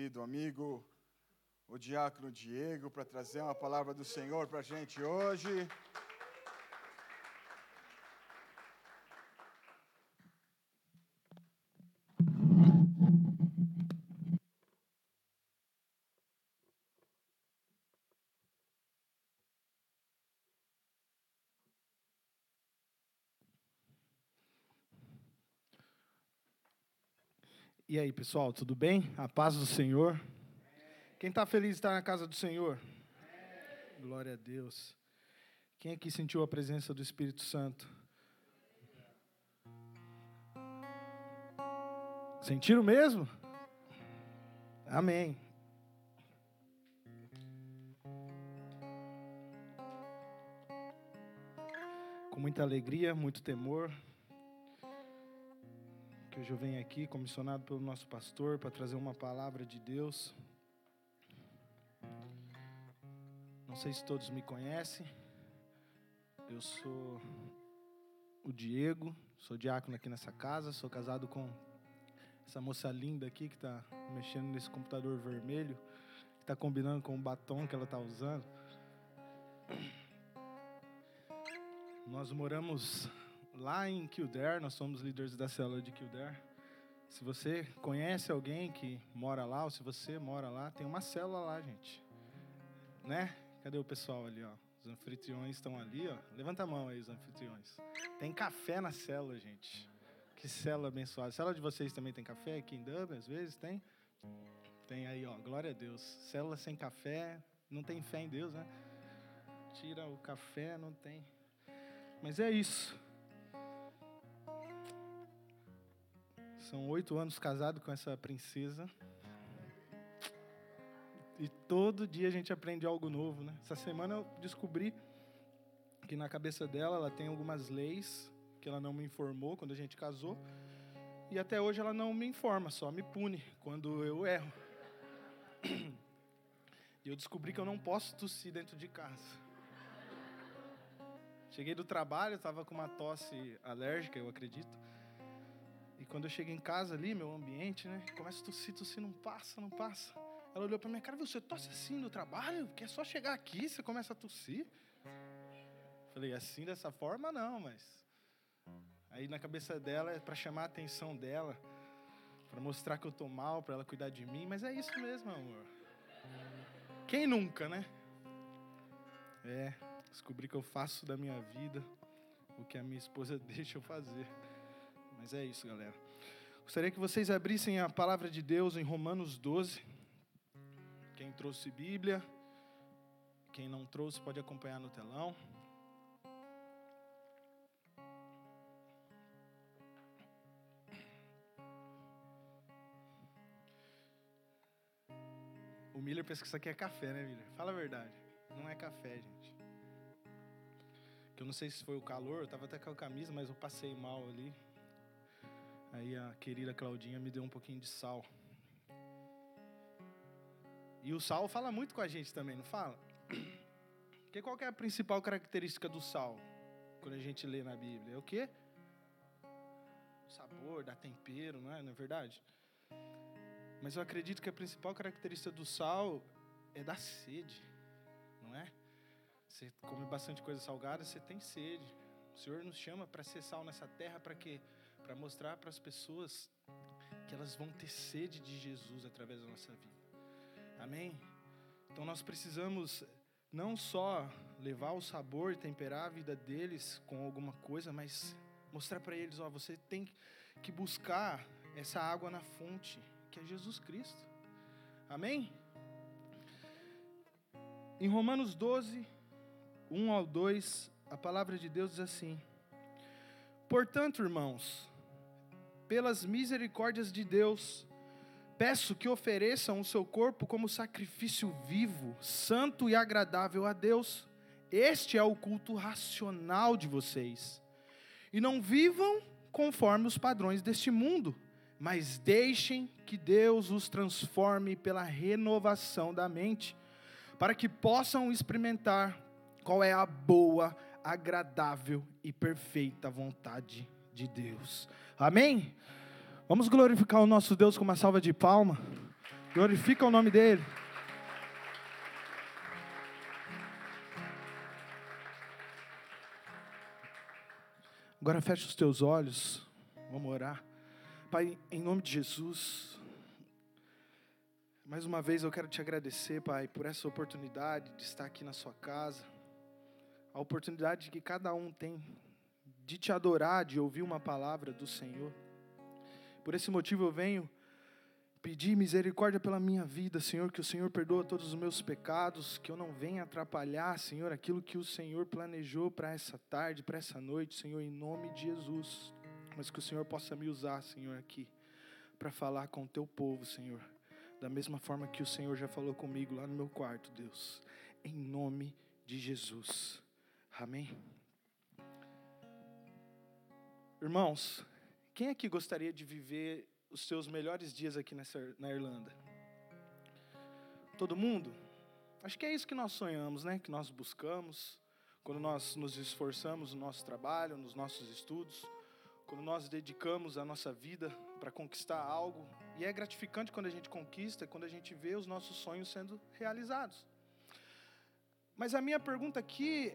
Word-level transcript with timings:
querido 0.00 0.22
amigo, 0.22 0.82
o 1.68 1.76
diácono 1.76 2.32
Diego, 2.32 2.90
para 2.90 3.04
trazer 3.04 3.42
uma 3.42 3.54
palavra 3.54 3.92
do 3.92 4.02
Senhor 4.02 4.46
para 4.46 4.60
a 4.60 4.62
gente 4.62 5.02
hoje. 5.02 5.68
E 27.92 27.98
aí, 27.98 28.12
pessoal, 28.12 28.52
tudo 28.52 28.72
bem? 28.72 29.02
A 29.16 29.28
paz 29.28 29.56
do 29.56 29.66
Senhor. 29.66 30.16
Quem 31.18 31.28
está 31.28 31.44
feliz 31.44 31.70
de 31.70 31.78
estar 31.78 31.90
na 31.90 32.00
casa 32.00 32.24
do 32.24 32.36
Senhor? 32.36 32.78
Glória 34.00 34.34
a 34.34 34.36
Deus. 34.36 34.94
Quem 35.80 35.94
aqui 35.94 36.08
sentiu 36.08 36.40
a 36.40 36.46
presença 36.46 36.94
do 36.94 37.02
Espírito 37.02 37.42
Santo? 37.42 37.88
Sentiram 42.40 42.84
mesmo? 42.84 43.28
Amém. 44.86 45.36
Com 52.30 52.38
muita 52.38 52.62
alegria, 52.62 53.16
muito 53.16 53.42
temor, 53.42 53.92
hoje 56.40 56.52
eu 56.52 56.56
venho 56.56 56.80
aqui, 56.80 57.06
comissionado 57.06 57.62
pelo 57.64 57.80
nosso 57.80 58.06
pastor, 58.06 58.58
para 58.58 58.70
trazer 58.70 58.96
uma 58.96 59.12
palavra 59.12 59.62
de 59.62 59.78
Deus. 59.78 60.34
Não 63.68 63.76
sei 63.76 63.92
se 63.92 64.02
todos 64.06 64.30
me 64.30 64.40
conhecem. 64.40 65.06
Eu 66.48 66.62
sou 66.62 67.20
o 68.42 68.50
Diego, 68.50 69.14
sou 69.36 69.58
diácono 69.58 69.96
aqui 69.96 70.08
nessa 70.08 70.32
casa, 70.32 70.72
sou 70.72 70.88
casado 70.88 71.28
com 71.28 71.46
essa 72.46 72.58
moça 72.58 72.90
linda 72.90 73.26
aqui 73.26 73.46
que 73.46 73.56
está 73.56 73.84
mexendo 74.14 74.46
nesse 74.46 74.70
computador 74.70 75.18
vermelho, 75.18 75.76
que 76.36 76.40
está 76.40 76.56
combinando 76.56 77.02
com 77.02 77.14
o 77.14 77.18
batom 77.18 77.66
que 77.66 77.74
ela 77.74 77.84
está 77.84 77.98
usando. 77.98 78.44
Nós 82.06 82.32
moramos 82.32 83.10
lá 83.60 83.88
em 83.88 84.06
Kildare, 84.06 84.60
nós 84.60 84.74
somos 84.74 85.02
líderes 85.02 85.36
da 85.36 85.48
célula 85.48 85.82
de 85.82 85.92
Kildare. 85.92 86.36
Se 87.08 87.22
você 87.22 87.64
conhece 87.82 88.32
alguém 88.32 88.72
que 88.72 89.00
mora 89.14 89.44
lá, 89.44 89.64
ou 89.64 89.70
se 89.70 89.82
você 89.82 90.18
mora 90.18 90.48
lá, 90.48 90.70
tem 90.70 90.86
uma 90.86 91.00
célula 91.00 91.40
lá, 91.40 91.60
gente. 91.60 92.02
Né? 93.04 93.36
Cadê 93.62 93.76
o 93.76 93.84
pessoal 93.84 94.26
ali, 94.26 94.42
ó? 94.42 94.52
Os 94.82 94.86
anfitriões 94.86 95.56
estão 95.56 95.78
ali, 95.78 96.08
ó. 96.08 96.16
Levanta 96.36 96.62
a 96.62 96.66
mão 96.66 96.88
aí, 96.88 96.98
os 96.98 97.08
anfitriões. 97.08 97.76
Tem 98.18 98.32
café 98.32 98.80
na 98.80 98.92
célula, 98.92 99.38
gente. 99.38 99.88
Que 100.36 100.48
célula 100.48 100.88
abençoada. 100.88 101.28
A 101.28 101.32
célula 101.32 101.54
de 101.54 101.60
vocês 101.60 101.92
também 101.92 102.14
tem 102.14 102.24
café 102.24 102.56
aqui 102.56 102.76
em 102.76 102.82
Dublin, 102.82 103.18
às 103.18 103.26
vezes 103.26 103.56
tem? 103.56 103.82
Tem 104.86 105.06
aí, 105.06 105.26
ó. 105.26 105.36
Glória 105.38 105.70
a 105.70 105.74
Deus. 105.74 106.00
Célula 106.00 106.56
sem 106.56 106.74
café, 106.74 107.42
não 107.70 107.82
tem 107.82 108.00
fé 108.02 108.20
em 108.22 108.28
Deus, 108.28 108.54
né? 108.54 108.66
Tira 109.74 110.06
o 110.06 110.16
café, 110.18 110.78
não 110.78 110.94
tem. 110.94 111.22
Mas 112.22 112.40
é 112.40 112.50
isso. 112.50 112.98
São 116.70 116.88
oito 116.88 117.18
anos 117.18 117.36
casado 117.36 117.80
com 117.80 117.90
essa 117.90 118.16
princesa. 118.16 118.88
E 121.36 121.48
todo 121.66 122.06
dia 122.06 122.28
a 122.28 122.30
gente 122.30 122.52
aprende 122.52 122.86
algo 122.86 123.10
novo, 123.10 123.42
né? 123.42 123.52
Essa 123.64 123.74
semana 123.74 124.14
eu 124.14 124.26
descobri 124.40 124.94
que 126.06 126.14
na 126.14 126.28
cabeça 126.28 126.68
dela 126.68 126.94
ela 126.94 127.10
tem 127.10 127.26
algumas 127.26 127.68
leis 127.68 128.30
que 128.60 128.68
ela 128.68 128.80
não 128.80 128.92
me 128.92 129.02
informou 129.02 129.56
quando 129.56 129.72
a 129.72 129.74
gente 129.74 129.96
casou. 129.96 130.38
E 131.28 131.40
até 131.40 131.60
hoje 131.60 131.80
ela 131.80 131.92
não 131.92 132.14
me 132.14 132.26
informa, 132.26 132.70
só 132.70 132.92
me 132.92 133.02
pune 133.02 133.42
quando 133.58 134.04
eu 134.04 134.24
erro. 134.24 134.52
E 137.04 137.08
eu 137.08 137.16
descobri 137.16 137.52
que 137.52 137.58
eu 137.58 137.64
não 137.64 137.78
posso 137.78 138.14
tossir 138.14 138.52
dentro 138.52 138.76
de 138.76 138.86
casa. 138.86 139.40
Cheguei 141.50 141.74
do 141.74 141.82
trabalho, 141.82 142.36
estava 142.36 142.64
com 142.64 142.76
uma 142.76 142.88
tosse 142.88 143.58
alérgica, 143.64 144.20
eu 144.20 144.28
acredito. 144.28 144.89
E 146.00 146.06
quando 146.06 146.24
eu 146.24 146.30
cheguei 146.30 146.54
em 146.54 146.60
casa 146.60 146.94
ali, 146.94 147.14
meu 147.14 147.34
ambiente, 147.34 147.86
né? 147.86 148.02
Começa 148.16 148.40
a 148.42 148.44
tossir, 148.46 148.74
tossir, 148.74 149.02
não 149.02 149.12
passa, 149.12 149.60
não 149.60 149.68
passa. 149.68 150.14
Ela 150.54 150.64
olhou 150.64 150.78
para 150.78 150.88
minha 150.88 151.00
cara, 151.02 151.14
você 151.16 151.40
tosse 151.40 151.68
assim 151.68 151.94
no 151.94 152.08
trabalho? 152.08 152.68
Que 152.74 152.84
é 152.84 152.88
só 152.88 153.04
chegar 153.04 153.34
aqui, 153.34 153.68
você 153.68 153.82
começa 153.82 154.14
a 154.14 154.16
tossir? 154.16 154.66
Falei, 156.14 156.32
assim 156.32 156.64
dessa 156.64 156.90
forma 156.90 157.30
não, 157.30 157.60
mas. 157.60 157.82
Aí 159.10 159.28
na 159.28 159.38
cabeça 159.38 159.78
dela 159.78 160.10
é 160.10 160.18
para 160.18 160.34
chamar 160.34 160.62
a 160.62 160.66
atenção 160.66 161.14
dela, 161.14 161.54
para 162.50 162.60
mostrar 162.60 162.96
que 162.96 163.06
eu 163.06 163.12
tô 163.12 163.28
mal, 163.28 163.62
para 163.62 163.74
ela 163.74 163.84
cuidar 163.84 164.08
de 164.08 164.24
mim, 164.24 164.46
mas 164.46 164.62
é 164.64 164.72
isso 164.72 164.98
mesmo, 164.98 165.30
amor. 165.30 165.66
Quem 167.06 167.26
nunca, 167.26 167.68
né? 167.68 167.84
É, 169.44 169.74
descobri 170.10 170.48
que 170.48 170.54
eu 170.54 170.62
faço 170.62 171.04
da 171.04 171.16
minha 171.16 171.38
vida 171.40 171.84
o 172.58 172.64
que 172.64 172.78
a 172.78 172.82
minha 172.82 172.98
esposa 172.98 173.38
deixa 173.46 173.76
eu 173.78 173.82
fazer. 173.82 174.26
Mas 175.20 175.34
é 175.34 175.44
isso, 175.44 175.66
galera. 175.66 175.94
Gostaria 176.64 176.90
que 176.90 176.98
vocês 176.98 177.30
abrissem 177.30 177.78
a 177.78 177.90
palavra 177.90 178.30
de 178.30 178.42
Deus 178.42 178.76
em 178.76 178.82
Romanos 178.82 179.38
12. 179.38 179.84
Quem 181.14 181.30
trouxe 181.32 181.70
Bíblia, 181.70 182.22
quem 183.52 183.68
não 183.68 183.84
trouxe 183.84 184.20
pode 184.20 184.40
acompanhar 184.40 184.80
no 184.80 184.88
telão. 184.88 185.36
O 195.92 196.00
Miller 196.00 196.24
pensa 196.24 196.40
que 196.40 196.46
isso 196.46 196.56
aqui 196.56 196.70
é 196.70 196.74
café, 196.74 197.12
né, 197.12 197.24
Miller? 197.24 197.46
Fala 197.58 197.72
a 197.72 197.74
verdade. 197.74 198.10
Não 198.56 198.66
é 198.68 198.74
café, 198.74 199.16
gente. 199.16 199.54
Que 201.36 201.42
eu 201.42 201.46
não 201.46 201.52
sei 201.52 201.70
se 201.70 201.84
foi 201.84 201.98
o 201.98 202.00
calor, 202.00 202.40
eu 202.40 202.46
tava 202.46 202.64
até 202.64 202.78
com 202.78 202.90
a 202.90 202.94
camisa, 202.94 203.30
mas 203.30 203.50
eu 203.50 203.54
passei 203.54 203.94
mal 203.94 204.26
ali. 204.26 204.50
Aí 205.92 206.16
a 206.16 206.34
querida 206.38 206.72
Claudinha 206.72 207.18
me 207.18 207.30
deu 207.30 207.42
um 207.42 207.48
pouquinho 207.48 207.80
de 207.80 207.86
sal. 207.86 208.24
E 211.02 211.12
o 211.12 211.20
sal 211.20 211.48
fala 211.48 211.72
muito 211.72 211.94
com 211.94 212.00
a 212.00 212.08
gente 212.08 212.32
também, 212.32 212.56
não 212.56 212.64
fala? 212.64 212.98
Porque 214.24 214.42
qual 214.42 214.56
é 214.60 214.66
a 214.66 214.72
principal 214.72 215.20
característica 215.20 215.88
do 215.88 216.00
sal? 216.00 216.36
Quando 217.00 217.14
a 217.14 217.18
gente 217.18 217.46
lê 217.46 217.62
na 217.62 217.74
Bíblia? 217.74 218.14
É 218.14 218.18
o 218.18 218.22
quê? 218.22 218.48
O 219.42 220.30
sabor, 220.30 220.84
dá 220.84 220.94
tempero, 220.94 221.60
não 221.60 221.72
é? 221.72 221.82
Não 221.82 221.90
é 221.90 221.94
verdade? 221.94 222.42
Mas 223.82 223.96
eu 223.96 224.02
acredito 224.02 224.42
que 224.42 224.48
a 224.48 224.52
principal 224.52 224.94
característica 224.94 225.50
do 225.50 225.64
sal 225.64 226.22
é 226.74 226.84
da 226.84 226.94
sede, 226.94 227.64
não 228.42 228.54
é? 228.54 228.70
Você 229.48 229.72
come 229.80 230.06
bastante 230.06 230.42
coisa 230.42 230.60
salgada, 230.60 231.02
você 231.02 231.18
tem 231.18 231.40
sede. 231.40 231.86
O 232.34 232.38
Senhor 232.38 232.62
nos 232.62 232.76
chama 232.76 233.06
para 233.06 233.24
ser 233.24 233.42
sal 233.42 233.64
nessa 233.64 233.88
terra 233.88 234.20
para 234.20 234.34
quê? 234.34 234.60
Para 235.10 235.18
mostrar 235.18 235.56
para 235.56 235.68
as 235.68 235.78
pessoas 235.80 236.48
que 237.26 237.34
elas 237.34 237.56
vão 237.56 237.68
ter 237.72 237.88
sede 237.88 238.38
de 238.38 238.56
Jesus 238.60 239.04
através 239.04 239.40
da 239.40 239.48
nossa 239.48 239.72
vida. 239.72 239.98
Amém? 240.78 241.20
Então 241.90 242.04
nós 242.04 242.22
precisamos 242.22 243.02
não 243.52 243.76
só 243.76 244.30
levar 244.60 244.92
o 244.92 245.02
sabor 245.02 245.52
e 245.52 245.56
temperar 245.56 246.06
a 246.06 246.08
vida 246.10 246.36
deles 246.36 247.02
com 247.06 247.24
alguma 247.24 247.52
coisa, 247.54 247.92
mas 247.92 248.36
mostrar 248.72 249.00
para 249.00 249.16
eles, 249.16 249.40
ó, 249.40 249.50
você 249.50 249.76
tem 249.88 250.08
que 250.62 250.70
buscar 250.70 251.44
essa 251.74 252.00
água 252.00 252.30
na 252.30 252.40
fonte, 252.40 253.02
que 253.32 253.40
é 253.40 253.44
Jesus 253.44 253.80
Cristo. 253.80 254.24
Amém? 255.08 255.52
Em 257.98 258.06
Romanos 258.06 258.54
12, 258.54 259.04
1 259.90 260.12
ao 260.12 260.24
2, 260.24 260.88
a 261.10 261.16
palavra 261.16 261.58
de 261.58 261.68
Deus 261.68 261.90
diz 261.90 261.98
assim: 261.98 262.40
Portanto, 263.68 264.22
irmãos, 264.22 264.88
pelas 265.90 266.24
misericórdias 266.24 267.10
de 267.10 267.24
Deus, 267.24 267.84
peço 268.56 268.94
que 268.94 269.08
ofereçam 269.08 269.80
o 269.80 269.84
seu 269.84 270.04
corpo 270.04 270.46
como 270.46 270.68
sacrifício 270.68 271.52
vivo, 271.66 272.16
santo 272.20 272.88
e 272.88 272.94
agradável 272.94 273.66
a 273.66 273.72
Deus. 273.72 274.24
Este 274.70 275.18
é 275.18 275.22
o 275.24 275.34
culto 275.34 275.74
racional 275.74 276.76
de 276.76 276.86
vocês. 276.86 277.60
E 278.32 278.40
não 278.40 278.62
vivam 278.62 279.20
conforme 279.50 280.06
os 280.06 280.16
padrões 280.16 280.62
deste 280.62 280.92
mundo, 280.92 281.34
mas 281.76 282.18
deixem 282.18 282.88
que 283.04 283.16
Deus 283.16 283.72
os 283.72 283.88
transforme 283.88 284.76
pela 284.76 285.02
renovação 285.02 286.14
da 286.14 286.28
mente, 286.28 286.76
para 287.36 287.52
que 287.52 287.68
possam 287.68 288.30
experimentar 288.30 289.20
qual 289.64 289.82
é 289.82 289.92
a 289.92 290.06
boa, 290.06 290.76
agradável 291.02 292.06
e 292.22 292.32
perfeita 292.32 293.10
vontade 293.10 293.88
de 294.12 294.28
Deus. 294.28 294.88
Amém? 295.18 295.74
Vamos 296.48 296.68
glorificar 296.68 297.20
o 297.20 297.26
nosso 297.26 297.54
Deus 297.54 297.78
com 297.78 297.84
uma 297.84 297.96
salva 297.96 298.20
de 298.20 298.32
palma. 298.32 298.78
Glorifica 299.54 300.04
o 300.04 300.10
nome 300.10 300.30
dele. 300.30 300.64
Agora 308.20 308.40
fecha 308.40 308.66
os 308.66 308.74
teus 308.74 309.00
olhos. 309.00 309.66
Vamos 310.10 310.30
orar. 310.30 310.62
Pai, 311.30 311.56
em 311.70 311.80
nome 311.80 312.02
de 312.02 312.10
Jesus, 312.10 313.00
mais 314.84 315.06
uma 315.06 315.22
vez 315.22 315.44
eu 315.44 315.50
quero 315.50 315.68
te 315.68 315.80
agradecer, 315.80 316.42
Pai, 316.42 316.66
por 316.66 316.84
essa 316.84 317.06
oportunidade 317.06 317.92
de 317.96 318.02
estar 318.02 318.24
aqui 318.24 318.42
na 318.42 318.52
sua 318.52 318.74
casa. 318.74 319.24
A 320.34 320.40
oportunidade 320.40 321.10
que 321.10 321.20
cada 321.20 321.54
um 321.54 321.72
tem 321.72 322.02
de 322.90 322.98
te 322.98 323.12
adorar, 323.12 323.64
de 323.64 323.78
ouvir 323.78 324.02
uma 324.02 324.18
palavra 324.18 324.72
do 324.72 324.84
Senhor. 324.84 325.32
Por 326.42 326.56
esse 326.56 326.72
motivo 326.72 327.04
eu 327.04 327.12
venho 327.12 327.48
pedir 328.42 328.74
misericórdia 328.74 329.38
pela 329.38 329.60
minha 329.60 329.84
vida, 329.84 330.18
Senhor, 330.18 330.50
que 330.50 330.60
o 330.60 330.64
Senhor 330.64 330.90
perdoa 330.90 331.22
todos 331.22 331.46
os 331.46 331.54
meus 331.54 331.80
pecados, 331.80 332.58
que 332.58 332.68
eu 332.68 332.76
não 332.76 332.92
venha 332.92 333.22
atrapalhar, 333.22 333.96
Senhor, 333.96 334.32
aquilo 334.32 334.60
que 334.60 334.76
o 334.76 334.82
Senhor 334.82 335.24
planejou 335.24 335.88
para 335.88 336.10
essa 336.10 336.36
tarde, 336.50 336.82
para 336.82 336.98
essa 336.98 337.20
noite, 337.20 337.54
Senhor, 337.54 337.80
em 337.80 337.92
nome 337.92 338.28
de 338.30 338.40
Jesus. 338.40 339.14
Mas 339.56 339.70
que 339.70 339.78
o 339.78 339.82
Senhor 339.82 340.04
possa 340.04 340.34
me 340.34 340.48
usar, 340.48 340.82
Senhor, 340.82 341.16
aqui 341.16 341.46
para 342.18 342.32
falar 342.32 342.66
com 342.66 342.82
o 342.82 342.88
teu 342.88 343.06
povo, 343.06 343.44
Senhor 343.44 343.80
da 344.40 344.48
mesma 344.48 344.78
forma 344.78 345.06
que 345.06 345.22
o 345.22 345.26
Senhor 345.26 345.54
já 345.54 345.68
falou 345.68 345.94
comigo 345.94 346.34
lá 346.34 346.46
no 346.46 346.54
meu 346.54 346.68
quarto, 346.68 347.12
Deus, 347.12 347.60
em 348.02 348.14
nome 348.14 348.74
de 349.04 349.18
Jesus. 349.18 350.02
Amém. 350.58 351.19
Irmãos, 354.02 354.64
quem 355.12 355.28
aqui 355.28 355.46
gostaria 355.46 355.92
de 355.92 356.06
viver 356.06 356.66
os 356.90 357.02
seus 357.06 357.26
melhores 357.26 357.70
dias 357.70 357.98
aqui 357.98 358.14
nessa, 358.14 358.56
na 358.58 358.70
Irlanda? 358.70 359.14
Todo 360.96 361.14
mundo? 361.14 361.52
Acho 362.22 362.38
que 362.38 362.46
é 362.46 362.54
isso 362.54 362.66
que 362.66 362.74
nós 362.74 362.92
sonhamos, 362.92 363.44
né? 363.44 363.58
Que 363.58 363.70
nós 363.70 363.90
buscamos 363.90 364.78
quando 365.22 365.38
nós 365.38 365.76
nos 365.76 365.98
esforçamos 365.98 366.72
no 366.72 366.80
nosso 366.80 367.04
trabalho, 367.04 367.58
nos 367.58 367.74
nossos 367.74 368.08
estudos, 368.08 368.64
quando 369.26 369.42
nós 369.42 369.68
dedicamos 369.68 370.38
a 370.38 370.46
nossa 370.46 370.72
vida 370.72 371.10
para 371.38 371.50
conquistar 371.50 372.00
algo, 372.00 372.48
e 372.78 372.86
é 372.86 372.92
gratificante 372.94 373.52
quando 373.52 373.66
a 373.66 373.70
gente 373.70 373.90
conquista, 373.90 374.46
quando 374.46 374.64
a 374.64 374.68
gente 374.68 374.94
vê 374.94 375.14
os 375.14 375.26
nossos 375.26 375.58
sonhos 375.58 375.90
sendo 375.90 376.18
realizados. 376.38 377.06
Mas 378.56 378.74
a 378.74 378.80
minha 378.80 378.98
pergunta 378.98 379.38
aqui, 379.38 379.94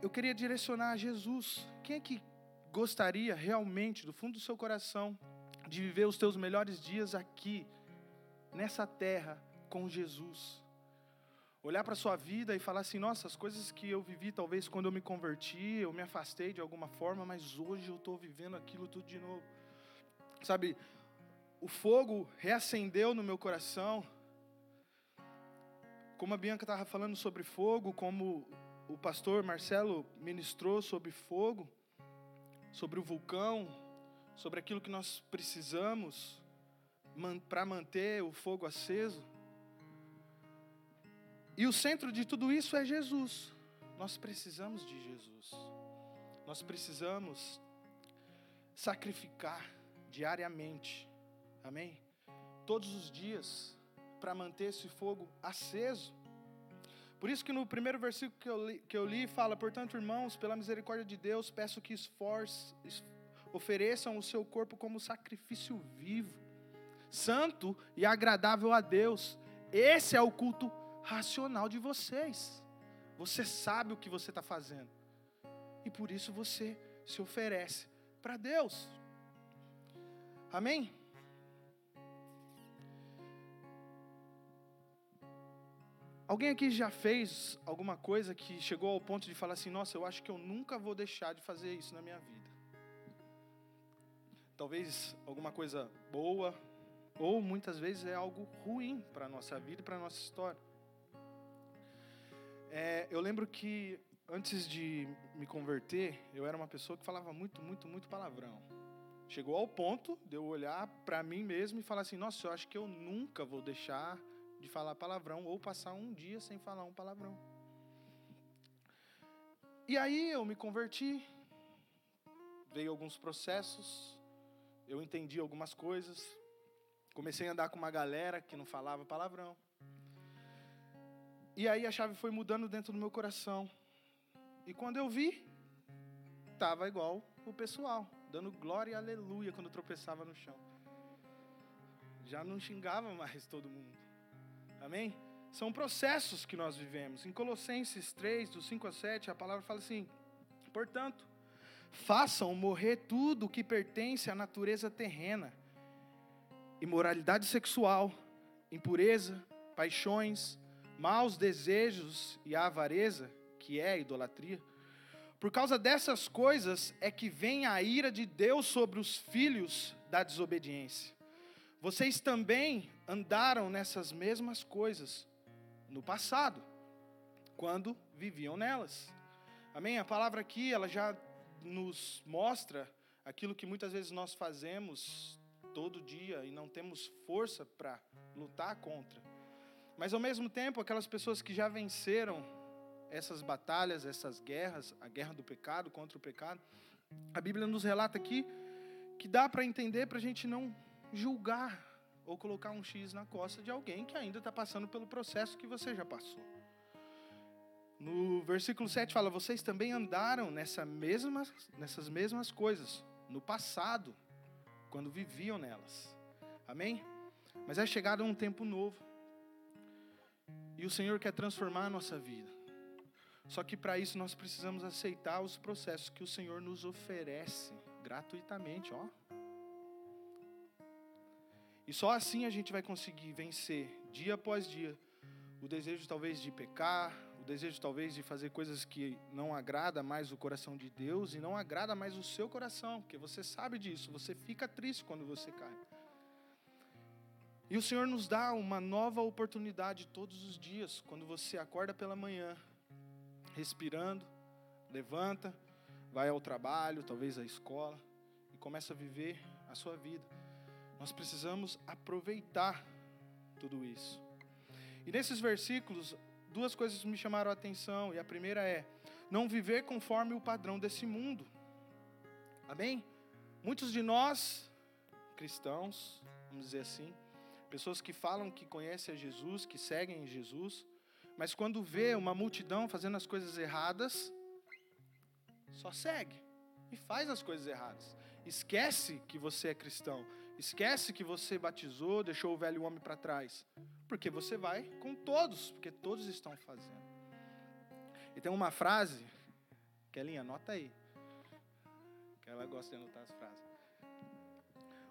eu 0.00 0.08
queria 0.08 0.34
direcionar 0.34 0.92
a 0.92 0.96
Jesus. 0.96 1.68
Quem 1.84 1.96
é 1.96 2.00
que 2.00 2.29
gostaria 2.72 3.34
realmente, 3.34 4.06
do 4.06 4.12
fundo 4.12 4.34
do 4.34 4.40
seu 4.40 4.56
coração, 4.56 5.18
de 5.68 5.80
viver 5.80 6.06
os 6.06 6.16
teus 6.16 6.36
melhores 6.36 6.80
dias 6.80 7.14
aqui, 7.14 7.66
nessa 8.52 8.86
terra, 8.86 9.42
com 9.68 9.88
Jesus? 9.88 10.62
Olhar 11.62 11.84
para 11.84 11.92
a 11.92 11.96
sua 11.96 12.16
vida 12.16 12.56
e 12.56 12.58
falar 12.58 12.80
assim: 12.80 12.98
nossa, 12.98 13.26
as 13.26 13.36
coisas 13.36 13.70
que 13.70 13.90
eu 13.90 14.00
vivi, 14.00 14.32
talvez 14.32 14.66
quando 14.66 14.86
eu 14.86 14.92
me 14.92 15.00
converti, 15.00 15.76
eu 15.80 15.92
me 15.92 16.02
afastei 16.02 16.52
de 16.52 16.60
alguma 16.60 16.88
forma, 16.88 17.26
mas 17.26 17.58
hoje 17.58 17.88
eu 17.88 17.96
estou 17.96 18.16
vivendo 18.16 18.56
aquilo 18.56 18.88
tudo 18.88 19.06
de 19.06 19.18
novo. 19.18 19.42
Sabe, 20.42 20.74
o 21.60 21.68
fogo 21.68 22.26
reacendeu 22.38 23.14
no 23.14 23.22
meu 23.22 23.36
coração. 23.36 24.02
Como 26.16 26.32
a 26.34 26.36
Bianca 26.36 26.64
estava 26.64 26.84
falando 26.84 27.16
sobre 27.16 27.42
fogo, 27.42 27.92
como 27.92 28.46
o 28.88 28.96
pastor 28.96 29.42
Marcelo 29.42 30.04
ministrou 30.18 30.80
sobre 30.82 31.10
fogo, 31.10 31.68
sobre 32.72 32.98
o 32.98 33.02
vulcão, 33.02 33.68
sobre 34.36 34.60
aquilo 34.60 34.80
que 34.80 34.90
nós 34.90 35.20
precisamos 35.30 36.40
para 37.48 37.66
manter 37.66 38.22
o 38.22 38.32
fogo 38.32 38.66
aceso. 38.66 39.22
E 41.56 41.66
o 41.66 41.72
centro 41.72 42.10
de 42.10 42.24
tudo 42.24 42.52
isso 42.52 42.76
é 42.76 42.84
Jesus. 42.84 43.52
Nós 43.98 44.16
precisamos 44.16 44.86
de 44.86 44.98
Jesus. 45.02 45.50
Nós 46.46 46.62
precisamos 46.62 47.60
sacrificar 48.74 49.70
diariamente 50.10 51.10
Amém? 51.62 51.98
Todos 52.66 52.94
os 52.94 53.10
dias, 53.10 53.76
para 54.20 54.34
manter 54.34 54.64
esse 54.64 54.88
fogo 54.88 55.28
aceso. 55.42 56.12
Por 57.20 57.28
isso 57.28 57.44
que 57.44 57.52
no 57.52 57.66
primeiro 57.66 57.98
versículo 57.98 58.40
que 58.40 58.48
eu, 58.48 58.66
li, 58.66 58.82
que 58.88 58.96
eu 58.96 59.04
li 59.04 59.26
fala, 59.26 59.54
portanto, 59.54 59.94
irmãos, 59.94 60.36
pela 60.36 60.56
misericórdia 60.56 61.04
de 61.04 61.18
Deus, 61.18 61.50
peço 61.50 61.80
que 61.80 61.92
esforce, 61.92 62.74
ofereçam 63.52 64.16
o 64.16 64.22
seu 64.22 64.42
corpo 64.42 64.74
como 64.74 64.98
sacrifício 64.98 65.78
vivo, 65.98 66.34
santo 67.10 67.76
e 67.94 68.06
agradável 68.06 68.72
a 68.72 68.80
Deus. 68.80 69.38
Esse 69.70 70.16
é 70.16 70.22
o 70.22 70.30
culto 70.30 70.72
racional 71.02 71.68
de 71.68 71.78
vocês. 71.78 72.62
Você 73.18 73.44
sabe 73.44 73.92
o 73.92 73.98
que 73.98 74.08
você 74.08 74.30
está 74.30 74.40
fazendo. 74.40 74.88
E 75.84 75.90
por 75.90 76.10
isso 76.10 76.32
você 76.32 76.74
se 77.04 77.20
oferece 77.20 77.86
para 78.22 78.38
Deus. 78.38 78.88
Amém? 80.50 80.90
Alguém 86.30 86.50
aqui 86.50 86.70
já 86.70 86.90
fez 86.90 87.58
alguma 87.66 87.96
coisa 87.96 88.32
que 88.36 88.60
chegou 88.60 88.90
ao 88.90 89.00
ponto 89.00 89.26
de 89.26 89.34
falar 89.34 89.54
assim: 89.54 89.68
nossa, 89.68 89.98
eu 89.98 90.06
acho 90.06 90.22
que 90.22 90.30
eu 90.30 90.38
nunca 90.38 90.78
vou 90.78 90.94
deixar 90.94 91.34
de 91.34 91.42
fazer 91.42 91.74
isso 91.74 91.92
na 91.92 92.00
minha 92.00 92.20
vida? 92.20 92.48
Talvez 94.56 95.16
alguma 95.26 95.50
coisa 95.50 95.90
boa, 96.12 96.54
ou 97.18 97.42
muitas 97.42 97.80
vezes 97.80 98.04
é 98.04 98.14
algo 98.14 98.44
ruim 98.62 99.02
para 99.12 99.26
a 99.26 99.28
nossa 99.28 99.58
vida 99.58 99.80
e 99.80 99.84
para 99.84 99.96
a 99.96 99.98
nossa 99.98 100.18
história. 100.18 100.60
É, 102.70 103.08
eu 103.10 103.20
lembro 103.20 103.44
que 103.44 103.98
antes 104.28 104.68
de 104.68 105.08
me 105.34 105.46
converter, 105.46 106.16
eu 106.32 106.46
era 106.46 106.56
uma 106.56 106.68
pessoa 106.68 106.96
que 106.96 107.04
falava 107.04 107.32
muito, 107.32 107.60
muito, 107.60 107.88
muito 107.88 108.06
palavrão. 108.06 108.56
Chegou 109.26 109.56
ao 109.56 109.66
ponto 109.66 110.16
de 110.24 110.36
eu 110.36 110.44
olhar 110.44 110.86
para 111.04 111.24
mim 111.24 111.42
mesmo 111.42 111.80
e 111.80 111.82
falar 111.82 112.02
assim: 112.02 112.16
nossa, 112.16 112.46
eu 112.46 112.52
acho 112.52 112.68
que 112.68 112.78
eu 112.78 112.86
nunca 112.86 113.44
vou 113.44 113.60
deixar 113.60 114.16
de 114.60 114.68
falar 114.68 114.94
palavrão 114.94 115.44
ou 115.44 115.58
passar 115.58 115.94
um 115.94 116.12
dia 116.12 116.40
sem 116.40 116.58
falar 116.58 116.84
um 116.84 116.92
palavrão. 116.92 117.36
E 119.88 119.96
aí 119.96 120.30
eu 120.30 120.44
me 120.44 120.54
converti, 120.54 121.24
veio 122.72 122.90
alguns 122.90 123.18
processos, 123.18 124.16
eu 124.86 125.02
entendi 125.02 125.40
algumas 125.40 125.74
coisas, 125.74 126.20
comecei 127.14 127.48
a 127.48 127.52
andar 127.52 127.68
com 127.70 127.78
uma 127.78 127.90
galera 127.90 128.40
que 128.40 128.56
não 128.56 128.64
falava 128.64 129.04
palavrão. 129.04 129.56
E 131.56 131.66
aí 131.68 131.86
a 131.86 131.90
chave 131.90 132.14
foi 132.14 132.30
mudando 132.30 132.68
dentro 132.68 132.92
do 132.92 132.98
meu 132.98 133.10
coração. 133.10 133.68
E 134.66 134.72
quando 134.72 134.98
eu 134.98 135.08
vi, 135.08 135.44
estava 136.52 136.86
igual 136.86 137.22
o 137.44 137.52
pessoal, 137.52 138.06
dando 138.30 138.52
glória 138.52 138.92
e 138.92 138.94
aleluia 138.94 139.52
quando 139.52 139.68
tropeçava 139.68 140.24
no 140.24 140.34
chão. 140.34 140.54
Já 142.24 142.44
não 142.44 142.60
xingava 142.60 143.12
mais 143.14 143.46
todo 143.46 143.68
mundo. 143.68 143.99
Amém? 144.80 145.14
São 145.52 145.72
processos 145.72 146.46
que 146.46 146.56
nós 146.56 146.76
vivemos. 146.76 147.26
Em 147.26 147.32
Colossenses 147.32 148.12
3, 148.12 148.48
do 148.48 148.62
5 148.62 148.86
a 148.86 148.92
7, 148.92 149.30
a 149.30 149.34
palavra 149.34 149.62
fala 149.62 149.78
assim: 149.78 150.08
Portanto, 150.72 151.24
façam 151.90 152.54
morrer 152.54 152.96
tudo 152.96 153.46
o 153.46 153.48
que 153.48 153.62
pertence 153.62 154.30
à 154.30 154.34
natureza 154.34 154.90
terrena: 154.90 155.52
imoralidade 156.80 157.46
sexual, 157.46 158.12
impureza, 158.72 159.44
paixões, 159.76 160.58
maus 160.98 161.36
desejos 161.36 162.38
e 162.46 162.54
a 162.56 162.66
avareza, 162.66 163.30
que 163.58 163.80
é 163.80 163.98
idolatria. 163.98 164.60
Por 165.38 165.50
causa 165.50 165.78
dessas 165.78 166.28
coisas 166.28 166.94
é 167.00 167.10
que 167.10 167.28
vem 167.28 167.66
a 167.66 167.82
ira 167.82 168.12
de 168.12 168.26
Deus 168.26 168.66
sobre 168.66 169.00
os 169.00 169.16
filhos 169.16 169.96
da 170.10 170.22
desobediência. 170.22 171.19
Vocês 171.80 172.20
também 172.20 172.90
andaram 173.08 173.70
nessas 173.70 174.12
mesmas 174.12 174.62
coisas 174.62 175.26
no 175.88 176.02
passado, 176.02 176.62
quando 177.56 177.96
viviam 178.14 178.54
nelas. 178.54 179.10
Amém? 179.72 179.98
A 179.98 180.04
palavra 180.04 180.42
aqui, 180.42 180.74
ela 180.74 180.86
já 180.86 181.16
nos 181.62 182.22
mostra 182.26 182.86
aquilo 183.24 183.54
que 183.54 183.64
muitas 183.64 183.94
vezes 183.94 184.10
nós 184.10 184.34
fazemos 184.34 185.40
todo 185.72 186.02
dia 186.02 186.44
e 186.44 186.50
não 186.50 186.68
temos 186.68 187.10
força 187.26 187.64
para 187.64 187.98
lutar 188.36 188.76
contra. 188.76 189.22
Mas 189.96 190.12
ao 190.12 190.20
mesmo 190.20 190.50
tempo, 190.50 190.82
aquelas 190.82 191.06
pessoas 191.06 191.40
que 191.40 191.54
já 191.54 191.66
venceram 191.66 192.44
essas 193.10 193.40
batalhas, 193.40 194.04
essas 194.04 194.38
guerras, 194.38 194.94
a 195.00 195.08
guerra 195.08 195.32
do 195.32 195.42
pecado 195.42 195.90
contra 195.90 196.18
o 196.18 196.20
pecado, 196.20 196.60
a 197.32 197.40
Bíblia 197.40 197.66
nos 197.66 197.84
relata 197.84 198.18
aqui 198.18 198.44
que 199.18 199.26
dá 199.26 199.48
para 199.48 199.64
entender 199.64 200.06
para 200.06 200.18
a 200.18 200.20
gente 200.20 200.46
não 200.46 200.74
julgar 201.12 201.84
ou 202.24 202.38
colocar 202.38 202.70
um 202.70 202.82
X 202.82 203.12
na 203.12 203.26
costa 203.26 203.62
de 203.62 203.70
alguém 203.70 204.04
que 204.04 204.16
ainda 204.16 204.38
está 204.38 204.52
passando 204.52 204.86
pelo 204.86 205.06
processo 205.06 205.58
que 205.58 205.66
você 205.66 205.94
já 205.94 206.04
passou. 206.04 206.40
No 207.98 208.42
versículo 208.42 208.88
7 208.88 209.12
fala: 209.12 209.28
Vocês 209.28 209.62
também 209.62 209.92
andaram 209.92 210.50
nessa 210.50 210.84
mesma, 210.86 211.42
nessas 211.76 212.08
mesmas 212.08 212.50
coisas 212.50 213.04
no 213.28 213.40
passado, 213.40 214.14
quando 214.90 215.10
viviam 215.10 215.58
nelas. 215.58 216.16
Amém? 216.66 217.04
Mas 217.66 217.78
é 217.78 217.84
chegado 217.84 218.24
um 218.24 218.34
tempo 218.34 218.64
novo. 218.64 218.96
E 220.78 220.86
o 220.86 220.90
Senhor 220.90 221.18
quer 221.18 221.32
transformar 221.32 221.86
a 221.86 221.90
nossa 221.90 222.18
vida. 222.18 222.50
Só 223.46 223.62
que 223.62 223.76
para 223.76 223.98
isso 223.98 224.16
nós 224.16 224.34
precisamos 224.34 224.84
aceitar 224.84 225.40
os 225.40 225.58
processos 225.58 226.08
que 226.08 226.22
o 226.22 226.26
Senhor 226.26 226.60
nos 226.60 226.84
oferece 226.84 227.74
gratuitamente, 228.02 228.94
ó. 228.94 229.06
E 231.90 231.92
só 231.92 232.12
assim 232.12 232.44
a 232.44 232.50
gente 232.50 232.70
vai 232.70 232.82
conseguir 232.84 233.32
vencer 233.32 233.90
dia 234.12 234.34
após 234.34 234.68
dia 234.70 234.96
o 235.60 235.66
desejo 235.66 236.06
talvez 236.06 236.40
de 236.40 236.52
pecar, 236.52 237.12
o 237.40 237.42
desejo 237.42 237.80
talvez 237.80 238.14
de 238.14 238.22
fazer 238.22 238.50
coisas 238.50 238.84
que 238.84 239.18
não 239.32 239.52
agrada 239.52 240.00
mais 240.00 240.30
o 240.30 240.36
coração 240.36 240.76
de 240.76 240.88
Deus 240.88 241.34
e 241.34 241.40
não 241.40 241.56
agrada 241.56 241.96
mais 241.96 242.16
o 242.16 242.22
seu 242.22 242.48
coração, 242.48 243.02
porque 243.02 243.18
você 243.18 243.42
sabe 243.42 243.76
disso, 243.76 244.12
você 244.12 244.36
fica 244.36 244.68
triste 244.68 245.04
quando 245.04 245.26
você 245.26 245.50
cai. 245.50 245.76
E 247.68 247.76
o 247.76 247.82
Senhor 247.82 248.06
nos 248.06 248.28
dá 248.28 248.52
uma 248.52 248.80
nova 248.80 249.20
oportunidade 249.20 250.06
todos 250.06 250.44
os 250.44 250.60
dias, 250.60 251.02
quando 251.08 251.26
você 251.26 251.58
acorda 251.58 251.92
pela 251.92 252.14
manhã, 252.14 252.56
respirando, 253.56 254.24
levanta, 254.92 255.52
vai 256.12 256.28
ao 256.28 256.40
trabalho, 256.40 257.02
talvez 257.02 257.36
à 257.36 257.44
escola, 257.44 258.00
e 258.54 258.56
começa 258.58 258.92
a 258.92 258.96
viver 258.96 259.42
a 259.68 259.74
sua 259.74 259.96
vida. 259.96 260.39
Nós 261.00 261.10
precisamos 261.10 261.78
aproveitar 261.86 262.84
tudo 263.58 263.84
isso. 263.84 264.20
E 265.06 265.10
nesses 265.10 265.40
versículos, 265.40 266.14
duas 266.50 266.74
coisas 266.74 267.04
me 267.04 267.16
chamaram 267.16 267.50
a 267.50 267.54
atenção, 267.54 268.14
e 268.14 268.18
a 268.18 268.24
primeira 268.24 268.62
é: 268.62 268.86
não 269.30 269.48
viver 269.48 269.84
conforme 269.84 270.34
o 270.34 270.40
padrão 270.40 270.78
desse 270.78 271.06
mundo. 271.06 271.44
Amém? 272.68 273.02
Muitos 273.64 273.90
de 273.90 274.02
nós, 274.02 274.70
cristãos, 275.36 276.22
vamos 276.50 276.66
dizer 276.66 276.80
assim, 276.80 277.12
Pessoas 277.70 278.00
que 278.00 278.12
falam 278.12 278.50
que 278.50 278.66
conhecem 278.66 279.14
a 279.14 279.16
Jesus, 279.16 279.64
que 279.64 279.78
seguem 279.78 280.26
Jesus, 280.26 280.84
mas 281.38 281.54
quando 281.54 281.84
vê 281.84 282.16
uma 282.16 282.34
multidão 282.34 282.88
fazendo 282.88 283.16
as 283.16 283.26
coisas 283.26 283.56
erradas, 283.56 284.32
só 285.74 285.92
segue 285.92 286.34
e 286.90 286.96
faz 286.96 287.30
as 287.30 287.44
coisas 287.44 287.68
erradas. 287.68 288.16
Esquece 288.44 289.22
que 289.28 289.38
você 289.38 289.68
é 289.68 289.74
cristão, 289.74 290.26
esquece 290.60 291.12
que 291.12 291.24
você 291.24 291.58
batizou, 291.58 292.22
deixou 292.22 292.54
o 292.54 292.56
velho 292.56 292.82
homem 292.82 293.00
para 293.00 293.16
trás, 293.16 293.66
porque 294.06 294.28
você 294.28 294.56
vai 294.56 294.82
com 295.00 295.14
todos, 295.14 295.72
porque 295.72 295.90
todos 295.90 296.26
estão 296.26 296.54
fazendo. 296.58 297.02
E 298.36 298.40
tem 298.40 298.52
uma 298.52 298.70
frase, 298.70 299.26
Kelinha, 300.12 300.42
anota 300.42 300.72
aí, 300.72 300.92
que 302.42 302.50
ela 302.50 302.66
gosta 302.66 302.94
de 302.94 303.02
anotar 303.02 303.22
as 303.22 303.30
frases. 303.30 303.64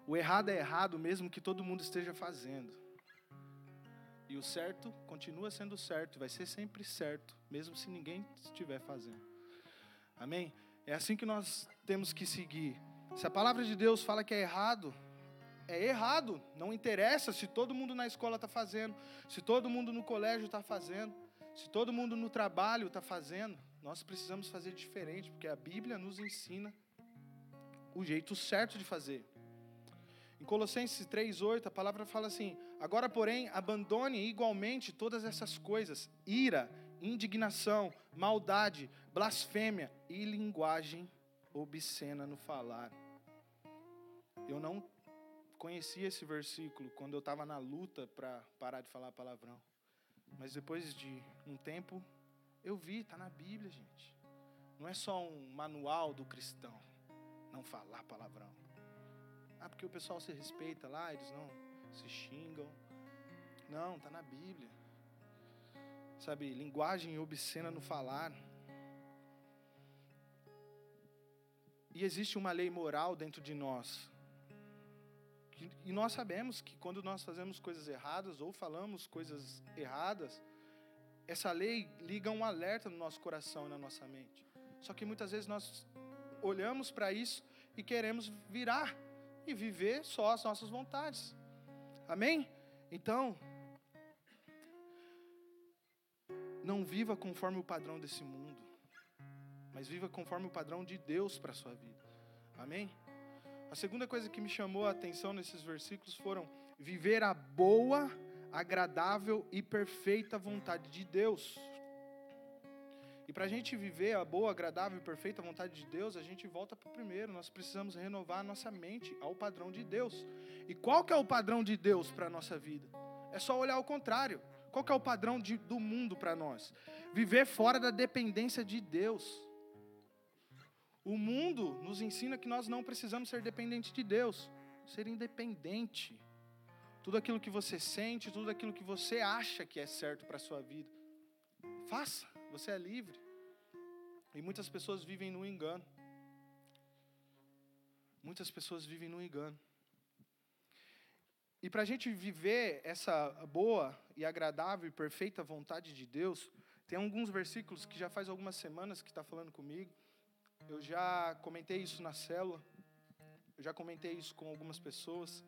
O 0.06 0.16
errado 0.16 0.50
é 0.50 0.58
errado 0.58 0.98
mesmo 0.98 1.28
que 1.28 1.40
todo 1.40 1.64
mundo 1.64 1.80
esteja 1.80 2.14
fazendo. 2.14 2.72
E 4.28 4.36
o 4.36 4.42
certo 4.42 4.92
continua 5.08 5.50
sendo 5.50 5.76
certo, 5.76 6.18
vai 6.18 6.28
ser 6.28 6.46
sempre 6.46 6.84
certo, 6.84 7.36
mesmo 7.50 7.74
se 7.74 7.90
ninguém 7.90 8.24
estiver 8.40 8.80
fazendo. 8.80 9.28
Amém? 10.16 10.52
É 10.86 10.94
assim 10.94 11.16
que 11.16 11.26
nós 11.26 11.68
temos 11.84 12.12
que 12.12 12.24
seguir. 12.24 12.80
Se 13.16 13.26
a 13.26 13.30
palavra 13.30 13.64
de 13.64 13.74
Deus 13.74 14.04
fala 14.04 14.22
que 14.22 14.32
é 14.32 14.42
errado, 14.42 14.94
é 15.70 15.84
errado. 15.84 16.42
Não 16.56 16.72
interessa 16.72 17.32
se 17.32 17.46
todo 17.46 17.74
mundo 17.74 17.94
na 17.94 18.06
escola 18.06 18.36
está 18.36 18.48
fazendo, 18.48 18.94
se 19.28 19.40
todo 19.40 19.70
mundo 19.70 19.92
no 19.92 20.02
colégio 20.02 20.46
está 20.46 20.62
fazendo, 20.62 21.14
se 21.54 21.68
todo 21.68 21.92
mundo 21.92 22.16
no 22.16 22.28
trabalho 22.28 22.86
está 22.86 23.00
fazendo. 23.00 23.58
Nós 23.82 24.02
precisamos 24.02 24.48
fazer 24.48 24.72
diferente, 24.72 25.30
porque 25.30 25.48
a 25.48 25.56
Bíblia 25.56 25.96
nos 25.96 26.18
ensina 26.18 26.74
o 27.94 28.04
jeito 28.04 28.36
certo 28.36 28.78
de 28.78 28.84
fazer. 28.84 29.24
Em 30.40 30.44
Colossenses 30.44 31.06
3:8, 31.06 31.66
a 31.66 31.70
palavra 31.70 32.06
fala 32.06 32.26
assim: 32.26 32.56
"Agora, 32.78 33.08
porém, 33.08 33.48
abandone 33.50 34.26
igualmente 34.26 34.92
todas 34.92 35.24
essas 35.24 35.58
coisas: 35.58 36.08
ira, 36.26 36.70
indignação, 37.02 37.92
maldade, 38.14 38.90
blasfêmia 39.12 39.92
e 40.08 40.24
linguagem 40.24 41.10
obscena 41.52 42.26
no 42.26 42.36
falar." 42.36 42.90
Eu 44.48 44.58
não 44.58 44.82
conhecia 45.60 46.08
esse 46.08 46.24
versículo 46.24 46.88
quando 46.98 47.12
eu 47.12 47.18
estava 47.18 47.44
na 47.44 47.58
luta 47.58 48.06
para 48.16 48.42
parar 48.58 48.80
de 48.80 48.88
falar 48.88 49.12
palavrão. 49.12 49.60
Mas 50.38 50.54
depois 50.54 50.94
de 50.94 51.22
um 51.46 51.56
tempo, 51.58 52.02
eu 52.64 52.74
vi, 52.74 53.00
está 53.00 53.18
na 53.18 53.28
Bíblia, 53.28 53.70
gente. 53.70 54.16
Não 54.78 54.88
é 54.88 54.94
só 54.94 55.22
um 55.22 55.50
manual 55.50 56.14
do 56.14 56.24
cristão 56.24 56.76
não 57.52 57.62
falar 57.62 58.02
palavrão. 58.04 58.50
Ah, 59.60 59.68
porque 59.68 59.84
o 59.84 59.90
pessoal 59.90 60.18
se 60.18 60.32
respeita 60.32 60.88
lá, 60.88 61.12
eles 61.12 61.30
não 61.32 61.46
se 61.92 62.08
xingam. 62.08 62.68
Não, 63.68 63.96
está 63.96 64.10
na 64.10 64.22
Bíblia. 64.22 64.70
Sabe, 66.18 66.54
linguagem 66.54 67.18
obscena 67.18 67.70
no 67.70 67.82
falar. 67.82 68.32
E 71.94 72.02
existe 72.02 72.38
uma 72.38 72.52
lei 72.52 72.70
moral 72.70 73.14
dentro 73.14 73.42
de 73.42 73.52
nós. 73.52 74.10
E 75.84 75.92
nós 75.92 76.12
sabemos 76.12 76.60
que 76.60 76.76
quando 76.76 77.02
nós 77.02 77.24
fazemos 77.24 77.58
coisas 77.58 77.88
erradas 77.88 78.40
ou 78.40 78.52
falamos 78.52 79.06
coisas 79.06 79.62
erradas, 79.76 80.40
essa 81.26 81.52
lei 81.52 81.88
liga 82.00 82.30
um 82.30 82.44
alerta 82.44 82.88
no 82.88 82.96
nosso 82.96 83.20
coração 83.20 83.66
e 83.66 83.68
na 83.68 83.78
nossa 83.78 84.06
mente. 84.06 84.46
Só 84.80 84.94
que 84.94 85.04
muitas 85.04 85.30
vezes 85.32 85.46
nós 85.46 85.86
olhamos 86.42 86.90
para 86.90 87.12
isso 87.12 87.42
e 87.76 87.82
queremos 87.82 88.32
virar 88.48 88.96
e 89.46 89.54
viver 89.54 90.04
só 90.04 90.32
as 90.32 90.44
nossas 90.44 90.68
vontades. 90.68 91.36
Amém? 92.08 92.48
Então, 92.90 93.36
não 96.64 96.84
viva 96.84 97.16
conforme 97.16 97.58
o 97.58 97.64
padrão 97.64 97.98
desse 97.98 98.24
mundo, 98.24 98.56
mas 99.72 99.88
viva 99.88 100.08
conforme 100.08 100.46
o 100.46 100.50
padrão 100.50 100.84
de 100.84 100.98
Deus 100.98 101.38
para 101.38 101.52
a 101.52 101.54
sua 101.54 101.74
vida. 101.74 102.04
Amém? 102.58 102.90
A 103.70 103.76
segunda 103.76 104.04
coisa 104.04 104.28
que 104.28 104.40
me 104.40 104.48
chamou 104.48 104.84
a 104.84 104.90
atenção 104.90 105.32
nesses 105.32 105.62
versículos 105.62 106.16
foram 106.16 106.48
viver 106.76 107.22
a 107.22 107.32
boa, 107.32 108.10
agradável 108.50 109.46
e 109.52 109.62
perfeita 109.62 110.36
vontade 110.36 110.88
de 110.88 111.04
Deus. 111.04 111.56
E 113.28 113.32
para 113.32 113.44
a 113.44 113.48
gente 113.48 113.76
viver 113.76 114.16
a 114.16 114.24
boa, 114.24 114.50
agradável 114.50 114.98
e 114.98 115.00
perfeita 115.00 115.40
vontade 115.40 115.72
de 115.72 115.86
Deus, 115.86 116.16
a 116.16 116.22
gente 116.22 116.48
volta 116.48 116.74
para 116.74 116.88
o 116.88 116.92
primeiro. 116.92 117.32
Nós 117.32 117.48
precisamos 117.48 117.94
renovar 117.94 118.40
a 118.40 118.42
nossa 118.42 118.72
mente 118.72 119.16
ao 119.20 119.36
padrão 119.36 119.70
de 119.70 119.84
Deus. 119.84 120.26
E 120.66 120.74
qual 120.74 121.04
que 121.04 121.12
é 121.12 121.16
o 121.16 121.24
padrão 121.24 121.62
de 121.62 121.76
Deus 121.76 122.10
para 122.10 122.26
a 122.26 122.30
nossa 122.30 122.58
vida? 122.58 122.88
É 123.32 123.38
só 123.38 123.56
olhar 123.56 123.78
o 123.78 123.84
contrário. 123.84 124.40
Qual 124.72 124.84
que 124.84 124.90
é 124.90 124.94
o 124.96 124.98
padrão 124.98 125.38
de, 125.38 125.56
do 125.56 125.78
mundo 125.78 126.16
para 126.16 126.34
nós? 126.34 126.74
Viver 127.14 127.46
fora 127.46 127.78
da 127.78 127.92
dependência 127.92 128.64
de 128.64 128.80
Deus. 128.80 129.48
O 131.12 131.16
mundo 131.18 131.64
nos 131.86 132.00
ensina 132.00 132.38
que 132.38 132.46
nós 132.54 132.68
não 132.68 132.84
precisamos 132.88 133.28
ser 133.28 133.42
dependentes 133.42 133.92
de 133.92 134.02
Deus, 134.16 134.48
ser 134.86 135.08
independente. 135.08 136.16
Tudo 137.02 137.16
aquilo 137.16 137.40
que 137.44 137.50
você 137.50 137.80
sente, 137.80 138.30
tudo 138.30 138.48
aquilo 138.48 138.72
que 138.72 138.84
você 138.84 139.16
acha 139.18 139.66
que 139.66 139.80
é 139.80 139.86
certo 139.86 140.24
para 140.24 140.36
a 140.36 140.44
sua 140.48 140.60
vida, 140.62 140.88
faça. 141.88 142.24
Você 142.52 142.70
é 142.70 142.78
livre. 142.78 143.18
E 144.36 144.40
muitas 144.40 144.68
pessoas 144.68 145.02
vivem 145.02 145.32
no 145.32 145.44
engano. 145.44 145.84
Muitas 148.22 148.48
pessoas 148.48 148.86
vivem 148.86 149.08
no 149.08 149.20
engano. 149.20 149.58
E 151.60 151.68
para 151.68 151.82
a 151.82 151.90
gente 151.92 152.08
viver 152.12 152.82
essa 152.84 153.30
boa 153.46 154.00
e 154.16 154.24
agradável 154.24 154.86
e 154.88 154.92
perfeita 154.92 155.42
vontade 155.42 155.92
de 155.92 156.06
Deus, 156.06 156.48
tem 156.86 156.96
alguns 156.96 157.30
versículos 157.30 157.84
que 157.84 157.98
já 157.98 158.08
faz 158.08 158.28
algumas 158.28 158.54
semanas 158.54 159.02
que 159.02 159.10
está 159.10 159.24
falando 159.24 159.50
comigo. 159.50 159.92
Eu 160.72 160.80
já 160.80 161.34
comentei 161.42 161.78
isso 161.82 162.00
na 162.00 162.12
célula, 162.12 162.64
eu 163.58 163.62
já 163.66 163.72
comentei 163.74 164.12
isso 164.12 164.32
com 164.36 164.46
algumas 164.48 164.78
pessoas, 164.78 165.44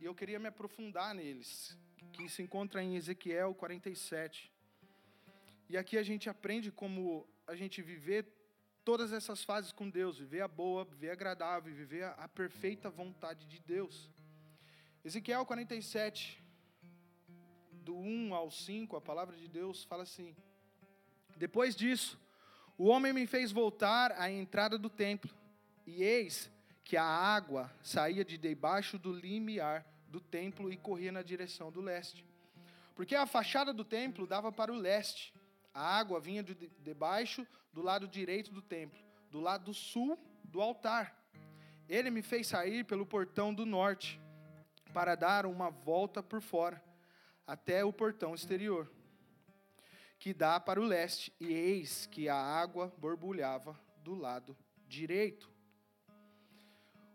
e 0.00 0.04
eu 0.04 0.12
queria 0.12 0.40
me 0.40 0.48
aprofundar 0.48 1.14
neles, 1.14 1.78
que 2.12 2.28
se 2.28 2.42
encontra 2.42 2.82
em 2.82 2.96
Ezequiel 2.96 3.54
47. 3.54 4.52
E 5.68 5.76
aqui 5.76 5.96
a 5.96 6.02
gente 6.02 6.28
aprende 6.28 6.72
como 6.72 7.28
a 7.46 7.54
gente 7.54 7.80
viver 7.80 8.26
todas 8.84 9.12
essas 9.12 9.44
fases 9.44 9.70
com 9.70 9.88
Deus, 9.88 10.18
viver 10.18 10.40
a 10.40 10.48
boa, 10.48 10.84
viver 10.84 11.10
agradável, 11.10 11.72
viver 11.72 12.02
a 12.02 12.26
perfeita 12.26 12.90
vontade 12.90 13.46
de 13.46 13.60
Deus. 13.60 14.10
Ezequiel 15.04 15.46
47, 15.46 16.42
do 17.70 17.96
1 17.96 18.34
ao 18.34 18.50
5, 18.50 18.96
a 18.96 19.00
palavra 19.00 19.36
de 19.36 19.46
Deus 19.46 19.84
fala 19.84 20.02
assim: 20.02 20.34
Depois 21.36 21.76
disso, 21.76 22.18
o 22.78 22.86
homem 22.86 23.12
me 23.12 23.26
fez 23.26 23.50
voltar 23.50 24.12
à 24.12 24.30
entrada 24.30 24.76
do 24.78 24.90
templo, 24.90 25.30
e 25.86 26.02
eis 26.02 26.50
que 26.84 26.96
a 26.96 27.04
água 27.04 27.72
saía 27.82 28.24
de 28.24 28.36
debaixo 28.36 28.98
do 28.98 29.12
limiar 29.12 29.84
do 30.08 30.20
templo 30.20 30.72
e 30.72 30.76
corria 30.76 31.10
na 31.10 31.22
direção 31.22 31.70
do 31.70 31.80
leste. 31.80 32.24
Porque 32.94 33.14
a 33.14 33.26
fachada 33.26 33.72
do 33.72 33.84
templo 33.84 34.26
dava 34.26 34.52
para 34.52 34.72
o 34.72 34.76
leste, 34.76 35.34
a 35.74 35.98
água 35.98 36.20
vinha 36.20 36.42
de 36.42 36.54
debaixo 36.54 37.46
do 37.72 37.82
lado 37.82 38.08
direito 38.08 38.52
do 38.52 38.62
templo, 38.62 38.98
do 39.30 39.40
lado 39.40 39.74
sul 39.74 40.18
do 40.44 40.62
altar. 40.62 41.14
Ele 41.88 42.10
me 42.10 42.22
fez 42.22 42.46
sair 42.46 42.84
pelo 42.84 43.04
portão 43.04 43.52
do 43.52 43.66
norte, 43.66 44.20
para 44.92 45.14
dar 45.14 45.44
uma 45.44 45.68
volta 45.68 46.22
por 46.22 46.40
fora, 46.40 46.82
até 47.46 47.84
o 47.84 47.92
portão 47.92 48.34
exterior, 48.34 48.90
que 50.18 50.32
dá 50.32 50.58
para 50.58 50.80
o 50.80 50.84
leste, 50.84 51.32
e 51.40 51.52
eis 51.52 52.06
que 52.06 52.28
a 52.28 52.36
água 52.36 52.92
borbulhava 52.98 53.78
do 54.02 54.14
lado 54.14 54.56
direito. 54.88 55.50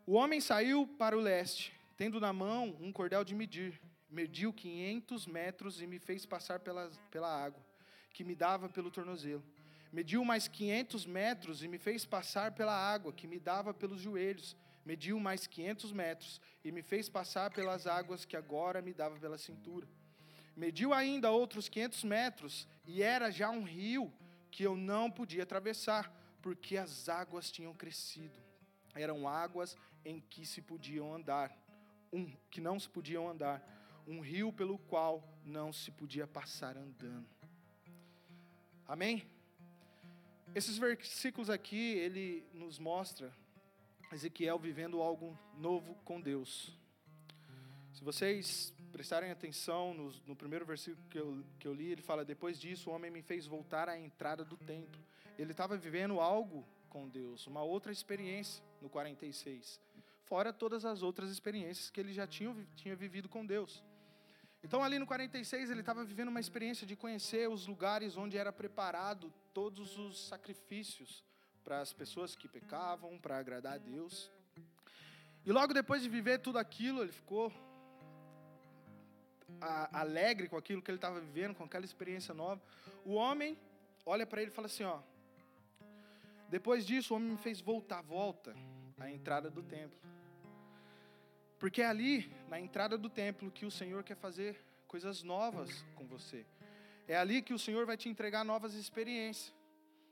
O 0.06 0.14
homem 0.14 0.42
saiu 0.42 0.88
para 0.88 1.18
o 1.18 1.22
leste, 1.22 1.74
tendo 1.98 2.20
na 2.20 2.34
mão 2.34 2.76
um 2.80 2.92
cordel 2.92 3.24
de 3.24 3.34
medir. 3.34 3.80
Mediu 4.10 4.52
quinhentos 4.52 5.26
metros 5.26 5.82
e 5.82 5.88
me 5.88 6.00
fez 6.00 6.26
passar 6.26 6.60
pela, 6.60 6.92
pela 7.10 7.30
água, 7.30 7.64
que 8.14 8.24
me 8.24 8.36
dava 8.36 8.68
pelo 8.68 8.92
tornozelo. 8.92 9.44
Mediu 9.92 10.24
mais 10.26 10.48
quinhentos 10.48 11.06
metros 11.06 11.64
e 11.64 11.68
me 11.68 11.78
fez 11.78 12.06
passar 12.06 12.52
pela 12.52 12.74
água, 12.74 13.14
que 13.14 13.28
me 13.28 13.40
dava 13.40 13.74
pelos 13.74 14.02
joelhos. 14.02 14.56
Mediu 14.86 15.20
mais 15.20 15.48
quinhentos 15.48 15.92
metros 15.92 16.42
e 16.64 16.72
me 16.72 16.82
fez 16.82 17.08
passar 17.08 17.52
pelas 17.52 17.88
águas, 17.88 18.26
que 18.26 18.36
agora 18.36 18.82
me 18.82 18.94
dava 18.94 19.18
pela 19.20 19.38
cintura. 19.38 19.88
Mediu 20.56 20.94
ainda 20.94 21.32
outros 21.32 21.70
quinhentos 21.70 22.04
metros 22.04 22.68
e 22.86 23.02
era 23.02 23.32
já 23.32 23.50
um 23.50 23.64
rio 23.64 24.12
que 24.50 24.64
eu 24.64 24.76
não 24.76 25.10
podia 25.10 25.44
atravessar, 25.44 26.12
porque 26.42 26.78
as 26.78 27.08
águas 27.08 27.52
tinham 27.52 27.74
crescido. 27.74 28.40
Eram 28.94 29.28
águas 29.28 29.78
em 30.04 30.20
que 30.20 30.46
se 30.46 30.62
podiam 30.62 31.14
andar, 31.14 31.56
um 32.12 32.30
que 32.50 32.60
não 32.60 32.80
se 32.80 32.90
podiam 32.90 33.30
andar, 33.30 33.64
um 34.06 34.20
rio 34.20 34.52
pelo 34.52 34.78
qual 34.78 35.24
não 35.46 35.72
se 35.72 35.92
podia 35.92 36.28
passar 36.28 36.76
andando. 36.76 37.28
Amém? 38.88 39.26
Esses 40.54 40.78
versículos 40.78 41.50
aqui, 41.50 41.94
ele 41.94 42.46
nos 42.54 42.78
mostra 42.78 43.34
Ezequiel 44.12 44.60
vivendo 44.60 45.02
algo 45.02 45.40
novo 45.58 45.96
com 46.04 46.20
Deus. 46.20 46.78
Se 47.94 48.04
vocês 48.04 48.74
prestarem 48.92 49.32
atenção 49.32 49.94
no, 49.94 50.12
no 50.28 50.36
primeiro 50.36 50.66
versículo 50.66 51.04
que 51.10 51.18
eu, 51.18 51.44
que 51.58 51.68
eu 51.68 51.74
li, 51.74 51.92
ele 51.92 52.02
fala: 52.02 52.24
Depois 52.24 52.60
disso, 52.60 52.90
o 52.90 52.94
homem 52.94 53.10
me 53.10 53.22
fez 53.22 53.48
voltar 53.48 53.90
à 53.90 53.98
entrada 53.98 54.46
do 54.46 54.58
templo. 54.58 55.02
Ele 55.40 55.52
estava 55.52 55.76
vivendo 55.78 56.20
algo 56.20 56.68
com 56.90 57.08
Deus, 57.08 57.48
uma 57.48 57.64
outra 57.64 57.92
experiência 57.92 58.64
no 58.82 58.90
46, 58.90 59.80
fora 60.26 60.52
todas 60.52 60.84
as 60.84 61.02
outras 61.02 61.32
experiências 61.32 61.90
que 61.90 62.00
ele 62.00 62.14
já 62.14 62.28
tinha, 62.28 62.54
tinha 62.76 62.96
vivido 62.96 63.30
com 63.30 63.46
Deus. 63.46 63.82
Então, 64.64 64.84
ali 64.84 65.00
no 65.00 65.08
46, 65.08 65.72
ele 65.72 65.80
estava 65.80 66.04
vivendo 66.04 66.28
uma 66.28 66.40
experiência 66.40 66.86
de 66.86 66.96
conhecer 66.96 67.50
os 67.50 67.66
lugares 67.66 68.16
onde 68.16 68.38
era 68.38 68.52
preparado 68.52 69.34
todos 69.54 69.98
os 69.98 70.28
sacrifícios 70.28 71.24
para 71.64 71.80
as 71.80 71.94
pessoas 71.94 72.36
que 72.36 72.48
pecavam, 72.48 73.18
para 73.18 73.38
agradar 73.38 73.74
a 73.74 73.78
Deus. 73.78 74.30
E 75.44 75.52
logo 75.52 75.74
depois 75.74 76.04
de 76.04 76.10
viver 76.10 76.40
tudo 76.40 76.60
aquilo, 76.60 77.02
ele 77.02 77.12
ficou 77.12 77.52
alegre 79.92 80.48
com 80.48 80.58
aquilo 80.58 80.82
que 80.82 80.90
ele 80.90 80.98
estava 80.98 81.20
vivendo, 81.20 81.56
com 81.56 81.64
aquela 81.64 81.86
experiência 81.86 82.34
nova. 82.34 82.62
O 83.04 83.14
homem 83.14 83.58
olha 84.06 84.26
para 84.26 84.42
ele 84.42 84.52
e 84.52 84.54
fala 84.54 84.68
assim: 84.68 84.84
ó. 84.84 85.00
Depois 86.50 86.86
disso, 86.86 87.14
o 87.14 87.18
homem 87.18 87.32
me 87.32 87.38
fez 87.38 87.62
voltar, 87.62 88.02
volta 88.02 88.54
à 89.00 89.10
entrada 89.10 89.50
do 89.50 89.64
templo. 89.64 89.98
Porque 91.58 91.82
é 91.82 91.86
ali, 91.86 92.30
na 92.50 92.60
entrada 92.60 92.98
do 92.98 93.10
templo, 93.10 93.52
que 93.52 93.66
o 93.66 93.72
Senhor 93.72 94.04
quer 94.04 94.16
fazer 94.16 94.60
coisas 94.88 95.24
novas 95.24 95.86
com 95.96 96.06
você. 96.06 96.46
É 97.08 97.16
ali 97.16 97.42
que 97.42 97.54
o 97.54 97.60
Senhor 97.60 97.86
vai 97.86 97.96
te 97.96 98.10
entregar 98.10 98.44
novas 98.44 98.74
experiências. 98.74 99.54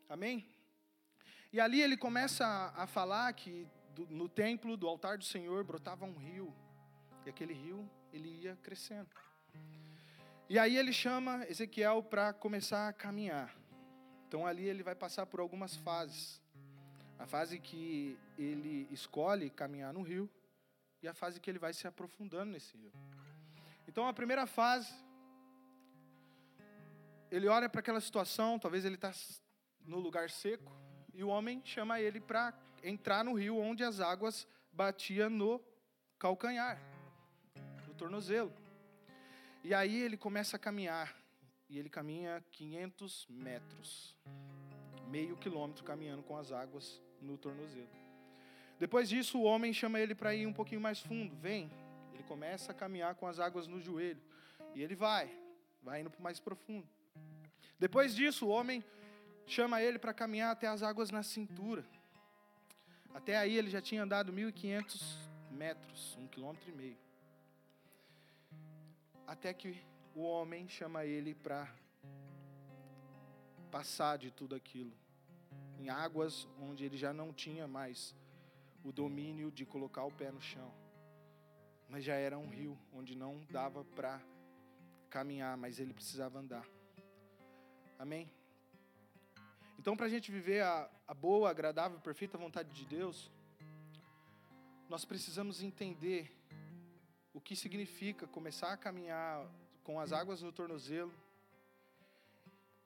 Amém? 0.07 0.47
E 1.51 1.59
ali 1.59 1.81
ele 1.81 1.97
começa 1.97 2.45
a, 2.45 2.83
a 2.83 2.87
falar 2.87 3.33
que 3.33 3.67
do, 3.95 4.07
no 4.07 4.29
templo, 4.29 4.77
do 4.77 4.87
altar 4.87 5.17
do 5.17 5.25
Senhor, 5.25 5.63
brotava 5.63 6.05
um 6.05 6.15
rio. 6.15 6.53
E 7.25 7.29
aquele 7.29 7.53
rio, 7.53 7.89
ele 8.13 8.29
ia 8.29 8.55
crescendo. 8.57 9.09
E 10.49 10.57
aí 10.57 10.77
ele 10.77 10.91
chama 10.91 11.45
Ezequiel 11.47 12.01
para 12.01 12.33
começar 12.33 12.87
a 12.87 12.93
caminhar. 12.93 13.55
Então 14.27 14.47
ali 14.47 14.63
ele 14.67 14.83
vai 14.83 14.95
passar 14.95 15.25
por 15.25 15.39
algumas 15.39 15.75
fases. 15.75 16.41
A 17.17 17.25
fase 17.25 17.59
que 17.59 18.17
ele 18.37 18.87
escolhe 18.91 19.49
caminhar 19.49 19.93
no 19.93 20.01
rio 20.01 20.29
e 21.03 21.07
a 21.07 21.13
fase 21.13 21.39
que 21.39 21.49
ele 21.49 21.59
vai 21.59 21.73
se 21.73 21.87
aprofundando 21.87 22.51
nesse 22.51 22.75
rio. 22.77 22.91
Então 23.87 24.07
a 24.07 24.13
primeira 24.13 24.45
fase, 24.45 24.93
ele 27.31 27.47
olha 27.47 27.69
para 27.69 27.79
aquela 27.79 28.01
situação, 28.01 28.57
talvez 28.57 28.85
ele 28.85 28.95
está 28.95 29.11
no 29.85 29.99
lugar 29.99 30.29
seco, 30.29 30.71
e 31.13 31.23
o 31.23 31.27
homem 31.27 31.61
chama 31.65 31.99
ele 31.99 32.19
para 32.19 32.53
entrar 32.83 33.23
no 33.23 33.33
rio 33.33 33.57
onde 33.57 33.83
as 33.83 33.99
águas 33.99 34.47
batiam 34.71 35.29
no 35.29 35.61
calcanhar, 36.17 36.81
no 37.87 37.93
tornozelo. 37.93 38.53
E 39.63 39.73
aí 39.73 40.01
ele 40.01 40.15
começa 40.15 40.55
a 40.55 40.59
caminhar. 40.59 41.13
E 41.69 41.77
ele 41.77 41.89
caminha 41.89 42.43
500 42.51 43.27
metros. 43.29 44.15
Meio 45.07 45.35
quilômetro 45.37 45.83
caminhando 45.83 46.23
com 46.23 46.37
as 46.37 46.51
águas 46.51 47.01
no 47.21 47.37
tornozelo. 47.37 47.89
Depois 48.79 49.09
disso, 49.09 49.37
o 49.37 49.43
homem 49.43 49.73
chama 49.73 49.99
ele 49.99 50.15
para 50.15 50.33
ir 50.33 50.47
um 50.47 50.53
pouquinho 50.53 50.79
mais 50.79 50.99
fundo. 50.99 51.35
Vem. 51.35 51.69
Ele 52.13 52.23
começa 52.23 52.71
a 52.71 52.75
caminhar 52.75 53.15
com 53.15 53.27
as 53.27 53.39
águas 53.39 53.67
no 53.67 53.81
joelho. 53.81 54.21
E 54.73 54.81
ele 54.81 54.95
vai. 54.95 55.29
Vai 55.83 56.01
indo 56.01 56.11
mais 56.19 56.39
profundo. 56.39 56.87
Depois 57.77 58.15
disso, 58.15 58.47
o 58.47 58.49
homem 58.49 58.83
chama 59.45 59.81
ele 59.81 59.99
para 59.99 60.13
caminhar 60.13 60.51
até 60.51 60.67
as 60.67 60.81
águas 60.81 61.11
na 61.11 61.21
cintura. 61.21 61.85
Até 63.13 63.37
aí 63.37 63.57
ele 63.57 63.69
já 63.69 63.81
tinha 63.81 64.03
andado 64.03 64.31
1.500 64.31 65.01
metros, 65.51 66.17
um 66.17 66.27
quilômetro 66.27 66.69
e 66.69 66.73
meio 66.73 67.08
até 69.29 69.53
que 69.53 69.79
o 70.15 70.23
homem 70.23 70.67
chama 70.67 71.05
ele 71.05 71.35
para 71.35 71.71
passar 73.69 74.17
de 74.17 74.31
tudo 74.31 74.55
aquilo 74.55 74.91
em 75.77 75.87
águas 75.87 76.47
onde 76.59 76.83
ele 76.83 76.97
já 76.97 77.13
não 77.13 77.31
tinha 77.31 77.67
mais 77.67 78.15
o 78.83 78.91
domínio 78.91 79.51
de 79.51 79.67
colocar 79.67 80.03
o 80.03 80.11
pé 80.11 80.31
no 80.31 80.41
chão. 80.41 80.73
Mas 81.87 82.03
já 82.03 82.15
era 82.15 82.39
um 82.39 82.49
rio 82.49 82.75
onde 82.91 83.15
não 83.15 83.45
dava 83.51 83.85
para 83.85 84.19
caminhar, 85.11 85.55
mas 85.55 85.79
ele 85.79 85.93
precisava 85.93 86.39
andar. 86.39 86.67
Amém? 87.99 88.31
Então, 89.77 89.95
para 89.95 90.07
a 90.07 90.09
gente 90.09 90.31
viver 90.31 90.63
a, 90.63 90.89
a 91.07 91.13
boa, 91.13 91.51
agradável, 91.51 91.99
perfeita 91.99 92.35
vontade 92.35 92.73
de 92.73 92.85
Deus, 92.85 93.31
nós 94.89 95.05
precisamos 95.05 95.61
entender 95.61 96.35
o 97.39 97.41
que 97.41 97.55
significa 97.55 98.27
começar 98.27 98.73
a 98.73 98.77
caminhar 98.77 99.47
com 99.81 99.97
as 99.97 100.11
águas 100.11 100.41
no 100.41 100.51
tornozelo, 100.51 101.13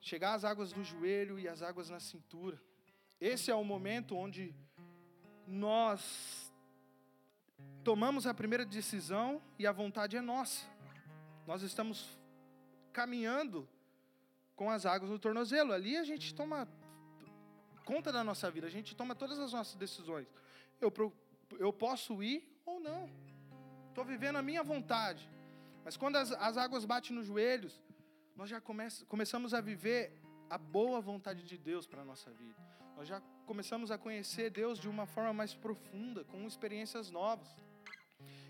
chegar 0.00 0.34
às 0.34 0.44
águas 0.44 0.72
do 0.72 0.84
joelho 0.84 1.40
e 1.40 1.48
as 1.48 1.60
águas 1.60 1.90
na 1.90 1.98
cintura. 1.98 2.62
Esse 3.20 3.50
é 3.50 3.54
o 3.56 3.64
momento 3.64 4.14
onde 4.14 4.54
nós 5.44 6.52
tomamos 7.82 8.28
a 8.28 8.32
primeira 8.32 8.64
decisão 8.64 9.42
e 9.58 9.66
a 9.66 9.72
vontade 9.72 10.16
é 10.16 10.20
nossa. 10.20 10.64
Nós 11.48 11.62
estamos 11.62 12.16
caminhando 12.92 13.68
com 14.54 14.70
as 14.70 14.86
águas 14.86 15.10
no 15.10 15.18
tornozelo. 15.18 15.72
Ali 15.72 15.96
a 15.96 16.04
gente 16.04 16.32
toma 16.32 16.68
conta 17.84 18.12
da 18.12 18.22
nossa 18.22 18.48
vida, 18.52 18.68
a 18.68 18.70
gente 18.70 18.94
toma 18.94 19.16
todas 19.16 19.40
as 19.40 19.52
nossas 19.52 19.74
decisões. 19.74 20.28
Eu, 20.80 20.92
eu 21.58 21.72
posso 21.72 22.22
ir 22.22 22.48
ou 22.64 22.78
não. 22.78 23.10
Estou 23.94 24.04
vivendo 24.04 24.34
a 24.34 24.42
minha 24.42 24.60
vontade. 24.64 25.30
Mas 25.84 25.96
quando 25.96 26.16
as, 26.16 26.32
as 26.32 26.56
águas 26.56 26.84
batem 26.84 27.14
nos 27.14 27.26
joelhos, 27.26 27.80
nós 28.34 28.50
já 28.50 28.60
come, 28.60 28.82
começamos 29.06 29.54
a 29.54 29.60
viver 29.60 30.20
a 30.50 30.58
boa 30.58 31.00
vontade 31.00 31.44
de 31.44 31.56
Deus 31.56 31.86
para 31.86 32.02
a 32.02 32.04
nossa 32.04 32.28
vida. 32.32 32.60
Nós 32.96 33.06
já 33.06 33.20
começamos 33.46 33.92
a 33.92 33.96
conhecer 33.96 34.50
Deus 34.50 34.80
de 34.80 34.88
uma 34.88 35.06
forma 35.06 35.32
mais 35.32 35.54
profunda, 35.54 36.24
com 36.24 36.44
experiências 36.44 37.08
novas. 37.08 37.48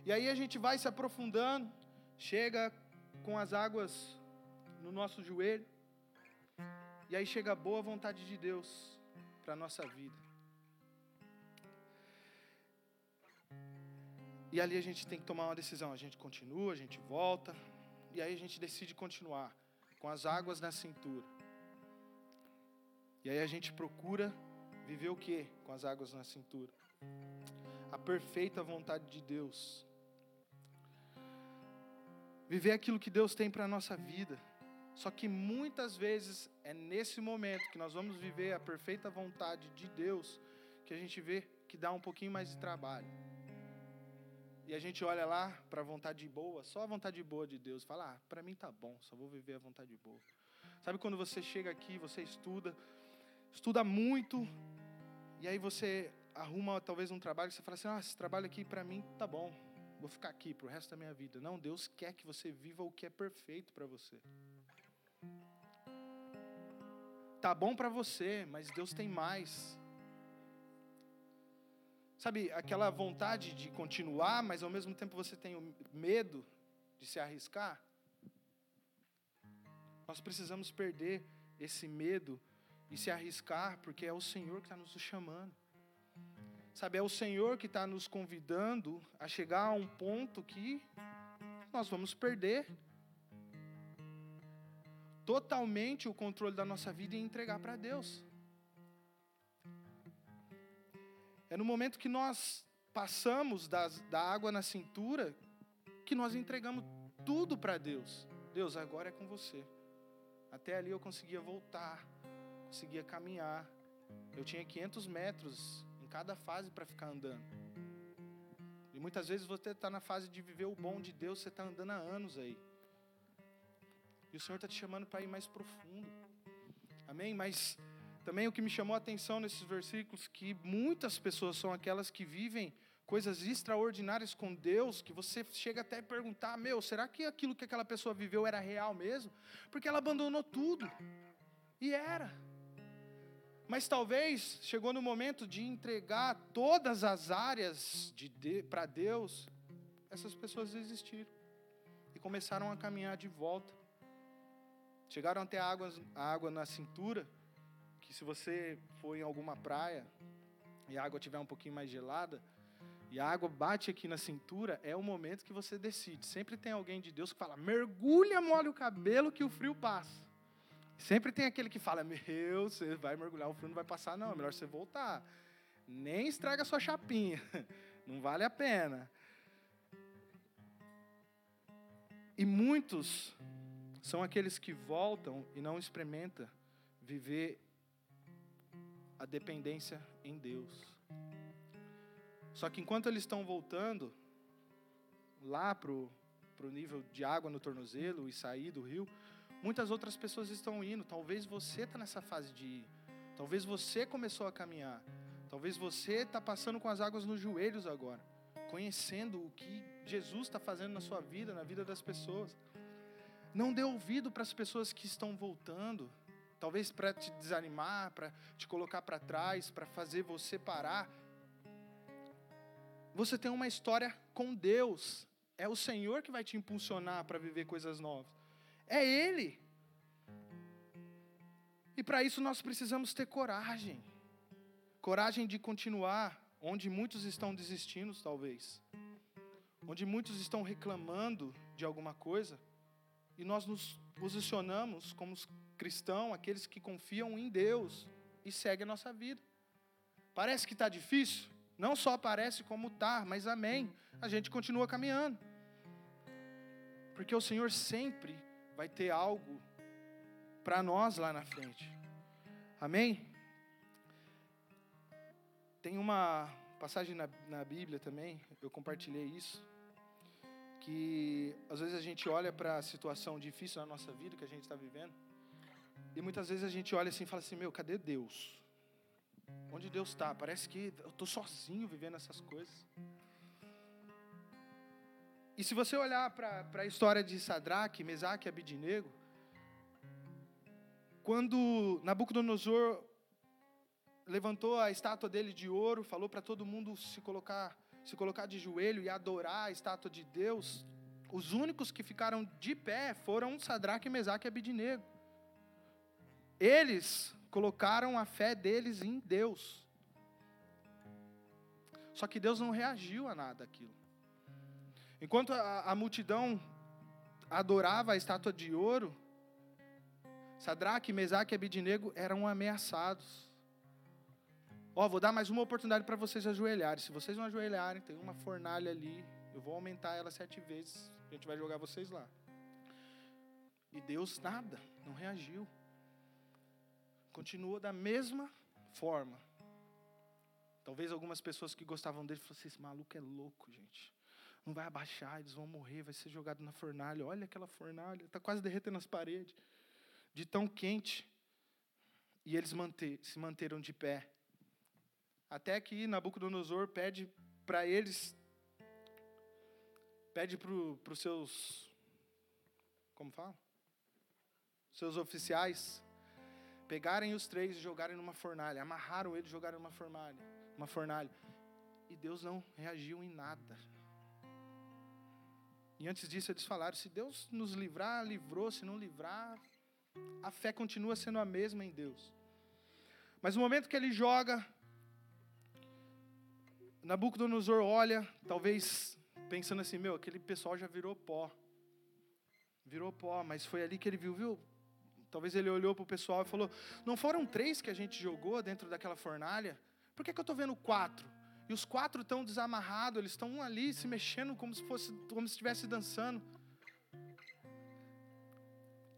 E 0.07 0.11
aí 0.11 0.30
a 0.30 0.35
gente 0.35 0.57
vai 0.57 0.78
se 0.78 0.88
aprofundando, 0.88 1.70
chega 2.16 2.72
com 3.22 3.38
as 3.38 3.52
águas 3.52 4.18
no 4.83 4.90
nosso 4.90 5.22
joelho, 5.22 5.66
e 7.11 7.14
aí 7.14 7.26
chega 7.26 7.52
a 7.52 7.54
boa 7.54 7.83
vontade 7.83 8.24
de 8.24 8.38
Deus 8.38 8.98
para 9.44 9.52
a 9.52 9.57
nossa 9.57 9.87
vida. 9.88 10.24
E 14.55 14.61
ali 14.61 14.77
a 14.77 14.81
gente 14.81 15.05
tem 15.05 15.19
que 15.19 15.27
tomar 15.31 15.47
uma 15.47 15.57
decisão. 15.57 15.90
A 15.90 15.97
gente 15.97 16.17
continua, 16.17 16.73
a 16.73 16.77
gente 16.77 16.97
volta. 17.09 17.53
E 18.14 18.23
aí 18.23 18.33
a 18.33 18.38
gente 18.38 18.61
decide 18.61 18.95
continuar 18.95 19.49
com 19.99 20.09
as 20.09 20.25
águas 20.25 20.61
na 20.61 20.71
cintura. 20.71 21.27
E 23.25 23.31
aí 23.31 23.40
a 23.40 23.49
gente 23.49 23.73
procura 23.73 24.33
viver 24.87 25.09
o 25.09 25.17
que 25.17 25.49
com 25.64 25.73
as 25.73 25.85
águas 25.85 26.12
na 26.14 26.23
cintura? 26.23 26.73
A 27.90 27.99
perfeita 27.99 28.62
vontade 28.62 29.09
de 29.09 29.21
Deus. 29.21 29.85
Viver 32.49 32.71
aquilo 32.71 33.01
que 33.01 33.11
Deus 33.11 33.35
tem 33.35 33.51
para 33.51 33.64
a 33.64 33.73
nossa 33.77 33.97
vida. 33.97 34.38
Só 34.95 35.11
que 35.11 35.27
muitas 35.27 35.97
vezes 35.97 36.49
é 36.62 36.73
nesse 36.73 37.21
momento 37.21 37.69
que 37.73 37.79
nós 37.85 37.93
vamos 37.93 38.14
viver 38.14 38.53
a 38.53 38.61
perfeita 38.61 39.11
vontade 39.11 39.69
de 39.71 39.88
Deus 39.88 40.40
que 40.87 40.95
a 40.95 40.97
gente 40.97 41.21
vê 41.21 41.43
que 41.67 41.77
dá 41.77 41.90
um 41.90 41.99
pouquinho 41.99 42.31
mais 42.31 42.51
de 42.51 42.57
trabalho. 42.57 43.34
E 44.66 44.74
a 44.74 44.79
gente 44.79 45.05
olha 45.05 45.27
lá 45.27 45.50
para 45.68 45.83
a 45.83 45.85
vontade 45.85 46.27
boa, 46.29 46.64
só 46.64 46.83
a 46.83 46.87
vontade 46.87 47.22
boa 47.22 47.46
de 47.46 47.59
Deus. 47.59 47.85
Fala, 47.85 48.14
ah, 48.14 48.20
para 48.29 48.42
mim 48.42 48.55
tá 48.55 48.72
bom, 48.72 48.96
só 49.00 49.14
vou 49.14 49.29
viver 49.29 49.55
a 49.55 49.59
vontade 49.59 49.96
boa. 49.98 50.20
Sabe 50.81 50.98
quando 50.98 51.16
você 51.16 51.42
chega 51.42 51.70
aqui, 51.70 51.98
você 51.98 52.22
estuda, 52.22 52.74
estuda 53.53 53.85
muito, 53.85 54.48
e 55.40 55.46
aí 55.46 55.59
você 55.59 56.12
arruma 56.35 56.81
talvez 56.81 57.11
um 57.11 57.20
trabalho, 57.20 57.53
você 57.53 57.62
fala 57.62 57.74
assim, 57.74 57.88
ah, 57.88 57.98
esse 57.98 58.16
trabalho 58.16 58.46
aqui 58.46 58.64
para 58.64 58.83
mim 58.83 59.05
tá 59.18 59.27
bom, 59.27 59.53
vou 60.00 60.09
ficar 60.09 60.31
aqui 60.31 60.55
pro 60.55 60.66
resto 60.66 60.90
da 60.90 60.96
minha 60.96 61.12
vida. 61.12 61.38
Não, 61.40 61.59
Deus 61.59 61.87
quer 61.87 62.14
que 62.14 62.27
você 62.27 62.50
viva 62.50 62.83
o 62.83 62.90
que 62.90 63.07
é 63.07 63.11
perfeito 63.11 63.72
para 63.72 63.87
você. 63.87 64.20
Tá 67.40 67.55
bom 67.55 67.77
para 67.77 67.90
você, 67.90 68.46
mas 68.50 68.70
Deus 68.70 68.94
tem 68.94 69.07
mais. 69.07 69.79
Sabe, 72.25 72.51
aquela 72.53 72.89
vontade 72.89 73.55
de 73.55 73.69
continuar, 73.69 74.43
mas 74.43 74.63
ao 74.63 74.71
mesmo 74.71 74.95
tempo 74.95 75.15
você 75.15 75.37
tem 75.37 75.57
o 75.57 75.75
medo 75.93 76.43
de 76.99 77.07
se 77.07 77.21
arriscar? 77.21 77.79
Nós 80.09 80.23
precisamos 80.23 80.71
perder 80.71 81.23
esse 81.61 81.87
medo 81.87 82.41
e 82.91 82.97
se 82.97 83.11
arriscar, 83.11 83.79
porque 83.83 84.07
é 84.07 84.13
o 84.15 84.23
Senhor 84.23 84.63
que 84.63 84.69
está 84.69 84.75
nos 84.75 84.93
chamando. 84.93 85.55
Sabe, 86.73 86.97
é 86.97 87.03
o 87.03 87.11
Senhor 87.11 87.59
que 87.59 87.67
está 87.67 87.87
nos 87.87 88.09
convidando 88.09 89.07
a 89.21 89.29
chegar 89.29 89.67
a 89.67 89.73
um 89.73 89.87
ponto 89.87 90.43
que 90.43 90.83
nós 91.71 91.89
vamos 91.91 92.15
perder 92.15 92.67
totalmente 95.27 96.09
o 96.09 96.15
controle 96.15 96.57
da 96.57 96.65
nossa 96.65 96.91
vida 96.91 97.17
e 97.17 97.21
entregar 97.21 97.59
para 97.59 97.77
Deus. 97.77 98.25
É 101.55 101.57
no 101.57 101.64
momento 101.64 102.01
que 102.01 102.09
nós 102.09 102.64
passamos 102.93 103.69
das, 103.69 104.01
da 104.11 104.21
água 104.21 104.51
na 104.51 104.61
cintura 104.61 105.33
que 106.05 106.12
nós 106.12 106.35
entregamos 106.35 106.85
tudo 107.25 107.57
para 107.57 107.79
Deus. 107.79 108.27
Deus, 108.53 108.77
agora 108.77 109.11
é 109.11 109.12
com 109.12 109.29
você. 109.29 109.64
Até 110.51 110.77
ali 110.77 110.90
eu 110.90 110.99
conseguia 110.99 111.40
voltar, 111.40 112.05
conseguia 112.67 113.05
caminhar. 113.05 113.64
Eu 114.37 114.45
tinha 114.45 114.64
500 114.64 115.07
metros 115.07 115.87
em 116.03 116.09
cada 116.09 116.35
fase 116.35 116.73
para 116.73 116.85
ficar 116.85 117.07
andando. 117.07 117.47
E 118.93 118.99
muitas 118.99 119.29
vezes 119.29 119.47
você 119.47 119.71
está 119.71 119.88
na 119.88 120.01
fase 120.01 120.29
de 120.29 120.43
viver 120.43 120.64
o 120.64 120.75
bom 120.75 121.01
de 121.01 121.12
Deus, 121.12 121.38
você 121.38 121.51
está 121.51 121.62
andando 121.62 121.93
há 121.93 121.99
anos 121.99 122.37
aí. 122.37 122.59
E 124.33 124.37
o 124.37 124.40
Senhor 124.40 124.57
está 124.57 124.67
te 124.67 124.75
chamando 124.75 125.07
para 125.07 125.23
ir 125.23 125.29
mais 125.29 125.47
profundo. 125.47 126.11
Amém? 127.07 127.33
Mas 127.33 127.79
também 128.25 128.49
o 128.49 128.53
que 128.53 128.63
me 128.63 128.71
chamou 128.71 128.95
a 128.95 128.99
atenção 128.99 129.39
nesses 129.39 129.63
versículos 129.63 130.27
que 130.27 130.55
muitas 130.65 131.19
pessoas 131.19 131.57
são 131.57 131.73
aquelas 131.73 132.11
que 132.11 132.25
vivem 132.25 132.73
coisas 133.05 133.43
extraordinárias 133.43 134.35
com 134.35 134.55
Deus, 134.55 135.03
que 135.03 135.13
você 135.13 135.47
chega 135.51 135.83
até 135.83 135.99
a 135.99 136.03
perguntar: 136.03 136.57
"Meu, 136.57 136.81
será 136.81 137.07
que 137.07 137.25
aquilo 137.25 137.55
que 137.55 137.67
aquela 137.67 137.85
pessoa 137.85 138.15
viveu 138.15 138.47
era 138.47 138.59
real 138.59 138.95
mesmo?" 138.95 139.31
Porque 139.71 139.87
ela 139.87 139.99
abandonou 139.99 140.43
tudo. 140.43 140.91
E 141.81 141.93
era. 141.93 142.35
Mas 143.69 143.87
talvez 143.87 144.59
chegou 144.63 144.93
no 144.93 145.03
momento 145.03 145.47
de 145.47 145.63
entregar 145.63 146.35
todas 146.55 147.05
as 147.05 147.31
áreas 147.31 148.13
de, 148.17 148.29
de 148.29 148.63
para 148.63 148.87
Deus, 148.87 149.49
essas 150.11 150.35
pessoas 150.35 150.73
desistiram 150.73 151.31
e 152.15 152.19
começaram 152.19 152.73
a 152.73 152.77
caminhar 152.77 153.17
de 153.17 153.29
volta. 153.29 153.73
Chegaram 155.11 155.43
até 155.43 155.59
a 155.59 155.67
água, 155.67 155.93
a 156.15 156.33
água 156.33 156.51
na 156.51 156.65
cintura 156.65 157.29
que 158.07 158.14
se 158.14 158.25
você 158.25 158.79
for 159.01 159.17
em 159.17 159.23
alguma 159.23 159.57
praia 159.57 160.07
e 160.88 160.99
a 160.99 161.05
água 161.05 161.19
estiver 161.19 161.38
um 161.38 161.47
pouquinho 161.47 161.75
mais 161.75 161.90
gelada, 161.90 162.40
e 163.11 163.21
a 163.21 163.29
água 163.29 163.49
bate 163.49 163.90
aqui 163.90 164.09
na 164.09 164.17
cintura, 164.17 164.81
é 164.83 164.97
o 164.97 165.03
momento 165.03 165.45
que 165.45 165.53
você 165.53 165.79
decide. 165.79 166.27
Sempre 166.27 166.57
tem 166.57 166.73
alguém 166.73 167.01
de 167.01 167.12
Deus 167.12 167.33
que 167.33 167.38
fala: 167.38 167.57
mergulha, 167.57 168.40
molha 168.40 168.69
o 168.69 168.75
cabelo 168.75 169.31
que 169.31 169.45
o 169.45 169.49
frio 169.49 169.75
passa. 169.75 170.21
Sempre 170.99 171.31
tem 171.31 171.47
aquele 171.47 171.71
que 171.71 171.79
fala: 171.79 172.03
meu, 172.03 172.69
você 172.69 172.97
vai 172.97 173.17
mergulhar, 173.17 173.49
o 173.49 173.55
frio 173.55 173.69
não 173.69 173.75
vai 173.75 173.85
passar, 173.85 174.17
não, 174.17 174.33
é 174.33 174.35
melhor 174.35 174.53
você 174.53 174.67
voltar. 174.67 175.25
Nem 175.87 176.27
estraga 176.27 176.62
a 176.62 176.64
sua 176.64 176.81
chapinha, 176.81 177.40
não 178.07 178.21
vale 178.21 178.43
a 178.43 178.51
pena. 178.51 179.09
E 182.37 182.45
muitos 182.45 183.37
são 184.03 184.23
aqueles 184.23 184.59
que 184.59 184.73
voltam 184.73 185.47
e 185.55 185.61
não 185.61 185.79
experimentam 185.79 186.49
viver 187.01 187.63
a 189.18 189.24
dependência 189.24 190.00
em 190.22 190.38
Deus. 190.38 190.70
Só 192.53 192.70
que 192.70 192.81
enquanto 192.81 193.09
eles 193.09 193.22
estão 193.22 193.44
voltando 193.44 194.12
lá 195.42 195.74
para 195.74 195.90
o 195.90 196.11
nível 196.70 197.03
de 197.12 197.24
água 197.24 197.50
no 197.50 197.61
tornozelo 197.61 198.29
e 198.29 198.33
sair 198.33 198.70
do 198.70 198.81
rio, 198.81 199.09
muitas 199.62 199.90
outras 199.90 200.16
pessoas 200.16 200.50
estão 200.50 200.83
indo. 200.83 201.05
Talvez 201.05 201.44
você 201.44 201.83
está 201.83 201.98
nessa 201.98 202.20
fase 202.20 202.53
de 202.53 202.64
ir. 202.64 202.87
Talvez 203.37 203.64
você 203.64 204.07
começou 204.07 204.46
a 204.46 204.53
caminhar. 204.53 205.03
Talvez 205.50 205.77
você 205.77 206.22
está 206.22 206.40
passando 206.40 206.81
com 206.81 206.88
as 206.88 207.00
águas 207.00 207.24
nos 207.24 207.40
joelhos 207.40 207.87
agora, 207.87 208.20
conhecendo 208.70 209.38
o 209.44 209.50
que 209.53 209.85
Jesus 210.05 210.48
está 210.48 210.59
fazendo 210.59 210.92
na 210.92 211.00
sua 211.00 211.20
vida, 211.20 211.55
na 211.55 211.62
vida 211.62 211.85
das 211.85 212.03
pessoas. 212.03 212.57
Não 213.53 213.72
dê 213.72 213.85
ouvido 213.85 214.33
para 214.33 214.42
as 214.42 214.53
pessoas 214.53 214.92
que 214.92 215.07
estão 215.07 215.37
voltando, 215.37 216.11
talvez 216.64 216.90
para 216.90 217.12
te 217.12 217.31
desanimar, 217.33 218.11
para 218.12 218.33
te 218.57 218.66
colocar 218.66 219.03
para 219.03 219.18
trás, 219.18 219.70
para 219.70 219.85
fazer 219.85 220.22
você 220.22 220.59
parar. 220.59 221.07
Você 223.14 223.37
tem 223.37 223.50
uma 223.50 223.68
história 223.68 224.16
com 224.33 224.55
Deus. 224.55 225.27
É 225.59 225.68
o 225.68 225.77
Senhor 225.77 226.22
que 226.22 226.31
vai 226.31 226.42
te 226.42 226.57
impulsionar 226.57 227.22
para 227.27 227.38
viver 227.38 227.66
coisas 227.66 228.00
novas. 228.00 228.33
É 228.87 229.05
Ele. 229.05 229.61
E 231.98 232.03
para 232.03 232.22
isso 232.22 232.40
nós 232.40 232.62
precisamos 232.62 233.12
ter 233.12 233.27
coragem. 233.27 234.03
Coragem 235.03 235.46
de 235.46 235.59
continuar 235.59 236.42
onde 236.62 236.88
muitos 236.88 237.24
estão 237.24 237.55
desistindo, 237.55 238.14
talvez. 238.22 238.81
Onde 239.87 240.07
muitos 240.07 240.40
estão 240.40 240.62
reclamando 240.62 241.55
de 241.77 241.85
alguma 241.85 242.14
coisa. 242.14 242.59
E 243.37 243.44
nós 243.44 243.66
nos 243.66 244.00
posicionamos 244.16 245.12
como 245.12 245.37
cristão, 245.85 246.33
aqueles 246.33 246.66
que 246.66 246.81
confiam 246.81 247.38
em 247.38 247.51
Deus 247.51 248.09
e 248.42 248.51
seguem 248.51 248.85
a 248.85 248.92
nossa 248.94 249.12
vida. 249.12 249.42
Parece 250.35 250.66
que 250.66 250.73
está 250.73 250.88
difícil? 250.88 251.51
Não 251.77 251.94
só 251.94 252.16
parece 252.16 252.64
como 252.64 252.87
está, 252.88 253.23
mas 253.27 253.47
amém. 253.47 253.92
A 254.18 254.29
gente 254.33 254.49
continua 254.57 254.87
caminhando. 254.88 255.38
Porque 257.14 257.35
o 257.35 257.40
Senhor 257.49 257.70
sempre 257.70 258.35
vai 258.75 258.88
ter 258.88 259.11
algo 259.11 259.61
para 260.66 260.83
nós 260.83 261.18
lá 261.18 261.31
na 261.35 261.44
frente. 261.44 261.85
Amém? 262.81 263.11
Tem 265.83 265.99
uma 265.99 266.49
passagem 266.81 267.14
na, 267.14 267.29
na 267.47 267.62
Bíblia 267.62 267.99
também, 268.01 268.40
eu 268.62 268.70
compartilhei 268.70 269.27
isso, 269.40 269.62
que 270.81 271.55
às 271.68 271.81
vezes 271.81 271.94
a 271.94 272.01
gente 272.01 272.27
olha 272.29 272.51
para 272.53 272.79
a 272.79 272.83
situação 272.83 273.38
difícil 273.38 273.83
na 273.83 273.87
nossa 273.87 274.11
vida 274.12 274.35
que 274.35 274.44
a 274.44 274.53
gente 274.55 274.62
está 274.62 274.77
vivendo, 274.87 275.14
e 276.16 276.22
muitas 276.22 276.48
vezes 276.48 276.64
a 276.64 276.68
gente 276.68 276.94
olha 276.94 277.09
assim 277.09 277.24
e 277.24 277.27
fala 277.27 277.40
assim: 277.40 277.57
meu, 277.57 277.72
cadê 277.72 277.98
Deus? 277.98 278.62
Onde 279.70 279.90
Deus 279.90 280.11
está? 280.11 280.35
Parece 280.35 280.68
que 280.68 280.92
eu 280.98 281.11
estou 281.11 281.27
sozinho 281.27 281.87
vivendo 281.88 282.16
essas 282.16 282.40
coisas. 282.40 282.87
E 285.57 285.62
se 285.62 285.74
você 285.74 285.96
olhar 285.96 286.31
para 286.31 286.83
a 286.83 286.87
história 286.87 287.22
de 287.22 287.38
Sadraque, 287.38 288.03
Mesaque 288.03 288.48
e 288.48 288.50
Abidinego, 288.50 289.09
quando 291.22 292.00
Nabucodonosor 292.03 293.03
levantou 294.27 294.81
a 294.81 294.90
estátua 294.90 295.29
dele 295.29 295.53
de 295.53 295.68
ouro, 295.68 296.03
falou 296.03 296.29
para 296.29 296.42
todo 296.42 296.66
mundo 296.66 296.96
se 296.96 297.20
colocar, 297.20 297.77
se 298.05 298.16
colocar 298.16 298.46
de 298.46 298.59
joelho 298.59 299.03
e 299.03 299.09
adorar 299.09 299.68
a 299.68 299.70
estátua 299.70 300.11
de 300.11 300.24
Deus, 300.24 300.85
os 301.33 301.53
únicos 301.53 301.90
que 301.90 302.03
ficaram 302.03 302.44
de 302.59 302.74
pé 302.74 303.14
foram 303.14 303.59
Sadraque, 303.59 304.09
Mesaque 304.09 304.46
e 304.46 304.48
Abidinego. 304.48 305.13
Eles 306.59 307.35
colocaram 307.51 308.19
a 308.19 308.25
fé 308.25 308.55
deles 308.55 309.03
em 309.03 309.21
Deus. 309.21 309.85
Só 312.12 312.27
que 312.27 312.38
Deus 312.38 312.61
não 312.61 312.71
reagiu 312.71 313.29
a 313.29 313.35
nada 313.35 313.64
aquilo. 313.64 313.95
Enquanto 315.21 315.53
a, 315.53 315.83
a 315.83 315.95
multidão 315.95 316.61
adorava 317.51 318.12
a 318.12 318.17
estátua 318.17 318.53
de 318.53 318.75
ouro, 318.75 319.14
Sadraque, 320.59 321.12
Mesaque 321.12 321.55
e 321.55 321.57
Abidinego 321.57 322.12
eram 322.14 322.47
ameaçados. 322.47 323.51
Ó, 324.97 325.05
oh, 325.05 325.09
vou 325.09 325.19
dar 325.19 325.33
mais 325.33 325.51
uma 325.51 325.62
oportunidade 325.62 326.05
para 326.05 326.17
vocês 326.17 326.47
ajoelharem. 326.47 327.03
Se 327.03 327.11
vocês 327.11 327.37
não 327.37 327.45
ajoelharem, 327.45 328.01
tem 328.01 328.17
uma 328.17 328.35
fornalha 328.35 328.90
ali. 328.90 329.25
Eu 329.53 329.61
vou 329.61 329.75
aumentar 329.75 330.14
ela 330.14 330.31
sete 330.31 330.61
vezes. 330.61 331.12
A 331.29 331.35
gente 331.35 331.47
vai 331.47 331.59
jogar 331.59 331.79
vocês 331.79 332.11
lá. 332.11 332.29
E 333.93 334.01
Deus 334.01 334.40
nada, 334.40 334.81
não 335.05 335.12
reagiu. 335.12 335.67
Continua 337.35 337.81
da 337.81 337.92
mesma 337.92 338.49
forma. 338.92 339.37
Talvez 340.85 341.11
algumas 341.11 341.40
pessoas 341.40 341.75
que 341.75 341.85
gostavam 341.85 342.25
dele 342.25 342.38
fossem 342.38 342.68
esse 342.68 342.81
maluco 342.81 343.16
é 343.18 343.20
louco, 343.20 343.73
gente. 343.73 344.14
não 344.64 344.73
vai 344.73 344.87
abaixar, 344.87 345.40
eles 345.40 345.53
vão 345.53 345.66
morrer, 345.66 346.03
vai 346.03 346.14
ser 346.14 346.29
jogado 346.29 346.62
na 346.62 346.70
fornalha. 346.70 347.27
Olha 347.27 347.44
aquela 347.44 347.66
fornalha, 347.66 348.23
está 348.25 348.38
quase 348.38 348.62
derretendo 348.62 348.99
as 348.99 349.07
paredes, 349.07 349.53
de 350.33 350.47
tão 350.47 350.68
quente. 350.68 351.29
E 352.47 352.57
eles 352.57 352.73
manter, 352.73 353.18
se 353.25 353.37
manteram 353.37 353.81
de 353.81 353.92
pé. 353.92 354.31
Até 355.51 355.81
que 355.81 356.07
Nabucodonosor 356.07 356.87
pede 356.87 357.29
para 357.66 357.85
eles, 357.85 358.37
pede 360.33 360.57
para 360.57 360.70
os 360.70 361.18
seus, 361.18 361.90
como 363.12 363.33
fala? 363.33 363.59
Seus 364.92 365.16
oficiais, 365.16 366.04
pegarem 366.85 367.35
os 367.35 367.47
três 367.47 367.77
e 367.77 367.81
jogarem 367.81 368.16
numa 368.16 368.33
fornalha. 368.33 368.83
Amarraram 368.83 369.37
eles 369.37 369.49
e 369.49 369.53
jogaram 369.53 369.79
numa 369.79 369.90
fornalha. 369.90 370.38
Uma 370.77 370.87
fornalha. 370.87 371.31
E 372.09 372.16
Deus 372.16 372.42
não 372.44 372.62
reagiu 372.77 373.23
em 373.23 373.31
nada. 373.35 373.77
E 375.99 376.09
antes 376.09 376.29
disso 376.29 376.53
eles 376.53 376.64
falaram: 376.64 376.97
se 376.97 377.09
Deus 377.09 377.49
nos 377.51 377.73
livrar, 377.73 378.25
livrou, 378.25 378.70
se 378.70 378.85
não 378.85 378.99
livrar, 378.99 379.59
a 380.42 380.51
fé 380.51 380.73
continua 380.73 381.16
sendo 381.16 381.38
a 381.38 381.44
mesma 381.44 381.85
em 381.85 381.90
Deus. 381.90 382.33
Mas 383.40 383.57
no 383.57 383.62
momento 383.62 383.88
que 383.88 383.97
ele 383.97 384.12
joga, 384.12 384.64
Nabucodonosor 387.03 387.83
olha, 387.83 388.27
talvez 388.47 389.18
pensando 389.49 389.81
assim: 389.81 389.99
meu, 389.99 390.14
aquele 390.14 390.38
pessoal 390.38 390.77
já 390.77 390.87
virou 390.87 391.14
pó. 391.14 391.51
Virou 392.85 393.12
pó, 393.12 393.42
mas 393.42 393.64
foi 393.64 393.83
ali 393.83 393.99
que 393.99 394.09
ele 394.09 394.16
viu, 394.16 394.35
viu? 394.35 394.61
Talvez 395.35 395.53
ele 395.57 395.68
olhou 395.68 395.97
para 395.97 396.05
o 396.05 396.07
pessoal 396.07 396.42
e 396.42 396.44
falou: 396.44 396.70
não 397.05 397.16
foram 397.16 397.44
três 397.44 397.81
que 397.83 397.90
a 397.90 397.92
gente 398.01 398.23
jogou 398.23 398.62
dentro 398.62 398.88
daquela 398.88 399.16
fornalha? 399.16 399.77
Por 400.14 400.25
que, 400.25 400.33
que 400.33 400.38
eu 400.38 400.44
estou 400.44 400.55
vendo 400.55 400.77
quatro? 400.77 401.27
E 401.68 401.73
os 401.73 401.85
quatro 401.85 402.23
estão 402.23 402.44
desamarrados, 402.44 403.18
eles 403.18 403.33
estão 403.33 403.61
ali 403.61 403.92
se 403.92 404.07
mexendo 404.07 404.55
como 404.55 404.73
se 404.73 404.85
fosse, 404.85 405.11
como 405.29 405.49
se 405.49 405.55
estivesse 405.55 405.88
dançando. 405.88 406.40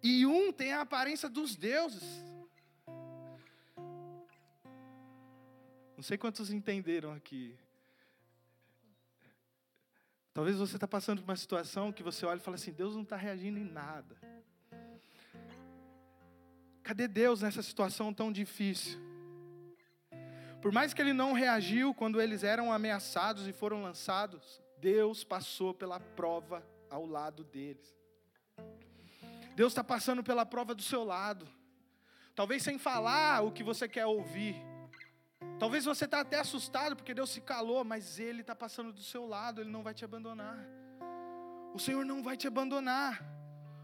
E 0.03 0.25
um 0.25 0.51
tem 0.51 0.73
a 0.73 0.81
aparência 0.81 1.29
dos 1.29 1.55
deuses. 1.55 2.25
Não 5.99 6.03
sei 6.03 6.17
quantos 6.17 6.51
entenderam 6.51 7.13
aqui. 7.13 7.55
Talvez 10.33 10.57
você 10.57 10.79
está 10.79 10.89
passando 10.89 11.21
por 11.21 11.29
uma 11.29 11.37
situação 11.37 11.93
que 11.93 12.03
você 12.03 12.25
olha 12.25 12.39
e 12.39 12.43
fala 12.43 12.55
assim: 12.55 12.73
Deus 12.73 12.95
não 12.95 13.03
está 13.03 13.17
reagindo 13.17 13.59
em 13.59 13.65
nada. 13.65 14.17
Cadê 16.87 17.09
Deus 17.09 17.43
nessa 17.43 17.65
situação 17.65 18.15
tão 18.15 18.31
difícil? 18.31 19.01
Por 20.63 20.71
mais 20.71 20.95
que 20.95 21.03
ele 21.03 21.13
não 21.13 21.33
reagiu 21.33 21.93
quando 21.93 22.21
eles 22.21 22.45
eram 22.45 22.73
ameaçados 22.73 23.49
e 23.49 23.53
foram 23.53 23.83
lançados, 23.83 24.63
Deus 24.79 25.25
passou 25.25 25.75
pela 25.75 25.99
prova 25.99 26.65
ao 26.89 27.05
lado 27.05 27.43
deles. 27.43 27.93
Deus 29.57 29.73
está 29.73 29.83
passando 29.83 30.23
pela 30.23 30.47
prova 30.47 30.77
do 30.77 30.83
seu 30.83 31.03
lado. 31.03 31.49
Talvez 32.37 32.63
sem 32.63 32.79
falar 32.79 33.43
o 33.43 33.51
que 33.51 33.65
você 33.65 33.89
quer 33.89 34.07
ouvir. 34.07 34.55
Talvez 35.59 35.85
você 35.85 36.05
está 36.05 36.21
até 36.21 36.39
assustado 36.39 36.95
porque 36.95 37.13
Deus 37.13 37.31
se 37.31 37.41
calou, 37.41 37.83
mas 37.83 38.21
Ele 38.21 38.43
está 38.43 38.55
passando 38.55 38.93
do 38.93 39.03
seu 39.03 39.27
lado, 39.27 39.61
Ele 39.61 39.71
não 39.71 39.83
vai 39.83 39.93
te 39.93 40.05
abandonar. 40.05 40.57
O 41.75 41.81
Senhor 41.81 42.05
não 42.05 42.23
vai 42.23 42.37
te 42.37 42.47
abandonar. 42.47 43.21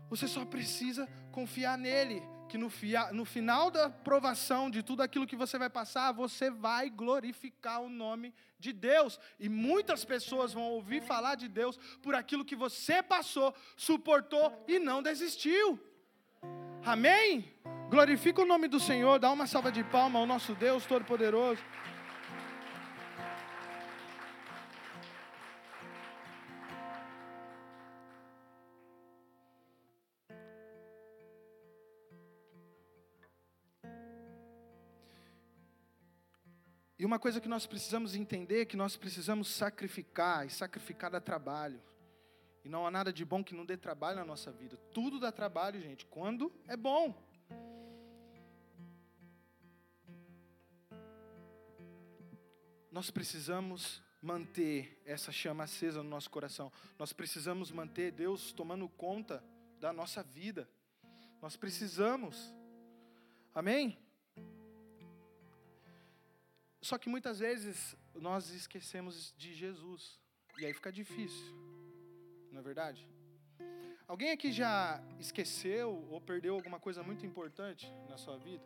Você 0.09 0.29
só 0.29 0.45
precisa 0.45 1.09
confiar 1.33 1.77
nele 1.77 2.23
que 2.53 2.59
no, 2.59 2.69
fia, 2.69 3.11
no 3.13 3.25
final 3.25 3.71
da 3.71 3.89
provação 3.89 4.69
de 4.69 4.83
tudo 4.83 5.03
aquilo 5.03 5.27
que 5.27 5.35
você 5.35 5.57
vai 5.59 5.71
passar, 5.71 6.13
você 6.13 6.51
vai 6.51 6.91
glorificar 6.91 7.81
o 7.81 7.89
nome 7.89 8.35
de 8.59 8.75
Deus. 8.75 9.19
E 9.41 9.49
muitas 9.49 10.05
pessoas 10.05 10.53
vão 10.53 10.65
ouvir 10.65 11.01
falar 11.01 11.35
de 11.35 11.49
Deus 11.49 11.79
por 12.03 12.15
aquilo 12.15 12.45
que 12.45 12.55
você 12.55 13.03
passou, 13.03 13.55
suportou 13.75 14.63
e 14.69 14.79
não 14.79 15.03
desistiu. 15.03 15.81
Amém? 16.85 17.51
Glorifica 17.89 18.43
o 18.43 18.47
nome 18.47 18.69
do 18.69 18.79
Senhor, 18.79 19.19
dá 19.19 19.33
uma 19.33 19.47
salva 19.47 19.73
de 19.73 19.83
palma 19.85 20.19
ao 20.19 20.27
nosso 20.27 20.55
Deus 20.55 20.85
Todo-Poderoso. 20.85 21.63
E 37.03 37.05
uma 37.05 37.19
coisa 37.19 37.41
que 37.41 37.49
nós 37.49 37.67
precisamos 37.67 38.15
entender 38.15 38.61
é 38.61 38.65
que 38.65 38.77
nós 38.77 38.97
precisamos 38.97 39.49
sacrificar, 39.49 40.47
e 40.47 40.51
sacrificar 40.51 41.11
dá 41.11 41.21
trabalho. 41.21 41.83
E 42.65 42.69
não 42.69 42.87
há 42.87 42.93
nada 42.93 43.13
de 43.13 43.25
bom 43.25 43.43
que 43.43 43.57
não 43.57 43.67
dê 43.67 43.77
trabalho 43.77 44.21
na 44.21 44.25
nossa 44.25 44.53
vida. 44.53 44.77
Tudo 44.95 45.19
dá 45.19 45.33
trabalho, 45.33 45.81
gente, 45.81 46.07
quando 46.07 46.53
é 46.69 46.77
bom. 46.77 47.13
Nós 52.89 53.11
precisamos 53.11 54.01
manter 54.23 55.03
essa 55.05 55.33
chama 55.33 55.65
acesa 55.65 56.05
no 56.05 56.09
nosso 56.09 56.31
coração. 56.31 56.71
Nós 57.01 57.13
precisamos 57.13 57.73
manter 57.73 58.13
Deus 58.13 58.53
tomando 58.53 58.89
conta 58.89 59.43
da 59.81 59.93
nossa 59.93 60.23
vida. 60.23 60.71
Nós 61.41 61.57
precisamos. 61.57 62.55
Amém? 63.53 63.99
Só 66.83 66.99
que 66.99 67.09
muitas 67.09 67.39
vezes 67.39 67.97
nós 68.15 68.51
esquecemos 68.51 69.33
de 69.39 69.55
Jesus. 69.55 70.21
E 70.59 70.67
aí 70.67 70.75
fica 70.75 70.91
difícil. 70.91 71.55
Não 72.51 72.59
é 72.59 72.63
verdade? 72.63 73.09
Alguém 74.07 74.33
aqui 74.33 74.51
já 74.51 75.01
esqueceu 75.19 76.07
ou 76.11 76.21
perdeu 76.21 76.55
alguma 76.55 76.81
coisa 76.81 77.03
muito 77.03 77.25
importante 77.25 77.91
na 78.09 78.19
sua 78.19 78.37
vida? 78.37 78.65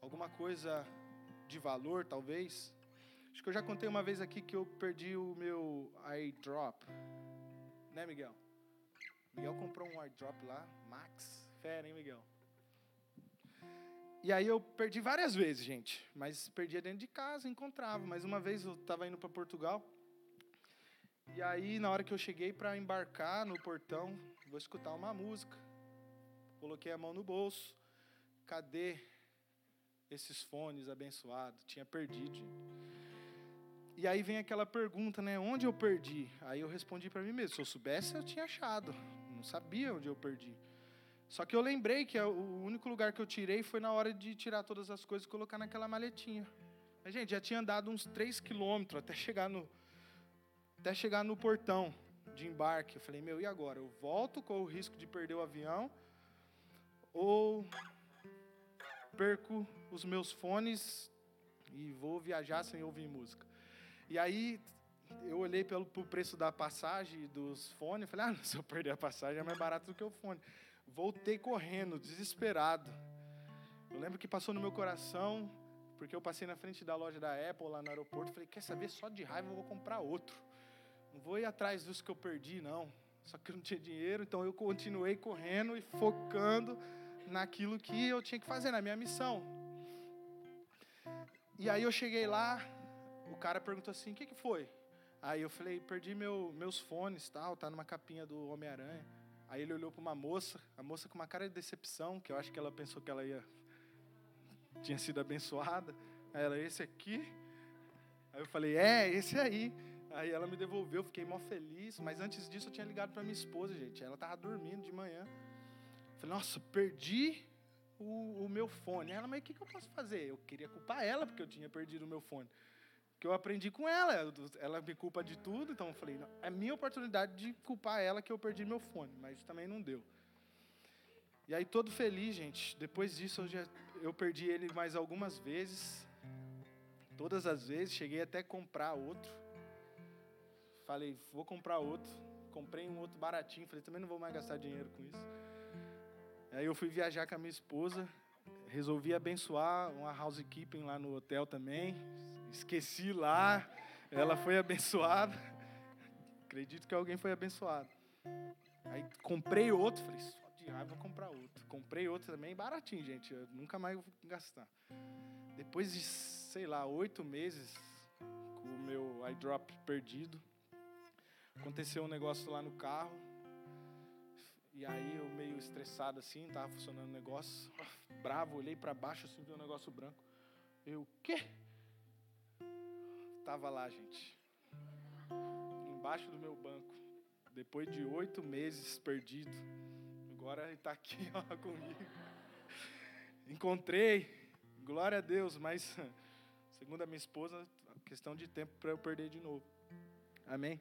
Alguma 0.00 0.30
coisa 0.30 0.84
de 1.46 1.58
valor, 1.58 2.06
talvez? 2.06 2.74
Acho 3.30 3.42
que 3.42 3.48
eu 3.50 3.52
já 3.52 3.62
contei 3.62 3.88
uma 3.88 4.02
vez 4.02 4.20
aqui 4.20 4.40
que 4.40 4.56
eu 4.56 4.64
perdi 4.64 5.14
o 5.14 5.34
meu 5.36 5.92
iDrop. 6.18 6.86
Né, 7.92 8.06
Miguel? 8.06 8.34
Miguel 9.34 9.54
comprou 9.56 9.86
um 9.86 10.04
iDrop 10.06 10.42
lá, 10.46 10.66
Max. 10.88 11.46
Fera, 11.60 11.86
hein, 11.86 11.94
Miguel? 11.94 12.24
E 14.22 14.32
aí 14.32 14.46
eu 14.46 14.60
perdi 14.60 15.00
várias 15.00 15.34
vezes, 15.34 15.64
gente. 15.64 16.08
Mas 16.14 16.48
perdia 16.48 16.80
dentro 16.80 16.98
de 16.98 17.08
casa, 17.08 17.48
encontrava. 17.48 18.06
Mas 18.06 18.24
uma 18.24 18.38
vez 18.38 18.64
eu 18.64 18.74
estava 18.74 19.06
indo 19.06 19.18
para 19.18 19.28
Portugal. 19.28 19.84
E 21.34 21.42
aí, 21.42 21.78
na 21.80 21.90
hora 21.90 22.04
que 22.04 22.12
eu 22.12 22.18
cheguei 22.18 22.52
para 22.52 22.76
embarcar 22.76 23.44
no 23.44 23.60
portão, 23.60 24.16
vou 24.48 24.58
escutar 24.58 24.94
uma 24.94 25.12
música. 25.12 25.58
Coloquei 26.60 26.92
a 26.92 26.98
mão 26.98 27.12
no 27.12 27.24
bolso. 27.24 27.74
Cadê 28.46 29.00
esses 30.08 30.42
fones 30.44 30.88
abençoados? 30.88 31.64
Tinha 31.64 31.84
perdido. 31.84 32.38
E 33.96 34.06
aí 34.06 34.22
vem 34.22 34.38
aquela 34.38 34.64
pergunta, 34.64 35.20
né? 35.20 35.38
Onde 35.38 35.66
eu 35.66 35.72
perdi? 35.72 36.28
Aí 36.42 36.60
eu 36.60 36.68
respondi 36.68 37.10
para 37.10 37.22
mim 37.22 37.32
mesmo. 37.32 37.56
Se 37.56 37.60
eu 37.62 37.66
soubesse, 37.66 38.14
eu 38.14 38.22
tinha 38.22 38.44
achado. 38.44 38.94
Não 39.34 39.42
sabia 39.42 39.92
onde 39.92 40.06
eu 40.06 40.14
perdi. 40.14 40.56
Só 41.34 41.46
que 41.46 41.56
eu 41.56 41.62
lembrei 41.62 42.04
que 42.04 42.20
o 42.20 42.62
único 42.62 42.90
lugar 42.90 43.10
que 43.10 43.22
eu 43.22 43.24
tirei 43.24 43.62
foi 43.62 43.80
na 43.80 43.90
hora 43.90 44.12
de 44.12 44.34
tirar 44.34 44.62
todas 44.62 44.90
as 44.90 45.02
coisas 45.02 45.24
e 45.24 45.30
colocar 45.30 45.56
naquela 45.56 45.88
maletinha. 45.88 46.46
Mas, 47.02 47.14
gente, 47.14 47.30
já 47.30 47.40
tinha 47.40 47.58
andado 47.58 47.90
uns 47.90 48.04
3 48.04 48.38
quilômetros 48.38 48.98
até 48.98 49.14
chegar 49.14 49.48
no 49.48 49.66
até 50.78 50.92
chegar 50.92 51.24
no 51.24 51.34
portão 51.34 51.94
de 52.34 52.46
embarque. 52.46 52.96
Eu 52.96 53.00
falei, 53.00 53.22
meu, 53.22 53.40
e 53.40 53.46
agora? 53.46 53.78
Eu 53.78 53.88
volto 53.98 54.42
com 54.42 54.60
o 54.60 54.66
risco 54.66 54.94
de 54.98 55.06
perder 55.06 55.32
o 55.32 55.40
avião 55.40 55.90
ou 57.14 57.66
perco 59.16 59.66
os 59.90 60.04
meus 60.04 60.30
fones 60.32 61.10
e 61.70 61.94
vou 61.94 62.20
viajar 62.20 62.62
sem 62.62 62.82
ouvir 62.82 63.08
música? 63.08 63.46
E 64.06 64.18
aí 64.18 64.60
eu 65.24 65.38
olhei 65.38 65.64
pelo 65.64 65.86
pro 65.86 66.04
preço 66.04 66.36
da 66.36 66.52
passagem 66.52 67.26
dos 67.28 67.72
fones, 67.72 68.10
falei, 68.10 68.26
ah, 68.26 68.34
se 68.44 68.54
eu 68.54 68.62
perder 68.62 68.90
a 68.90 68.98
passagem 68.98 69.40
é 69.40 69.42
mais 69.42 69.56
barato 69.56 69.86
do 69.86 69.94
que 69.94 70.04
o 70.04 70.10
fone. 70.10 70.38
Voltei 70.94 71.38
correndo, 71.38 71.98
desesperado. 71.98 72.88
Eu 73.90 73.98
lembro 73.98 74.18
que 74.18 74.28
passou 74.28 74.52
no 74.54 74.60
meu 74.60 74.72
coração, 74.72 75.50
porque 75.98 76.14
eu 76.14 76.20
passei 76.20 76.46
na 76.46 76.56
frente 76.56 76.84
da 76.84 76.94
loja 76.94 77.18
da 77.18 77.32
Apple 77.50 77.68
lá 77.68 77.82
no 77.82 77.88
aeroporto. 77.88 78.32
Falei, 78.32 78.46
quer 78.46 78.62
saber? 78.62 78.88
Só 78.88 79.08
de 79.08 79.24
raiva 79.24 79.48
eu 79.48 79.54
vou 79.54 79.64
comprar 79.64 80.00
outro. 80.00 80.36
Não 81.12 81.20
vou 81.20 81.38
ir 81.38 81.44
atrás 81.44 81.84
dos 81.84 82.02
que 82.02 82.10
eu 82.10 82.16
perdi, 82.16 82.60
não. 82.60 82.92
Só 83.24 83.38
que 83.38 83.50
eu 83.50 83.56
não 83.56 83.62
tinha 83.62 83.80
dinheiro, 83.80 84.22
então 84.22 84.44
eu 84.44 84.52
continuei 84.52 85.16
correndo 85.16 85.76
e 85.76 85.80
focando 85.80 86.78
naquilo 87.26 87.78
que 87.78 88.08
eu 88.08 88.20
tinha 88.20 88.38
que 88.38 88.46
fazer, 88.46 88.70
na 88.70 88.82
minha 88.82 88.96
missão. 88.96 89.42
E 91.58 91.70
aí 91.70 91.82
eu 91.82 91.92
cheguei 91.92 92.26
lá, 92.26 92.60
o 93.30 93.36
cara 93.36 93.60
perguntou 93.60 93.92
assim: 93.92 94.12
o 94.12 94.14
que, 94.14 94.26
que 94.26 94.34
foi? 94.34 94.68
Aí 95.22 95.40
eu 95.40 95.48
falei: 95.48 95.80
perdi 95.80 96.14
meu, 96.14 96.52
meus 96.54 96.80
fones, 96.80 97.28
tal, 97.30 97.56
tá 97.56 97.70
numa 97.70 97.84
capinha 97.84 98.26
do 98.26 98.48
Homem-Aranha. 98.48 99.06
Aí 99.52 99.60
ele 99.60 99.74
olhou 99.74 99.92
para 99.92 100.00
uma 100.00 100.14
moça, 100.14 100.58
a 100.78 100.82
moça 100.82 101.10
com 101.10 101.14
uma 101.14 101.26
cara 101.26 101.46
de 101.46 101.54
decepção, 101.54 102.18
que 102.18 102.32
eu 102.32 102.38
acho 102.38 102.50
que 102.50 102.58
ela 102.58 102.72
pensou 102.72 103.02
que 103.02 103.10
ela 103.10 103.22
ia 103.22 103.44
tinha 104.82 104.96
sido 104.96 105.20
abençoada. 105.20 105.94
Aí 106.32 106.42
ela, 106.42 106.58
esse 106.58 106.82
aqui? 106.82 107.18
Aí 108.32 108.40
eu 108.40 108.46
falei, 108.46 108.78
é, 108.78 109.10
esse 109.10 109.38
aí. 109.38 109.70
Aí 110.12 110.30
ela 110.30 110.46
me 110.46 110.56
devolveu, 110.56 111.04
fiquei 111.04 111.26
mó 111.26 111.38
feliz. 111.38 112.00
Mas 112.00 112.18
antes 112.18 112.48
disso 112.48 112.68
eu 112.68 112.72
tinha 112.72 112.86
ligado 112.86 113.12
para 113.12 113.22
minha 113.22 113.34
esposa, 113.34 113.74
gente. 113.74 114.02
Ela 114.02 114.16
tava 114.16 114.38
dormindo 114.38 114.84
de 114.84 114.90
manhã. 114.90 115.28
Falei, 116.16 116.34
nossa, 116.34 116.58
perdi 116.58 117.44
o, 117.98 118.46
o 118.46 118.48
meu 118.48 118.66
fone. 118.66 119.12
Ela, 119.12 119.28
mas 119.28 119.40
o 119.40 119.42
que, 119.42 119.52
que 119.52 119.60
eu 119.60 119.66
posso 119.66 119.90
fazer? 119.90 120.30
Eu 120.30 120.38
queria 120.46 120.66
culpar 120.70 121.04
ela 121.04 121.26
porque 121.26 121.42
eu 121.42 121.46
tinha 121.46 121.68
perdido 121.68 122.06
o 122.06 122.08
meu 122.08 122.22
fone. 122.22 122.48
Que 123.22 123.26
eu 123.28 123.32
aprendi 123.32 123.70
com 123.70 123.88
ela. 123.88 124.12
Ela 124.58 124.80
me 124.80 124.96
culpa 124.96 125.22
de 125.22 125.38
tudo, 125.38 125.70
então 125.70 125.86
eu 125.86 125.94
falei, 125.94 126.18
não, 126.18 126.28
é 126.42 126.50
minha 126.50 126.74
oportunidade 126.74 127.36
de 127.36 127.52
culpar 127.62 128.00
ela 128.00 128.20
que 128.20 128.32
eu 128.32 128.36
perdi 128.36 128.64
meu 128.64 128.80
fone. 128.80 129.12
Mas 129.20 129.40
também 129.44 129.68
não 129.68 129.80
deu. 129.80 130.02
E 131.46 131.54
aí, 131.54 131.64
todo 131.64 131.88
feliz, 131.88 132.34
gente. 132.34 132.76
Depois 132.76 133.16
disso, 133.16 133.42
eu, 133.42 133.46
já, 133.46 133.64
eu 134.00 134.12
perdi 134.12 134.48
ele 134.48 134.72
mais 134.72 134.96
algumas 134.96 135.38
vezes. 135.38 136.04
Todas 137.16 137.46
as 137.46 137.68
vezes. 137.68 137.94
Cheguei 137.94 138.22
até 138.22 138.42
comprar 138.42 138.94
outro. 138.94 139.32
Falei, 140.84 141.16
vou 141.32 141.44
comprar 141.44 141.78
outro. 141.78 142.10
Comprei 142.50 142.88
um 142.88 142.98
outro 142.98 143.16
baratinho. 143.20 143.68
Falei, 143.68 143.82
também 143.82 144.00
não 144.00 144.08
vou 144.08 144.18
mais 144.18 144.34
gastar 144.34 144.56
dinheiro 144.56 144.90
com 144.96 145.04
isso. 145.04 145.24
Aí 146.50 146.64
eu 146.64 146.74
fui 146.74 146.88
viajar 146.88 147.24
com 147.28 147.36
a 147.36 147.38
minha 147.38 147.50
esposa. 147.50 148.08
Resolvi 148.66 149.14
abençoar 149.14 149.92
uma 149.92 150.10
housekeeping 150.10 150.82
lá 150.82 150.98
no 150.98 151.14
hotel 151.14 151.46
também. 151.46 151.94
Esqueci 152.52 153.12
lá. 153.12 153.66
Ela 154.10 154.36
foi 154.36 154.58
abençoada. 154.58 155.36
Acredito 156.44 156.86
que 156.86 156.94
alguém 156.94 157.16
foi 157.16 157.32
abençoado. 157.32 157.88
Aí 158.84 159.04
comprei 159.22 159.72
outro. 159.72 160.04
Falei, 160.04 160.20
de 160.58 160.70
raiva, 160.70 160.94
vou 160.94 160.98
comprar 160.98 161.28
outro. 161.28 161.66
Comprei 161.66 162.08
outro 162.08 162.32
também, 162.32 162.54
baratinho, 162.54 163.02
gente. 163.02 163.32
Eu 163.32 163.48
nunca 163.52 163.78
mais 163.78 163.96
vou 163.96 164.04
gastar. 164.24 164.68
Depois 165.56 165.92
de, 165.92 166.00
sei 166.00 166.66
lá, 166.66 166.84
oito 166.84 167.24
meses 167.24 167.74
com 168.18 168.68
o 168.68 168.78
meu 168.80 169.24
iDrop 169.30 169.72
perdido, 169.86 170.40
aconteceu 171.56 172.04
um 172.04 172.08
negócio 172.08 172.50
lá 172.50 172.62
no 172.62 172.72
carro. 172.72 173.18
E 174.74 174.84
aí 174.84 175.16
eu 175.16 175.28
meio 175.30 175.58
estressado 175.58 176.18
assim, 176.18 176.48
tava 176.48 176.68
funcionando 176.68 177.08
o 177.08 177.12
negócio, 177.12 177.70
bravo, 178.22 178.56
olhei 178.56 178.74
para 178.74 178.94
baixo 178.94 179.26
assim, 179.26 179.42
vi 179.42 179.52
um 179.52 179.58
negócio 179.58 179.90
branco. 179.92 180.16
Eu, 180.86 181.02
o 181.02 181.08
quê? 181.22 181.46
Tava 183.44 183.68
lá, 183.70 183.88
gente. 183.88 184.36
Embaixo 185.96 186.28
do 186.30 186.38
meu 186.38 186.54
banco. 186.54 186.94
Depois 187.54 187.90
de 187.90 188.02
oito 188.04 188.42
meses 188.42 188.98
perdido. 188.98 189.50
Agora 190.32 190.64
ele 190.64 190.74
está 190.74 190.92
aqui 190.92 191.18
ó, 191.34 191.42
comigo. 191.56 192.00
Encontrei, 193.46 194.28
glória 194.82 195.18
a 195.18 195.20
Deus, 195.20 195.56
mas 195.56 195.96
segundo 196.78 197.02
a 197.02 197.06
minha 197.06 197.16
esposa, 197.16 197.66
questão 198.04 198.34
de 198.34 198.48
tempo 198.48 198.72
para 198.78 198.90
eu 198.90 198.98
perder 198.98 199.28
de 199.28 199.38
novo. 199.38 199.62
Amém? 200.46 200.80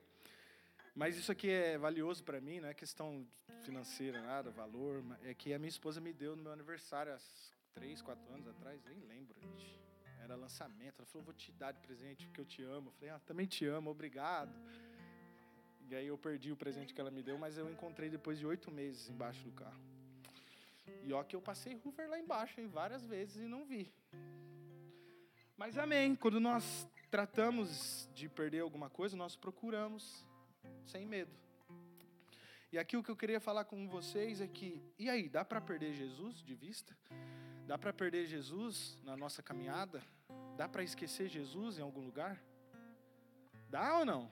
Mas 0.93 1.15
isso 1.15 1.31
aqui 1.31 1.49
é 1.49 1.77
valioso 1.77 2.23
para 2.23 2.41
mim, 2.41 2.59
não 2.59 2.69
é 2.69 2.73
questão 2.73 3.25
financeira, 3.63 4.21
nada, 4.21 4.51
valor. 4.51 5.03
É 5.23 5.33
que 5.33 5.53
a 5.53 5.59
minha 5.59 5.69
esposa 5.69 6.01
me 6.01 6.11
deu 6.11 6.35
no 6.35 6.43
meu 6.43 6.51
aniversário 6.51 7.13
há 7.13 7.19
três, 7.73 8.01
quatro 8.01 8.33
anos 8.33 8.47
atrás, 8.47 8.83
nem 8.83 8.99
lembro, 8.99 9.39
gente. 9.39 9.90
Era 10.23 10.35
lançamento. 10.35 10.99
Ela 10.99 11.05
falou: 11.05 11.25
Vou 11.25 11.33
te 11.33 11.51
dar 11.51 11.71
de 11.71 11.79
presente 11.79 12.25
porque 12.27 12.41
eu 12.41 12.45
te 12.45 12.63
amo. 12.63 12.89
Eu 12.89 12.91
falei: 12.93 13.09
Ah, 13.09 13.19
também 13.19 13.45
te 13.45 13.65
amo, 13.65 13.89
obrigado. 13.89 14.53
E 15.89 15.95
aí 15.95 16.07
eu 16.07 16.17
perdi 16.17 16.51
o 16.51 16.55
presente 16.55 16.93
que 16.93 17.01
ela 17.01 17.11
me 17.11 17.21
deu, 17.21 17.37
mas 17.37 17.57
eu 17.57 17.69
encontrei 17.69 18.09
depois 18.09 18.39
de 18.39 18.45
oito 18.45 18.71
meses 18.71 19.09
embaixo 19.09 19.43
do 19.43 19.51
carro. 19.51 19.81
E 21.03 21.11
ó 21.11 21.23
que 21.23 21.35
eu 21.35 21.41
passei 21.41 21.75
Hoover 21.83 22.09
lá 22.09 22.17
embaixo 22.17 22.61
hein, 22.61 22.67
várias 22.67 23.05
vezes 23.05 23.43
e 23.43 23.47
não 23.47 23.65
vi. 23.65 23.91
Mas 25.57 25.77
amém. 25.77 26.15
Quando 26.15 26.39
nós 26.39 26.87
tratamos 27.09 28.09
de 28.13 28.29
perder 28.29 28.61
alguma 28.61 28.89
coisa, 28.89 29.17
nós 29.17 29.35
procuramos 29.35 30.25
sem 30.85 31.05
medo. 31.05 31.31
E 32.71 32.79
aqui 32.79 32.95
o 32.95 33.03
que 33.03 33.11
eu 33.11 33.17
queria 33.17 33.41
falar 33.41 33.65
com 33.65 33.85
vocês 33.87 34.39
é 34.39 34.47
que, 34.47 34.81
e 34.97 35.09
aí, 35.09 35.27
dá 35.27 35.43
para 35.43 35.59
perder 35.59 35.93
Jesus 35.93 36.41
de 36.41 36.55
vista? 36.55 36.95
Dá 37.65 37.77
para 37.77 37.93
perder 37.93 38.25
Jesus 38.25 38.97
na 39.03 39.15
nossa 39.15 39.41
caminhada? 39.41 40.03
Dá 40.57 40.67
para 40.67 40.83
esquecer 40.83 41.29
Jesus 41.29 41.77
em 41.77 41.81
algum 41.81 42.01
lugar? 42.01 42.41
Dá 43.69 43.99
ou 43.99 44.05
não? 44.05 44.31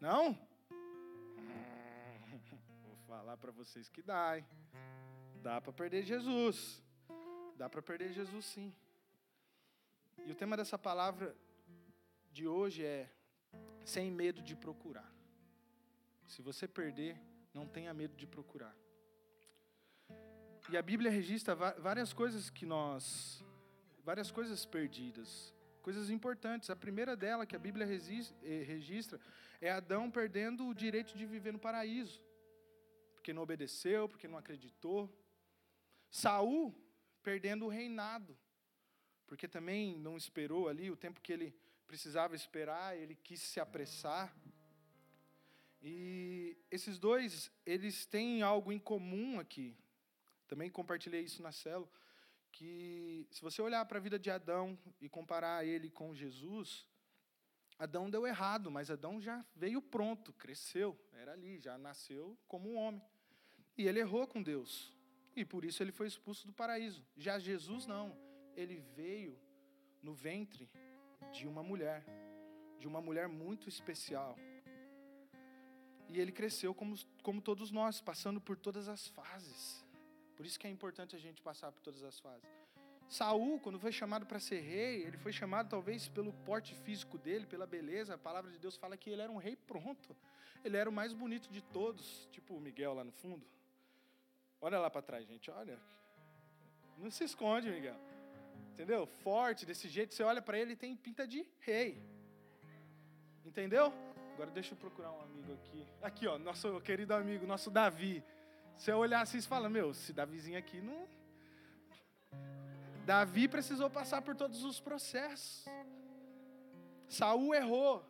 Não? 0.00 0.38
falar 3.06 3.36
para 3.36 3.50
vocês 3.50 3.88
que 3.88 4.02
dá, 4.02 4.38
hein? 4.38 4.46
Dá 5.42 5.60
para 5.60 5.72
perder 5.72 6.04
Jesus. 6.04 6.82
Dá 7.56 7.68
para 7.68 7.82
perder 7.82 8.12
Jesus 8.12 8.44
sim. 8.44 8.74
E 10.24 10.30
o 10.30 10.34
tema 10.34 10.56
dessa 10.56 10.78
palavra 10.78 11.36
de 12.32 12.46
hoje 12.46 12.84
é 12.84 13.10
sem 13.84 14.10
medo 14.10 14.42
de 14.42 14.54
procurar. 14.54 15.10
Se 16.26 16.42
você 16.42 16.66
perder, 16.66 17.20
não 17.54 17.66
tenha 17.66 17.94
medo 17.94 18.16
de 18.16 18.26
procurar. 18.26 18.76
E 20.68 20.76
a 20.76 20.82
Bíblia 20.82 21.10
registra 21.10 21.54
várias 21.54 22.12
coisas 22.12 22.50
que 22.50 22.66
nós, 22.66 23.44
várias 24.04 24.30
coisas 24.30 24.66
perdidas, 24.66 25.54
coisas 25.80 26.10
importantes. 26.10 26.70
A 26.70 26.76
primeira 26.76 27.16
dela 27.16 27.46
que 27.46 27.54
a 27.54 27.58
Bíblia 27.58 27.86
eh, 27.86 28.62
registra 28.66 29.20
é 29.60 29.70
Adão 29.70 30.10
perdendo 30.10 30.66
o 30.66 30.74
direito 30.74 31.16
de 31.16 31.24
viver 31.24 31.52
no 31.52 31.58
paraíso 31.58 32.20
porque 33.26 33.32
não 33.32 33.42
obedeceu, 33.42 34.08
porque 34.08 34.28
não 34.28 34.38
acreditou. 34.38 35.12
Saul 36.08 36.72
perdendo 37.24 37.64
o 37.64 37.68
reinado, 37.68 38.38
porque 39.26 39.48
também 39.48 39.98
não 39.98 40.16
esperou 40.16 40.68
ali 40.68 40.92
o 40.92 40.96
tempo 40.96 41.20
que 41.20 41.32
ele 41.32 41.52
precisava 41.88 42.36
esperar, 42.36 42.96
ele 42.96 43.16
quis 43.16 43.40
se 43.40 43.58
apressar. 43.58 44.32
E 45.82 46.56
esses 46.70 47.00
dois, 47.00 47.50
eles 47.64 48.06
têm 48.06 48.42
algo 48.42 48.70
em 48.70 48.78
comum 48.78 49.40
aqui. 49.40 49.76
Também 50.46 50.70
compartilhei 50.70 51.22
isso 51.22 51.42
na 51.42 51.52
célula, 51.52 51.88
que 52.52 53.26
se 53.30 53.42
você 53.42 53.60
olhar 53.60 53.84
para 53.84 53.98
a 53.98 54.00
vida 54.00 54.18
de 54.18 54.30
Adão 54.30 54.78
e 55.00 55.08
comparar 55.08 55.64
ele 55.64 55.90
com 55.90 56.14
Jesus, 56.14 56.86
Adão 57.78 58.08
deu 58.08 58.26
errado, 58.26 58.70
mas 58.70 58.90
Adão 58.90 59.20
já 59.20 59.44
veio 59.54 59.82
pronto, 59.82 60.32
cresceu, 60.32 60.98
era 61.12 61.32
ali, 61.32 61.58
já 61.58 61.76
nasceu 61.76 62.36
como 62.48 62.70
um 62.70 62.76
homem. 62.76 63.02
E 63.76 63.86
ele 63.86 64.00
errou 64.00 64.26
com 64.26 64.42
Deus. 64.42 64.94
E 65.34 65.44
por 65.44 65.64
isso 65.64 65.82
ele 65.82 65.92
foi 65.92 66.06
expulso 66.06 66.46
do 66.46 66.52
paraíso. 66.52 67.04
Já 67.14 67.38
Jesus 67.38 67.86
não. 67.86 68.16
Ele 68.56 68.80
veio 68.94 69.38
no 70.02 70.14
ventre 70.14 70.70
de 71.30 71.46
uma 71.46 71.62
mulher, 71.62 72.02
de 72.78 72.88
uma 72.88 73.02
mulher 73.02 73.28
muito 73.28 73.68
especial. 73.68 74.38
E 76.08 76.18
ele 76.18 76.32
cresceu 76.32 76.74
como, 76.74 76.96
como 77.22 77.42
todos 77.42 77.70
nós, 77.70 78.00
passando 78.00 78.40
por 78.40 78.56
todas 78.56 78.88
as 78.88 79.08
fases. 79.08 79.84
Por 80.36 80.44
isso 80.44 80.58
que 80.58 80.66
é 80.66 80.70
importante 80.70 81.16
a 81.16 81.18
gente 81.18 81.40
passar 81.42 81.72
por 81.72 81.80
todas 81.80 82.02
as 82.02 82.18
fases. 82.20 82.48
Saul, 83.08 83.60
quando 83.60 83.78
foi 83.78 83.92
chamado 83.92 84.26
para 84.26 84.40
ser 84.40 84.60
rei, 84.60 85.02
ele 85.02 85.16
foi 85.16 85.32
chamado 85.32 85.68
talvez 85.68 86.08
pelo 86.08 86.32
porte 86.32 86.74
físico 86.74 87.16
dele, 87.16 87.46
pela 87.46 87.66
beleza. 87.66 88.14
A 88.14 88.18
palavra 88.18 88.50
de 88.50 88.58
Deus 88.58 88.76
fala 88.76 88.96
que 88.96 89.08
ele 89.10 89.22
era 89.22 89.30
um 89.30 89.36
rei 89.36 89.56
pronto. 89.56 90.14
Ele 90.64 90.76
era 90.76 90.90
o 90.90 90.92
mais 90.92 91.12
bonito 91.12 91.48
de 91.48 91.62
todos, 91.62 92.28
tipo 92.32 92.54
o 92.54 92.60
Miguel 92.60 92.94
lá 92.94 93.04
no 93.04 93.12
fundo. 93.12 93.46
Olha 94.60 94.78
lá 94.78 94.90
para 94.90 95.02
trás, 95.02 95.26
gente, 95.26 95.50
olha. 95.50 95.78
Não 96.98 97.10
se 97.10 97.24
esconde, 97.24 97.70
Miguel. 97.70 97.96
Entendeu? 98.72 99.06
Forte, 99.06 99.64
desse 99.64 99.88
jeito, 99.88 100.14
você 100.14 100.22
olha 100.22 100.42
para 100.42 100.58
ele 100.58 100.72
e 100.72 100.76
tem 100.76 100.94
pinta 100.96 101.26
de 101.26 101.46
rei. 101.60 102.02
Entendeu? 103.44 103.92
Agora 104.34 104.50
deixa 104.50 104.74
eu 104.74 104.78
procurar 104.78 105.12
um 105.12 105.20
amigo 105.22 105.52
aqui. 105.52 105.86
Aqui, 106.02 106.26
ó, 106.26 106.38
nosso 106.38 106.80
querido 106.80 107.14
amigo, 107.14 107.46
nosso 107.46 107.70
Davi. 107.70 108.22
Você 108.76 108.92
olhar 108.92 109.22
assim 109.22 109.38
e 109.38 109.42
fala, 109.42 109.68
meu, 109.68 109.90
esse 109.90 110.12
Davizinho 110.12 110.58
aqui 110.58 110.80
não. 110.80 111.08
Davi 113.04 113.48
precisou 113.48 113.88
passar 113.88 114.20
por 114.22 114.34
todos 114.34 114.64
os 114.64 114.80
processos. 114.80 115.64
Saul 117.08 117.54
errou. 117.54 118.04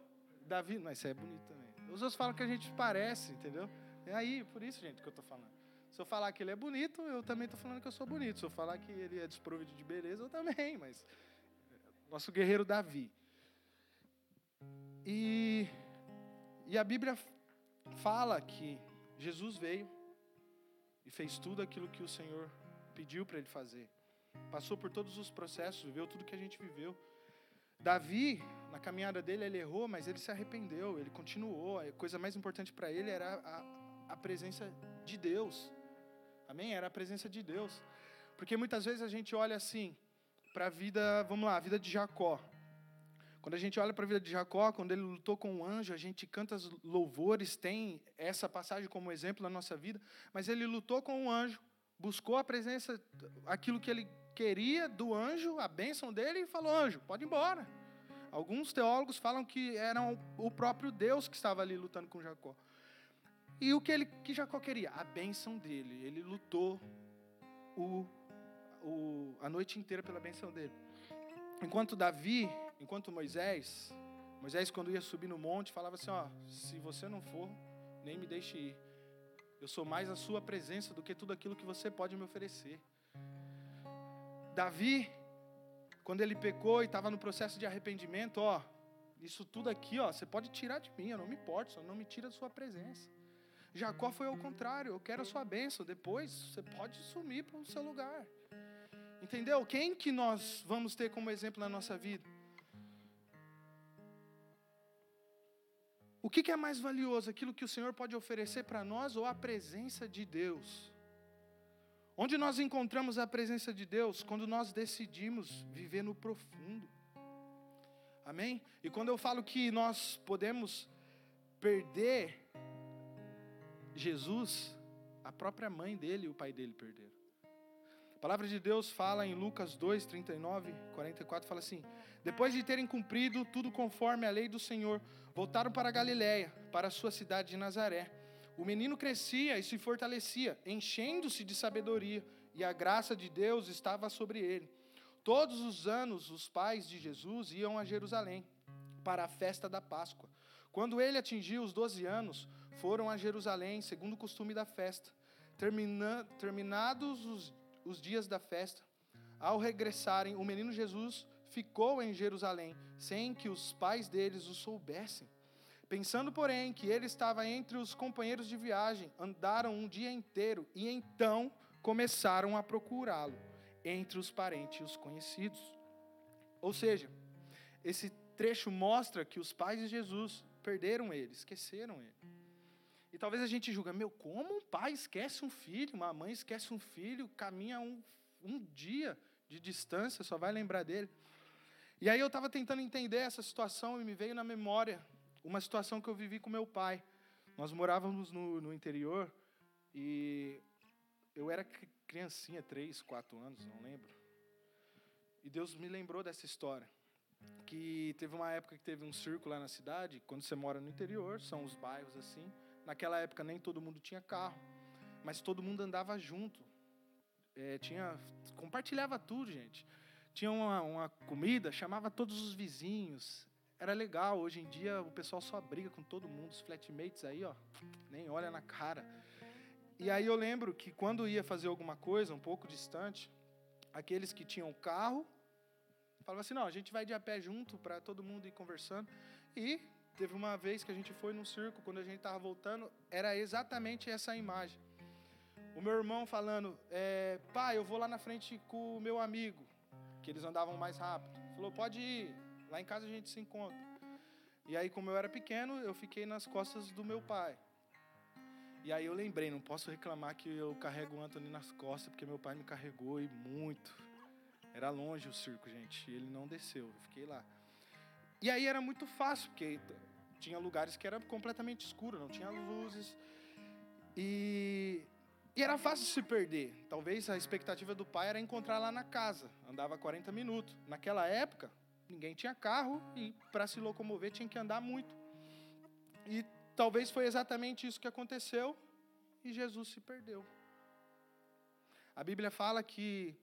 Davi, 0.46 0.78
mas 0.78 0.98
isso 0.98 1.08
é 1.08 1.14
bonito 1.14 1.44
também. 1.46 1.66
Os 1.92 2.02
outros 2.02 2.14
falam 2.14 2.34
que 2.34 2.42
a 2.42 2.46
gente 2.46 2.70
parece, 2.72 3.32
entendeu? 3.32 3.68
É 4.06 4.14
aí, 4.14 4.44
por 4.44 4.62
isso, 4.62 4.80
gente, 4.80 5.02
que 5.02 5.08
eu 5.08 5.10
estou 5.10 5.24
falando. 5.24 5.50
Se 5.90 6.00
eu 6.00 6.06
falar 6.06 6.30
que 6.32 6.42
ele 6.42 6.50
é 6.50 6.56
bonito, 6.56 7.02
eu 7.02 7.22
também 7.22 7.46
estou 7.46 7.58
falando 7.58 7.80
que 7.80 7.88
eu 7.88 7.92
sou 7.92 8.06
bonito. 8.06 8.38
Se 8.38 8.44
eu 8.44 8.50
falar 8.50 8.78
que 8.78 8.92
ele 8.92 9.18
é 9.18 9.26
desprovido 9.26 9.72
de 9.72 9.82
beleza, 9.82 10.22
eu 10.22 10.28
também. 10.28 10.76
Mas 10.78 11.04
nosso 12.10 12.30
guerreiro 12.30 12.64
Davi. 12.64 13.10
E, 15.04 15.66
e 16.66 16.76
a 16.76 16.84
Bíblia 16.84 17.16
fala 18.02 18.40
que 18.40 18.78
Jesus 19.18 19.56
veio 19.56 19.88
e 21.06 21.10
fez 21.10 21.38
tudo 21.38 21.62
aquilo 21.62 21.88
que 21.88 22.02
o 22.02 22.08
Senhor 22.08 22.50
pediu 22.94 23.24
para 23.24 23.38
ele 23.38 23.46
fazer. 23.46 23.88
Passou 24.50 24.76
por 24.76 24.90
todos 24.90 25.16
os 25.18 25.30
processos, 25.30 25.82
viveu 25.82 26.06
tudo 26.06 26.24
que 26.24 26.34
a 26.34 26.38
gente 26.38 26.58
viveu. 26.58 26.96
Davi, 27.78 28.42
na 28.72 28.78
caminhada 28.78 29.22
dele, 29.22 29.44
ele 29.44 29.58
errou, 29.58 29.86
mas 29.86 30.08
ele 30.08 30.18
se 30.18 30.30
arrependeu, 30.30 30.98
ele 30.98 31.10
continuou. 31.10 31.78
A 31.78 31.92
coisa 31.92 32.18
mais 32.18 32.34
importante 32.34 32.72
para 32.72 32.90
ele 32.90 33.10
era 33.10 33.40
a, 33.44 34.12
a 34.14 34.16
presença 34.16 34.72
de 35.04 35.16
Deus. 35.16 35.70
Amém? 36.48 36.74
Era 36.74 36.86
a 36.88 36.90
presença 36.90 37.28
de 37.28 37.42
Deus. 37.42 37.82
Porque 38.36 38.56
muitas 38.56 38.84
vezes 38.84 39.02
a 39.02 39.08
gente 39.08 39.34
olha 39.34 39.56
assim 39.56 39.96
para 40.52 40.66
a 40.66 40.70
vida, 40.70 41.22
vamos 41.24 41.46
lá, 41.46 41.56
a 41.56 41.60
vida 41.60 41.78
de 41.78 41.90
Jacó. 41.90 42.40
Quando 43.46 43.54
a 43.54 43.58
gente 43.58 43.78
olha 43.78 43.94
para 43.94 44.04
a 44.04 44.08
vida 44.08 44.18
de 44.20 44.28
Jacó, 44.28 44.72
quando 44.72 44.90
ele 44.90 45.02
lutou 45.02 45.36
com 45.36 45.58
o 45.58 45.64
anjo, 45.64 45.94
a 45.94 45.96
gente 45.96 46.26
canta 46.26 46.56
louvores, 46.82 47.54
tem 47.54 48.02
essa 48.18 48.48
passagem 48.48 48.88
como 48.88 49.12
exemplo 49.12 49.40
na 49.40 49.48
nossa 49.48 49.76
vida, 49.76 50.00
mas 50.32 50.48
ele 50.48 50.66
lutou 50.66 51.00
com 51.00 51.26
o 51.26 51.30
anjo, 51.30 51.60
buscou 51.96 52.36
a 52.36 52.42
presença, 52.42 53.00
aquilo 53.46 53.78
que 53.78 53.88
ele 53.88 54.08
queria 54.34 54.88
do 54.88 55.14
anjo, 55.14 55.60
a 55.60 55.68
bênção 55.68 56.12
dele, 56.12 56.40
e 56.40 56.46
falou: 56.48 56.74
anjo, 56.74 56.98
pode 57.06 57.22
ir 57.22 57.26
embora. 57.26 57.64
Alguns 58.32 58.72
teólogos 58.72 59.16
falam 59.16 59.44
que 59.44 59.76
era 59.76 60.00
o 60.36 60.50
próprio 60.50 60.90
Deus 60.90 61.28
que 61.28 61.36
estava 61.36 61.62
ali 61.62 61.76
lutando 61.76 62.08
com 62.08 62.20
Jacó. 62.20 62.52
E 63.60 63.72
o 63.72 63.80
que, 63.80 63.92
ele, 63.92 64.06
que 64.24 64.34
Jacó 64.34 64.58
queria? 64.58 64.90
A 64.90 65.04
bênção 65.04 65.56
dele. 65.56 66.04
Ele 66.04 66.20
lutou 66.20 66.80
o, 67.76 68.04
o, 68.82 69.36
a 69.40 69.48
noite 69.48 69.78
inteira 69.78 70.02
pela 70.02 70.18
bênção 70.18 70.50
dele. 70.50 70.72
Enquanto 71.62 71.94
Davi 71.94 72.50
enquanto 72.80 73.12
Moisés, 73.12 73.92
Moisés 74.40 74.70
quando 74.70 74.90
ia 74.90 75.00
subir 75.00 75.28
no 75.28 75.38
monte, 75.38 75.72
falava 75.72 75.94
assim, 75.94 76.10
ó, 76.10 76.28
se 76.46 76.78
você 76.78 77.08
não 77.08 77.20
for, 77.20 77.50
nem 78.04 78.18
me 78.18 78.26
deixe 78.26 78.56
ir. 78.58 78.76
Eu 79.60 79.68
sou 79.68 79.84
mais 79.84 80.08
a 80.08 80.16
sua 80.16 80.40
presença 80.40 80.92
do 80.92 81.02
que 81.02 81.14
tudo 81.14 81.32
aquilo 81.32 81.56
que 81.56 81.64
você 81.64 81.90
pode 81.90 82.16
me 82.16 82.24
oferecer. 82.24 82.80
Davi, 84.54 85.10
quando 86.04 86.20
ele 86.20 86.34
pecou 86.34 86.82
e 86.82 86.86
estava 86.86 87.10
no 87.10 87.18
processo 87.18 87.58
de 87.58 87.66
arrependimento, 87.66 88.38
ó, 88.38 88.62
isso 89.20 89.44
tudo 89.44 89.68
aqui, 89.68 89.98
ó, 89.98 90.12
você 90.12 90.26
pode 90.26 90.50
tirar 90.50 90.78
de 90.78 90.90
mim, 90.96 91.08
eu 91.08 91.18
não 91.18 91.26
me 91.26 91.34
importo, 91.34 91.72
só 91.72 91.82
não 91.82 91.96
me 91.96 92.04
tira 92.04 92.28
da 92.28 92.34
sua 92.34 92.48
presença. 92.48 93.10
Jacó 93.74 94.10
foi 94.10 94.26
ao 94.26 94.36
contrário, 94.36 94.92
eu 94.92 95.00
quero 95.00 95.22
a 95.22 95.24
sua 95.24 95.44
bênção, 95.44 95.84
depois 95.84 96.30
você 96.30 96.62
pode 96.62 97.02
sumir 97.02 97.44
para 97.44 97.58
o 97.58 97.66
seu 97.66 97.82
lugar. 97.82 98.26
Entendeu? 99.20 99.64
Quem 99.66 99.94
que 99.94 100.12
nós 100.12 100.64
vamos 100.66 100.94
ter 100.94 101.10
como 101.10 101.30
exemplo 101.30 101.60
na 101.60 101.68
nossa 101.68 101.96
vida? 101.96 102.35
O 106.26 106.28
que 106.28 106.50
é 106.50 106.56
mais 106.56 106.80
valioso, 106.80 107.30
aquilo 107.30 107.54
que 107.54 107.64
o 107.64 107.68
Senhor 107.68 107.92
pode 107.92 108.16
oferecer 108.16 108.64
para 108.64 108.82
nós 108.82 109.14
ou 109.14 109.24
a 109.24 109.32
presença 109.32 110.08
de 110.08 110.24
Deus? 110.26 110.92
Onde 112.16 112.36
nós 112.36 112.58
encontramos 112.58 113.16
a 113.16 113.28
presença 113.28 113.72
de 113.72 113.86
Deus? 113.86 114.24
Quando 114.24 114.44
nós 114.44 114.72
decidimos 114.72 115.64
viver 115.72 116.02
no 116.02 116.16
profundo. 116.16 116.90
Amém? 118.24 118.60
E 118.82 118.90
quando 118.90 119.10
eu 119.10 119.16
falo 119.16 119.40
que 119.40 119.70
nós 119.70 120.16
podemos 120.26 120.88
perder 121.60 122.44
Jesus, 123.94 124.76
a 125.22 125.30
própria 125.30 125.70
mãe 125.70 125.96
dele 125.96 126.26
e 126.26 126.28
o 126.28 126.34
pai 126.34 126.52
dele 126.52 126.72
perderam. 126.72 127.14
A 128.26 128.28
palavra 128.28 128.48
de 128.48 128.58
Deus 128.58 128.90
fala 128.90 129.24
em 129.24 129.36
Lucas 129.36 129.76
2, 129.76 130.04
39, 130.04 130.74
44, 130.96 131.48
fala 131.48 131.60
assim: 131.60 131.80
Depois 132.24 132.52
de 132.52 132.60
terem 132.64 132.84
cumprido 132.84 133.44
tudo 133.44 133.70
conforme 133.70 134.26
a 134.26 134.30
lei 134.30 134.48
do 134.48 134.58
Senhor, 134.58 135.00
voltaram 135.32 135.70
para 135.70 135.92
Galiléia, 135.92 136.52
para 136.72 136.88
a 136.88 136.90
sua 136.90 137.12
cidade 137.12 137.50
de 137.50 137.56
Nazaré. 137.56 138.10
O 138.56 138.64
menino 138.64 138.96
crescia 138.96 139.56
e 139.60 139.62
se 139.62 139.78
fortalecia, 139.78 140.58
enchendo-se 140.66 141.44
de 141.44 141.54
sabedoria, 141.54 142.26
e 142.52 142.64
a 142.64 142.72
graça 142.72 143.14
de 143.14 143.30
Deus 143.30 143.68
estava 143.68 144.10
sobre 144.10 144.40
ele. 144.40 144.68
Todos 145.22 145.60
os 145.60 145.86
anos, 145.86 146.28
os 146.28 146.48
pais 146.48 146.88
de 146.88 146.98
Jesus 146.98 147.52
iam 147.52 147.78
a 147.78 147.84
Jerusalém 147.84 148.44
para 149.04 149.22
a 149.22 149.28
festa 149.28 149.68
da 149.68 149.80
Páscoa. 149.80 150.28
Quando 150.72 151.00
ele 151.00 151.16
atingiu 151.16 151.62
os 151.62 151.72
12 151.72 152.04
anos, 152.04 152.48
foram 152.80 153.08
a 153.08 153.16
Jerusalém, 153.16 153.80
segundo 153.80 154.14
o 154.14 154.16
costume 154.16 154.52
da 154.52 154.64
festa. 154.64 155.12
Termina, 155.56 156.24
terminados 156.40 157.24
os, 157.24 157.54
os 157.86 158.00
dias 158.00 158.26
da 158.26 158.38
festa, 158.38 158.82
ao 159.38 159.58
regressarem, 159.58 160.34
o 160.36 160.44
menino 160.44 160.72
Jesus 160.72 161.26
ficou 161.48 162.02
em 162.02 162.12
Jerusalém, 162.12 162.76
sem 162.98 163.34
que 163.34 163.48
os 163.48 163.72
pais 163.74 164.08
deles 164.08 164.46
o 164.46 164.54
soubessem. 164.54 165.28
Pensando, 165.88 166.32
porém, 166.32 166.72
que 166.72 166.88
ele 166.88 167.06
estava 167.06 167.46
entre 167.46 167.78
os 167.78 167.94
companheiros 167.94 168.48
de 168.48 168.56
viagem, 168.56 169.12
andaram 169.18 169.72
um 169.72 169.86
dia 169.86 170.10
inteiro 170.10 170.66
e 170.74 170.88
então 170.88 171.52
começaram 171.80 172.56
a 172.56 172.62
procurá-lo 172.62 173.38
entre 173.84 174.18
os 174.18 174.30
parentes 174.30 174.80
e 174.80 174.82
os 174.82 174.96
conhecidos. 174.96 175.60
Ou 176.60 176.72
seja, 176.72 177.08
esse 177.84 178.10
trecho 178.36 178.70
mostra 178.70 179.24
que 179.24 179.38
os 179.38 179.52
pais 179.52 179.78
de 179.78 179.86
Jesus 179.86 180.44
perderam 180.62 181.12
ele, 181.12 181.32
esqueceram 181.32 182.02
ele. 182.02 182.16
E 183.16 183.18
talvez 183.18 183.42
a 183.42 183.46
gente 183.46 183.72
julga, 183.72 183.94
meu, 183.94 184.10
como 184.10 184.58
um 184.58 184.60
pai 184.60 184.92
esquece 184.92 185.42
um 185.42 185.48
filho, 185.48 185.94
uma 185.94 186.12
mãe 186.12 186.32
esquece 186.32 186.74
um 186.74 186.78
filho, 186.78 187.26
caminha 187.30 187.80
um, 187.80 188.02
um 188.44 188.62
dia 188.74 189.18
de 189.48 189.58
distância, 189.58 190.22
só 190.22 190.36
vai 190.36 190.52
lembrar 190.52 190.82
dele. 190.82 191.08
E 191.98 192.10
aí 192.10 192.20
eu 192.20 192.26
estava 192.26 192.50
tentando 192.50 192.82
entender 192.82 193.16
essa 193.16 193.42
situação 193.42 193.98
e 193.98 194.04
me 194.04 194.12
veio 194.12 194.34
na 194.34 194.44
memória 194.44 195.00
uma 195.42 195.62
situação 195.62 195.98
que 195.98 196.08
eu 196.08 196.14
vivi 196.14 196.38
com 196.38 196.50
meu 196.50 196.66
pai. 196.66 197.02
Nós 197.56 197.72
morávamos 197.72 198.30
no, 198.30 198.60
no 198.60 198.70
interior 198.70 199.32
e 199.94 200.62
eu 201.34 201.50
era 201.50 201.64
criancinha, 202.06 202.62
três, 202.62 203.00
quatro 203.00 203.38
anos, 203.38 203.64
não 203.64 203.80
lembro. 203.80 204.14
E 205.42 205.48
Deus 205.48 205.74
me 205.74 205.88
lembrou 205.88 206.22
dessa 206.22 206.44
história. 206.44 206.86
Que 207.64 208.14
teve 208.18 208.34
uma 208.34 208.52
época 208.52 208.76
que 208.76 208.84
teve 208.84 209.06
um 209.06 209.12
circo 209.12 209.48
lá 209.48 209.58
na 209.58 209.68
cidade, 209.68 210.22
quando 210.26 210.42
você 210.42 210.54
mora 210.54 210.82
no 210.82 210.88
interior, 210.90 211.40
são 211.40 211.64
os 211.64 211.74
bairros 211.74 212.14
assim. 212.14 212.52
Naquela 212.86 213.18
época 213.18 213.44
nem 213.44 213.58
todo 213.58 213.80
mundo 213.80 214.00
tinha 214.00 214.22
carro, 214.22 214.58
mas 215.22 215.42
todo 215.42 215.62
mundo 215.62 215.82
andava 215.82 216.18
junto. 216.18 216.64
É, 217.54 217.76
tinha, 217.78 218.18
compartilhava 218.56 219.18
tudo, 219.18 219.52
gente 219.52 219.86
tinha 220.36 220.52
uma, 220.52 220.82
uma 220.82 221.08
comida, 221.26 221.72
chamava 221.72 222.10
todos 222.10 222.42
os 222.42 222.52
vizinhos. 222.52 223.48
Era 223.80 223.94
legal. 223.94 224.38
Hoje 224.38 224.60
em 224.60 224.68
dia 224.68 225.00
o 225.00 225.10
pessoal 225.10 225.40
só 225.40 225.58
briga 225.62 225.88
com 225.88 226.02
todo 226.02 226.28
mundo. 226.28 226.50
Os 226.50 226.60
flatmates 226.60 227.24
aí, 227.24 227.42
ó, 227.42 227.54
nem 228.10 228.28
olha 228.28 228.50
na 228.50 228.60
cara. 228.60 229.02
E 229.98 230.10
aí 230.10 230.26
eu 230.26 230.36
lembro 230.36 230.74
que 230.74 230.90
quando 230.90 231.26
ia 231.26 231.42
fazer 231.42 231.68
alguma 231.68 231.96
coisa 231.96 232.34
um 232.34 232.38
pouco 232.38 232.68
distante, 232.68 233.32
aqueles 233.94 234.30
que 234.30 234.44
tinham 234.44 234.70
carro 234.74 235.26
falavam 236.22 236.42
assim: 236.42 236.52
não, 236.52 236.66
a 236.66 236.70
gente 236.70 236.92
vai 236.92 237.06
de 237.06 237.14
a 237.14 237.20
pé 237.28 237.40
junto 237.40 237.78
para 237.78 237.98
todo 237.98 238.22
mundo 238.22 238.46
ir 238.46 238.52
conversando. 238.52 239.08
E 239.56 239.80
teve 240.16 240.34
uma 240.34 240.56
vez 240.56 240.82
que 240.82 240.90
a 240.90 240.94
gente 240.94 241.12
foi 241.12 241.32
num 241.32 241.44
circo, 241.44 241.82
quando 241.82 241.98
a 241.98 242.02
gente 242.02 242.16
estava 242.16 242.38
voltando, 242.38 242.90
era 243.10 243.36
exatamente 243.36 244.10
essa 244.10 244.36
imagem. 244.36 244.80
O 245.74 245.80
meu 245.80 245.92
irmão 245.92 246.26
falando: 246.26 246.78
é, 246.90 247.38
pai, 247.52 247.76
eu 247.76 247.84
vou 247.84 247.98
lá 247.98 248.08
na 248.08 248.18
frente 248.18 248.60
com 248.66 248.96
o 248.96 249.00
meu 249.00 249.18
amigo 249.18 249.62
que 250.22 250.30
eles 250.30 250.42
andavam 250.42 250.76
mais 250.76 250.96
rápido. 250.98 251.30
Falou, 251.54 251.70
pode 251.70 252.00
ir, 252.00 252.34
lá 252.68 252.80
em 252.80 252.84
casa 252.84 253.06
a 253.06 253.08
gente 253.08 253.28
se 253.28 253.38
encontra. 253.38 253.78
E 254.68 254.76
aí, 254.76 254.90
como 254.90 255.10
eu 255.10 255.16
era 255.16 255.28
pequeno, 255.28 255.78
eu 255.78 255.94
fiquei 255.94 256.26
nas 256.26 256.46
costas 256.46 256.90
do 256.90 257.04
meu 257.04 257.20
pai. 257.22 257.56
E 258.84 258.92
aí 258.92 259.04
eu 259.06 259.14
lembrei, 259.14 259.50
não 259.50 259.60
posso 259.60 259.90
reclamar 259.90 260.34
que 260.34 260.48
eu 260.48 260.74
carrego 260.76 261.16
o 261.16 261.20
Anthony 261.20 261.48
nas 261.48 261.70
costas, 261.72 262.08
porque 262.08 262.26
meu 262.26 262.38
pai 262.38 262.54
me 262.54 262.64
carregou 262.64 263.20
e 263.20 263.28
muito. 263.28 263.96
Era 264.74 264.90
longe 264.90 265.28
o 265.28 265.32
circo, 265.32 265.68
gente, 265.68 266.10
e 266.10 266.14
ele 266.14 266.26
não 266.26 266.46
desceu, 266.46 266.86
eu 266.86 267.00
fiquei 267.02 267.24
lá. 267.24 267.44
E 268.40 268.50
aí 268.50 268.66
era 268.66 268.80
muito 268.80 269.06
fácil, 269.06 269.48
porque 269.50 269.80
tinha 270.38 270.58
lugares 270.58 270.96
que 270.96 271.06
era 271.06 271.18
completamente 271.20 271.86
escuro, 271.86 272.18
não 272.18 272.28
tinha 272.28 272.50
luzes. 272.50 273.16
E 274.16 275.02
e 275.56 275.62
era 275.62 275.78
fácil 275.78 276.04
se 276.04 276.22
perder. 276.22 276.70
Talvez 276.86 277.30
a 277.30 277.36
expectativa 277.36 277.94
do 277.94 278.04
pai 278.04 278.28
era 278.28 278.38
encontrar 278.38 278.78
lá 278.78 278.92
na 278.92 279.02
casa. 279.02 279.50
Andava 279.66 279.96
40 279.96 280.30
minutos. 280.30 280.76
Naquela 280.86 281.26
época, 281.26 281.72
ninguém 282.10 282.34
tinha 282.34 282.54
carro 282.54 283.02
e 283.16 283.34
para 283.50 283.66
se 283.66 283.80
locomover 283.80 284.30
tinha 284.30 284.46
que 284.46 284.58
andar 284.58 284.82
muito. 284.82 285.08
E 286.26 286.44
talvez 286.76 287.10
foi 287.10 287.24
exatamente 287.24 287.86
isso 287.86 287.98
que 287.98 288.06
aconteceu 288.06 288.76
e 289.42 289.50
Jesus 289.50 289.88
se 289.88 289.98
perdeu. 289.98 290.44
A 292.14 292.22
Bíblia 292.22 292.50
fala 292.50 292.82
que 292.82 293.34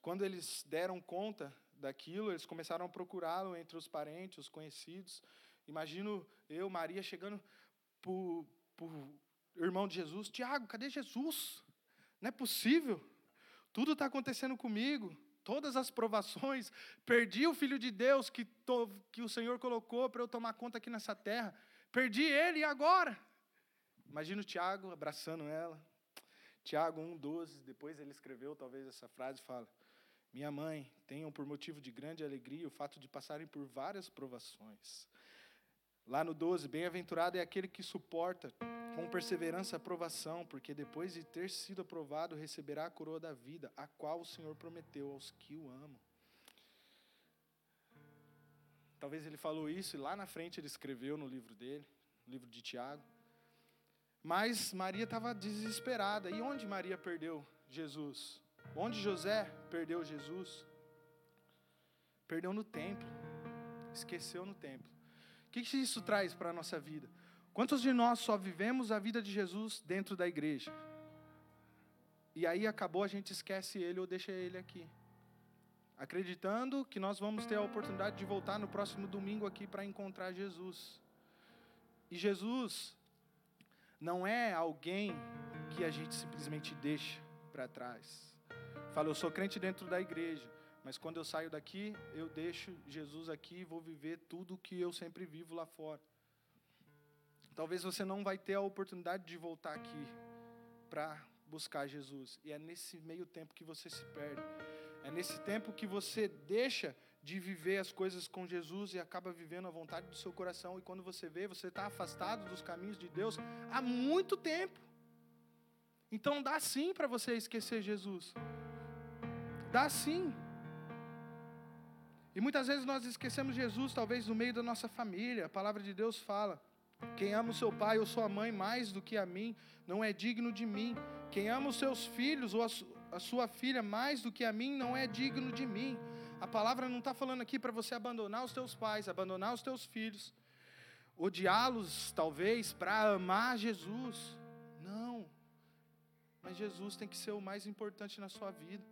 quando 0.00 0.24
eles 0.24 0.64
deram 0.70 0.98
conta 1.02 1.54
daquilo, 1.78 2.30
eles 2.30 2.46
começaram 2.46 2.84
a 2.84 2.88
procurá-lo 2.88 3.56
entre 3.56 3.76
os 3.76 3.88
parentes, 3.88 4.38
os 4.38 4.48
conhecidos. 4.48 5.22
Imagino 5.66 6.26
eu, 6.48 6.68
Maria, 6.68 7.02
chegando 7.02 7.40
por, 8.00 8.46
por 8.76 8.90
irmão 9.56 9.86
de 9.86 9.96
Jesus, 9.96 10.28
Tiago, 10.28 10.66
cadê 10.66 10.88
Jesus? 10.88 11.62
Não 12.20 12.28
é 12.28 12.32
possível. 12.32 13.00
Tudo 13.72 13.92
está 13.92 14.06
acontecendo 14.06 14.56
comigo. 14.56 15.16
Todas 15.44 15.76
as 15.76 15.90
provações. 15.90 16.70
Perdi 17.06 17.46
o 17.46 17.54
Filho 17.54 17.78
de 17.78 17.90
Deus 17.90 18.28
que, 18.28 18.44
to, 18.44 18.90
que 19.10 19.22
o 19.22 19.28
Senhor 19.28 19.58
colocou 19.58 20.08
para 20.10 20.22
eu 20.22 20.28
tomar 20.28 20.52
conta 20.54 20.78
aqui 20.78 20.90
nessa 20.90 21.14
terra. 21.14 21.54
Perdi 21.90 22.22
ele 22.22 22.60
e 22.60 22.64
agora? 22.64 23.18
Imagina 24.08 24.40
o 24.40 24.44
Tiago 24.44 24.90
abraçando 24.90 25.44
ela. 25.44 25.80
Tiago 26.64 27.00
1,12. 27.00 27.62
Depois 27.64 27.98
ele 27.98 28.10
escreveu 28.10 28.54
talvez 28.54 28.86
essa 28.86 29.08
frase 29.08 29.40
fala: 29.42 29.68
Minha 30.32 30.50
mãe, 30.50 30.90
tenham 31.06 31.32
por 31.32 31.46
motivo 31.46 31.80
de 31.80 31.90
grande 31.90 32.24
alegria 32.24 32.66
o 32.66 32.70
fato 32.70 33.00
de 33.00 33.08
passarem 33.08 33.46
por 33.46 33.64
várias 33.66 34.08
provações. 34.08 35.08
Lá 36.06 36.24
no 36.24 36.32
12, 36.32 36.68
bem-aventurado 36.68 37.36
é 37.36 37.40
aquele 37.40 37.68
que 37.68 37.82
suporta 37.82 38.52
com 38.96 39.08
perseverança 39.08 39.76
a 39.76 39.78
aprovação, 39.78 40.44
porque 40.46 40.74
depois 40.74 41.14
de 41.14 41.24
ter 41.24 41.50
sido 41.50 41.82
aprovado, 41.82 42.34
receberá 42.34 42.86
a 42.86 42.90
coroa 42.90 43.20
da 43.20 43.32
vida, 43.32 43.72
a 43.76 43.86
qual 43.86 44.20
o 44.20 44.26
Senhor 44.26 44.54
prometeu 44.56 45.10
aos 45.10 45.30
que 45.32 45.56
o 45.56 45.70
amam. 45.70 46.00
Talvez 48.98 49.26
ele 49.26 49.36
falou 49.36 49.70
isso 49.70 49.96
e 49.96 49.98
lá 49.98 50.16
na 50.16 50.26
frente 50.26 50.58
ele 50.58 50.66
escreveu 50.66 51.16
no 51.16 51.26
livro 51.26 51.54
dele, 51.54 51.86
no 52.26 52.32
livro 52.32 52.48
de 52.48 52.60
Tiago. 52.60 53.04
Mas 54.22 54.72
Maria 54.72 55.04
estava 55.04 55.34
desesperada. 55.34 56.30
E 56.30 56.40
onde 56.40 56.66
Maria 56.66 56.98
perdeu 56.98 57.46
Jesus? 57.68 58.42
Onde 58.74 59.00
José 59.00 59.44
perdeu 59.70 60.04
Jesus? 60.04 60.64
Perdeu 62.26 62.52
no 62.52 62.62
templo. 62.64 63.08
Esqueceu 63.92 64.44
no 64.44 64.54
templo. 64.54 64.88
O 65.46 65.50
que 65.50 65.60
isso 65.60 66.02
traz 66.02 66.34
para 66.34 66.50
a 66.50 66.52
nossa 66.52 66.78
vida? 66.78 67.08
Quantos 67.52 67.82
de 67.82 67.92
nós 67.92 68.20
só 68.20 68.36
vivemos 68.36 68.92
a 68.92 68.98
vida 68.98 69.20
de 69.20 69.32
Jesus 69.32 69.80
dentro 69.80 70.14
da 70.14 70.28
igreja? 70.28 70.72
E 72.34 72.46
aí 72.46 72.66
acabou, 72.68 73.02
a 73.02 73.08
gente 73.08 73.32
esquece 73.32 73.82
ele 73.82 73.98
ou 73.98 74.06
deixa 74.06 74.30
ele 74.30 74.56
aqui. 74.56 74.86
Acreditando 75.96 76.84
que 76.84 77.00
nós 77.00 77.18
vamos 77.18 77.44
ter 77.46 77.56
a 77.56 77.60
oportunidade 77.62 78.16
de 78.16 78.24
voltar 78.24 78.60
no 78.60 78.68
próximo 78.68 79.08
domingo 79.08 79.44
aqui 79.44 79.66
para 79.66 79.84
encontrar 79.84 80.32
Jesus. 80.32 81.00
E 82.08 82.16
Jesus 82.16 82.96
não 84.00 84.24
é 84.24 84.52
alguém 84.52 85.12
que 85.70 85.82
a 85.82 85.90
gente 85.90 86.14
simplesmente 86.14 86.74
deixa 86.76 87.20
para 87.50 87.66
trás. 87.66 88.37
Fala, 88.98 89.10
eu 89.10 89.14
sou 89.14 89.30
crente 89.30 89.60
dentro 89.60 89.86
da 89.86 90.00
igreja, 90.00 90.44
mas 90.82 90.98
quando 90.98 91.18
eu 91.18 91.24
saio 91.24 91.48
daqui, 91.48 91.94
eu 92.14 92.28
deixo 92.28 92.76
Jesus 92.88 93.28
aqui 93.28 93.58
e 93.58 93.64
vou 93.64 93.80
viver 93.80 94.18
tudo 94.28 94.54
o 94.54 94.58
que 94.58 94.80
eu 94.80 94.92
sempre 94.92 95.24
vivo 95.24 95.54
lá 95.54 95.64
fora. 95.64 96.00
Talvez 97.54 97.84
você 97.84 98.04
não 98.04 98.24
vai 98.24 98.36
ter 98.36 98.54
a 98.54 98.60
oportunidade 98.60 99.24
de 99.24 99.36
voltar 99.36 99.74
aqui 99.74 100.04
para 100.90 101.16
buscar 101.46 101.86
Jesus. 101.86 102.40
E 102.42 102.50
é 102.50 102.58
nesse 102.58 102.98
meio 102.98 103.24
tempo 103.24 103.54
que 103.54 103.62
você 103.62 103.88
se 103.88 104.04
perde. 104.06 104.42
É 105.04 105.12
nesse 105.12 105.38
tempo 105.42 105.72
que 105.72 105.86
você 105.86 106.26
deixa 106.26 106.96
de 107.22 107.38
viver 107.38 107.78
as 107.78 107.92
coisas 107.92 108.26
com 108.26 108.48
Jesus 108.48 108.94
e 108.94 108.98
acaba 108.98 109.30
vivendo 109.30 109.68
a 109.68 109.70
vontade 109.70 110.08
do 110.08 110.16
seu 110.16 110.32
coração. 110.32 110.76
E 110.76 110.82
quando 110.82 111.04
você 111.04 111.28
vê, 111.28 111.46
você 111.46 111.68
está 111.68 111.86
afastado 111.86 112.50
dos 112.50 112.62
caminhos 112.62 112.98
de 112.98 113.08
Deus 113.08 113.38
há 113.70 113.80
muito 113.80 114.36
tempo. 114.36 114.80
Então 116.10 116.42
dá 116.42 116.58
sim 116.58 116.92
para 116.92 117.06
você 117.06 117.34
esquecer 117.34 117.80
Jesus. 117.80 118.34
Dá 119.70 119.88
sim. 119.88 120.32
E 122.34 122.40
muitas 122.40 122.68
vezes 122.68 122.84
nós 122.84 123.04
esquecemos 123.04 123.54
Jesus, 123.54 123.92
talvez 123.92 124.26
no 124.28 124.34
meio 124.34 124.54
da 124.54 124.62
nossa 124.62 124.88
família. 124.88 125.46
A 125.46 125.48
palavra 125.48 125.82
de 125.82 125.92
Deus 125.92 126.18
fala: 126.18 126.62
quem 127.16 127.34
ama 127.34 127.50
o 127.50 127.54
seu 127.54 127.72
pai 127.72 127.98
ou 127.98 128.06
sua 128.06 128.28
mãe 128.28 128.50
mais 128.50 128.92
do 128.92 129.02
que 129.02 129.16
a 129.16 129.26
mim, 129.26 129.54
não 129.86 130.02
é 130.02 130.12
digno 130.12 130.52
de 130.52 130.64
mim. 130.64 130.96
Quem 131.30 131.48
ama 131.48 131.68
os 131.68 131.76
seus 131.76 132.06
filhos 132.06 132.54
ou 132.54 132.62
a 133.12 133.20
sua 133.20 133.46
filha 133.46 133.82
mais 133.82 134.22
do 134.22 134.32
que 134.32 134.44
a 134.44 134.52
mim, 134.52 134.76
não 134.76 134.96
é 134.96 135.06
digno 135.06 135.52
de 135.52 135.66
mim. 135.66 135.98
A 136.40 136.46
palavra 136.46 136.88
não 136.88 136.98
está 136.98 137.12
falando 137.12 137.40
aqui 137.40 137.58
para 137.58 137.72
você 137.72 137.94
abandonar 137.94 138.44
os 138.44 138.52
teus 138.52 138.74
pais, 138.74 139.08
abandonar 139.08 139.52
os 139.52 139.62
teus 139.62 139.84
filhos, 139.84 140.32
odiá-los, 141.16 142.12
talvez, 142.12 142.72
para 142.72 143.14
amar 143.14 143.58
Jesus. 143.58 144.36
Não. 144.82 145.26
Mas 146.42 146.56
Jesus 146.56 146.96
tem 146.96 147.08
que 147.08 147.16
ser 147.16 147.32
o 147.32 147.40
mais 147.40 147.66
importante 147.66 148.20
na 148.20 148.28
sua 148.28 148.50
vida. 148.50 148.84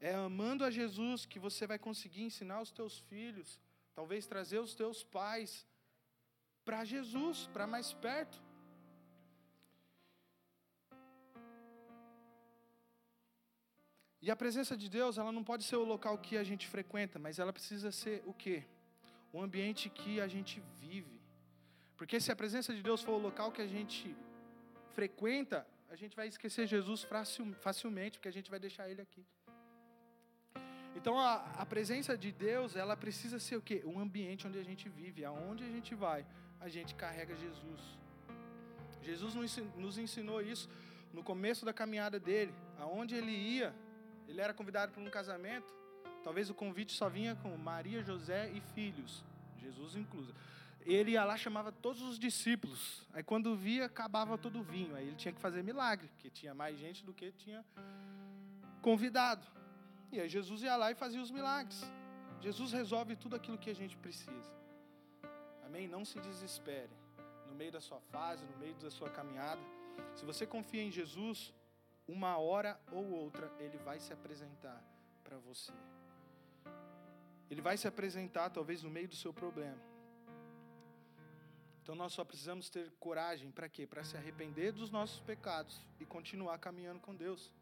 É 0.00 0.14
amando 0.14 0.64
a 0.64 0.70
Jesus 0.70 1.26
que 1.26 1.38
você 1.38 1.66
vai 1.66 1.78
conseguir 1.78 2.22
ensinar 2.22 2.60
os 2.62 2.70
teus 2.70 3.00
filhos, 3.00 3.60
talvez 3.94 4.26
trazer 4.26 4.58
os 4.58 4.74
teus 4.74 5.04
pais 5.04 5.66
para 6.64 6.84
Jesus, 6.84 7.48
para 7.52 7.66
mais 7.66 7.92
perto. 7.92 8.42
E 14.22 14.30
a 14.30 14.36
presença 14.36 14.76
de 14.76 14.88
Deus, 14.88 15.16
ela 15.18 15.32
não 15.32 15.42
pode 15.42 15.64
ser 15.64 15.76
o 15.76 15.84
local 15.84 16.16
que 16.18 16.36
a 16.36 16.44
gente 16.44 16.66
frequenta, 16.66 17.18
mas 17.18 17.38
ela 17.38 17.52
precisa 17.52 17.90
ser 17.90 18.22
o 18.26 18.34
quê? 18.34 18.64
O 19.32 19.40
ambiente 19.40 19.88
que 19.88 20.20
a 20.20 20.28
gente 20.28 20.62
vive. 20.78 21.20
Porque 21.96 22.20
se 22.20 22.30
a 22.32 22.36
presença 22.36 22.74
de 22.74 22.82
Deus 22.82 23.02
for 23.02 23.12
o 23.12 23.18
local 23.28 23.50
que 23.52 23.62
a 23.62 23.66
gente 23.66 24.14
frequenta, 24.90 25.66
a 25.88 25.96
gente 25.96 26.14
vai 26.14 26.28
esquecer 26.28 26.66
Jesus 26.66 27.06
facilmente, 27.60 28.18
porque 28.18 28.28
a 28.28 28.32
gente 28.32 28.50
vai 28.50 28.60
deixar 28.60 28.90
ele 28.90 29.00
aqui. 29.00 29.24
Então 30.96 31.18
a, 31.18 31.36
a 31.58 31.66
presença 31.66 32.16
de 32.16 32.32
Deus, 32.32 32.76
ela 32.76 32.96
precisa 32.96 33.38
ser 33.38 33.56
o 33.56 33.62
quê? 33.62 33.82
Um 33.84 33.98
ambiente 33.98 34.46
onde 34.46 34.58
a 34.58 34.62
gente 34.62 34.88
vive, 34.88 35.24
aonde 35.24 35.64
a 35.64 35.68
gente 35.68 35.94
vai, 35.94 36.26
a 36.60 36.68
gente 36.68 36.94
carrega 36.94 37.34
Jesus. 37.36 37.80
Jesus 39.02 39.34
nos 39.76 39.98
ensinou 39.98 40.42
isso 40.42 40.68
no 41.12 41.22
começo 41.22 41.64
da 41.64 41.72
caminhada 41.72 42.18
dele, 42.20 42.54
aonde 42.78 43.14
ele 43.14 43.32
ia, 43.32 43.74
ele 44.28 44.40
era 44.40 44.52
convidado 44.52 44.92
para 44.92 45.02
um 45.02 45.10
casamento, 45.10 45.72
talvez 46.22 46.50
o 46.50 46.54
convite 46.54 46.92
só 46.92 47.08
vinha 47.08 47.34
com 47.36 47.56
Maria, 47.56 48.02
José 48.02 48.50
e 48.50 48.60
filhos, 48.74 49.24
Jesus 49.58 49.96
incluso. 49.96 50.34
Ele 50.82 51.12
ia 51.12 51.24
lá 51.24 51.36
chamava 51.36 51.70
todos 51.70 52.00
os 52.02 52.18
discípulos. 52.18 53.06
Aí 53.12 53.22
quando 53.22 53.54
via 53.54 53.84
acabava 53.84 54.38
todo 54.38 54.60
o 54.60 54.62
vinho. 54.62 54.94
Aí 54.96 55.06
ele 55.06 55.16
tinha 55.16 55.32
que 55.32 55.40
fazer 55.40 55.62
milagre, 55.62 56.08
porque 56.08 56.30
tinha 56.30 56.54
mais 56.54 56.78
gente 56.78 57.04
do 57.04 57.12
que 57.12 57.32
tinha 57.32 57.64
convidado. 58.80 59.46
E 60.12 60.20
aí 60.20 60.28
Jesus 60.28 60.62
ia 60.62 60.76
lá 60.76 60.90
e 60.90 60.94
fazia 60.94 61.22
os 61.22 61.30
milagres. 61.30 61.80
Jesus 62.40 62.72
resolve 62.72 63.16
tudo 63.16 63.36
aquilo 63.36 63.58
que 63.58 63.70
a 63.70 63.74
gente 63.74 63.96
precisa. 63.96 64.52
Amém? 65.64 65.86
Não 65.86 66.04
se 66.04 66.18
desespere 66.18 66.90
no 67.48 67.54
meio 67.54 67.70
da 67.70 67.80
sua 67.80 68.00
fase, 68.00 68.44
no 68.44 68.56
meio 68.58 68.74
da 68.76 68.90
sua 68.90 69.10
caminhada. 69.10 69.60
Se 70.14 70.24
você 70.24 70.46
confia 70.46 70.82
em 70.82 70.90
Jesus, 70.90 71.52
uma 72.08 72.36
hora 72.38 72.80
ou 72.90 73.08
outra 73.10 73.50
ele 73.58 73.78
vai 73.78 74.00
se 74.00 74.12
apresentar 74.12 74.82
para 75.22 75.38
você. 75.38 75.72
Ele 77.50 77.60
vai 77.60 77.76
se 77.76 77.86
apresentar 77.86 78.50
talvez 78.50 78.82
no 78.82 78.90
meio 78.90 79.08
do 79.08 79.16
seu 79.16 79.32
problema. 79.32 79.78
Então 81.82 81.94
nós 81.94 82.12
só 82.12 82.24
precisamos 82.24 82.70
ter 82.70 82.90
coragem 83.00 83.50
para 83.50 83.68
quê? 83.68 83.86
Para 83.86 84.04
se 84.04 84.16
arrepender 84.16 84.72
dos 84.72 84.90
nossos 84.90 85.20
pecados 85.20 85.80
e 85.98 86.04
continuar 86.04 86.58
caminhando 86.58 87.00
com 87.00 87.14
Deus. 87.14 87.52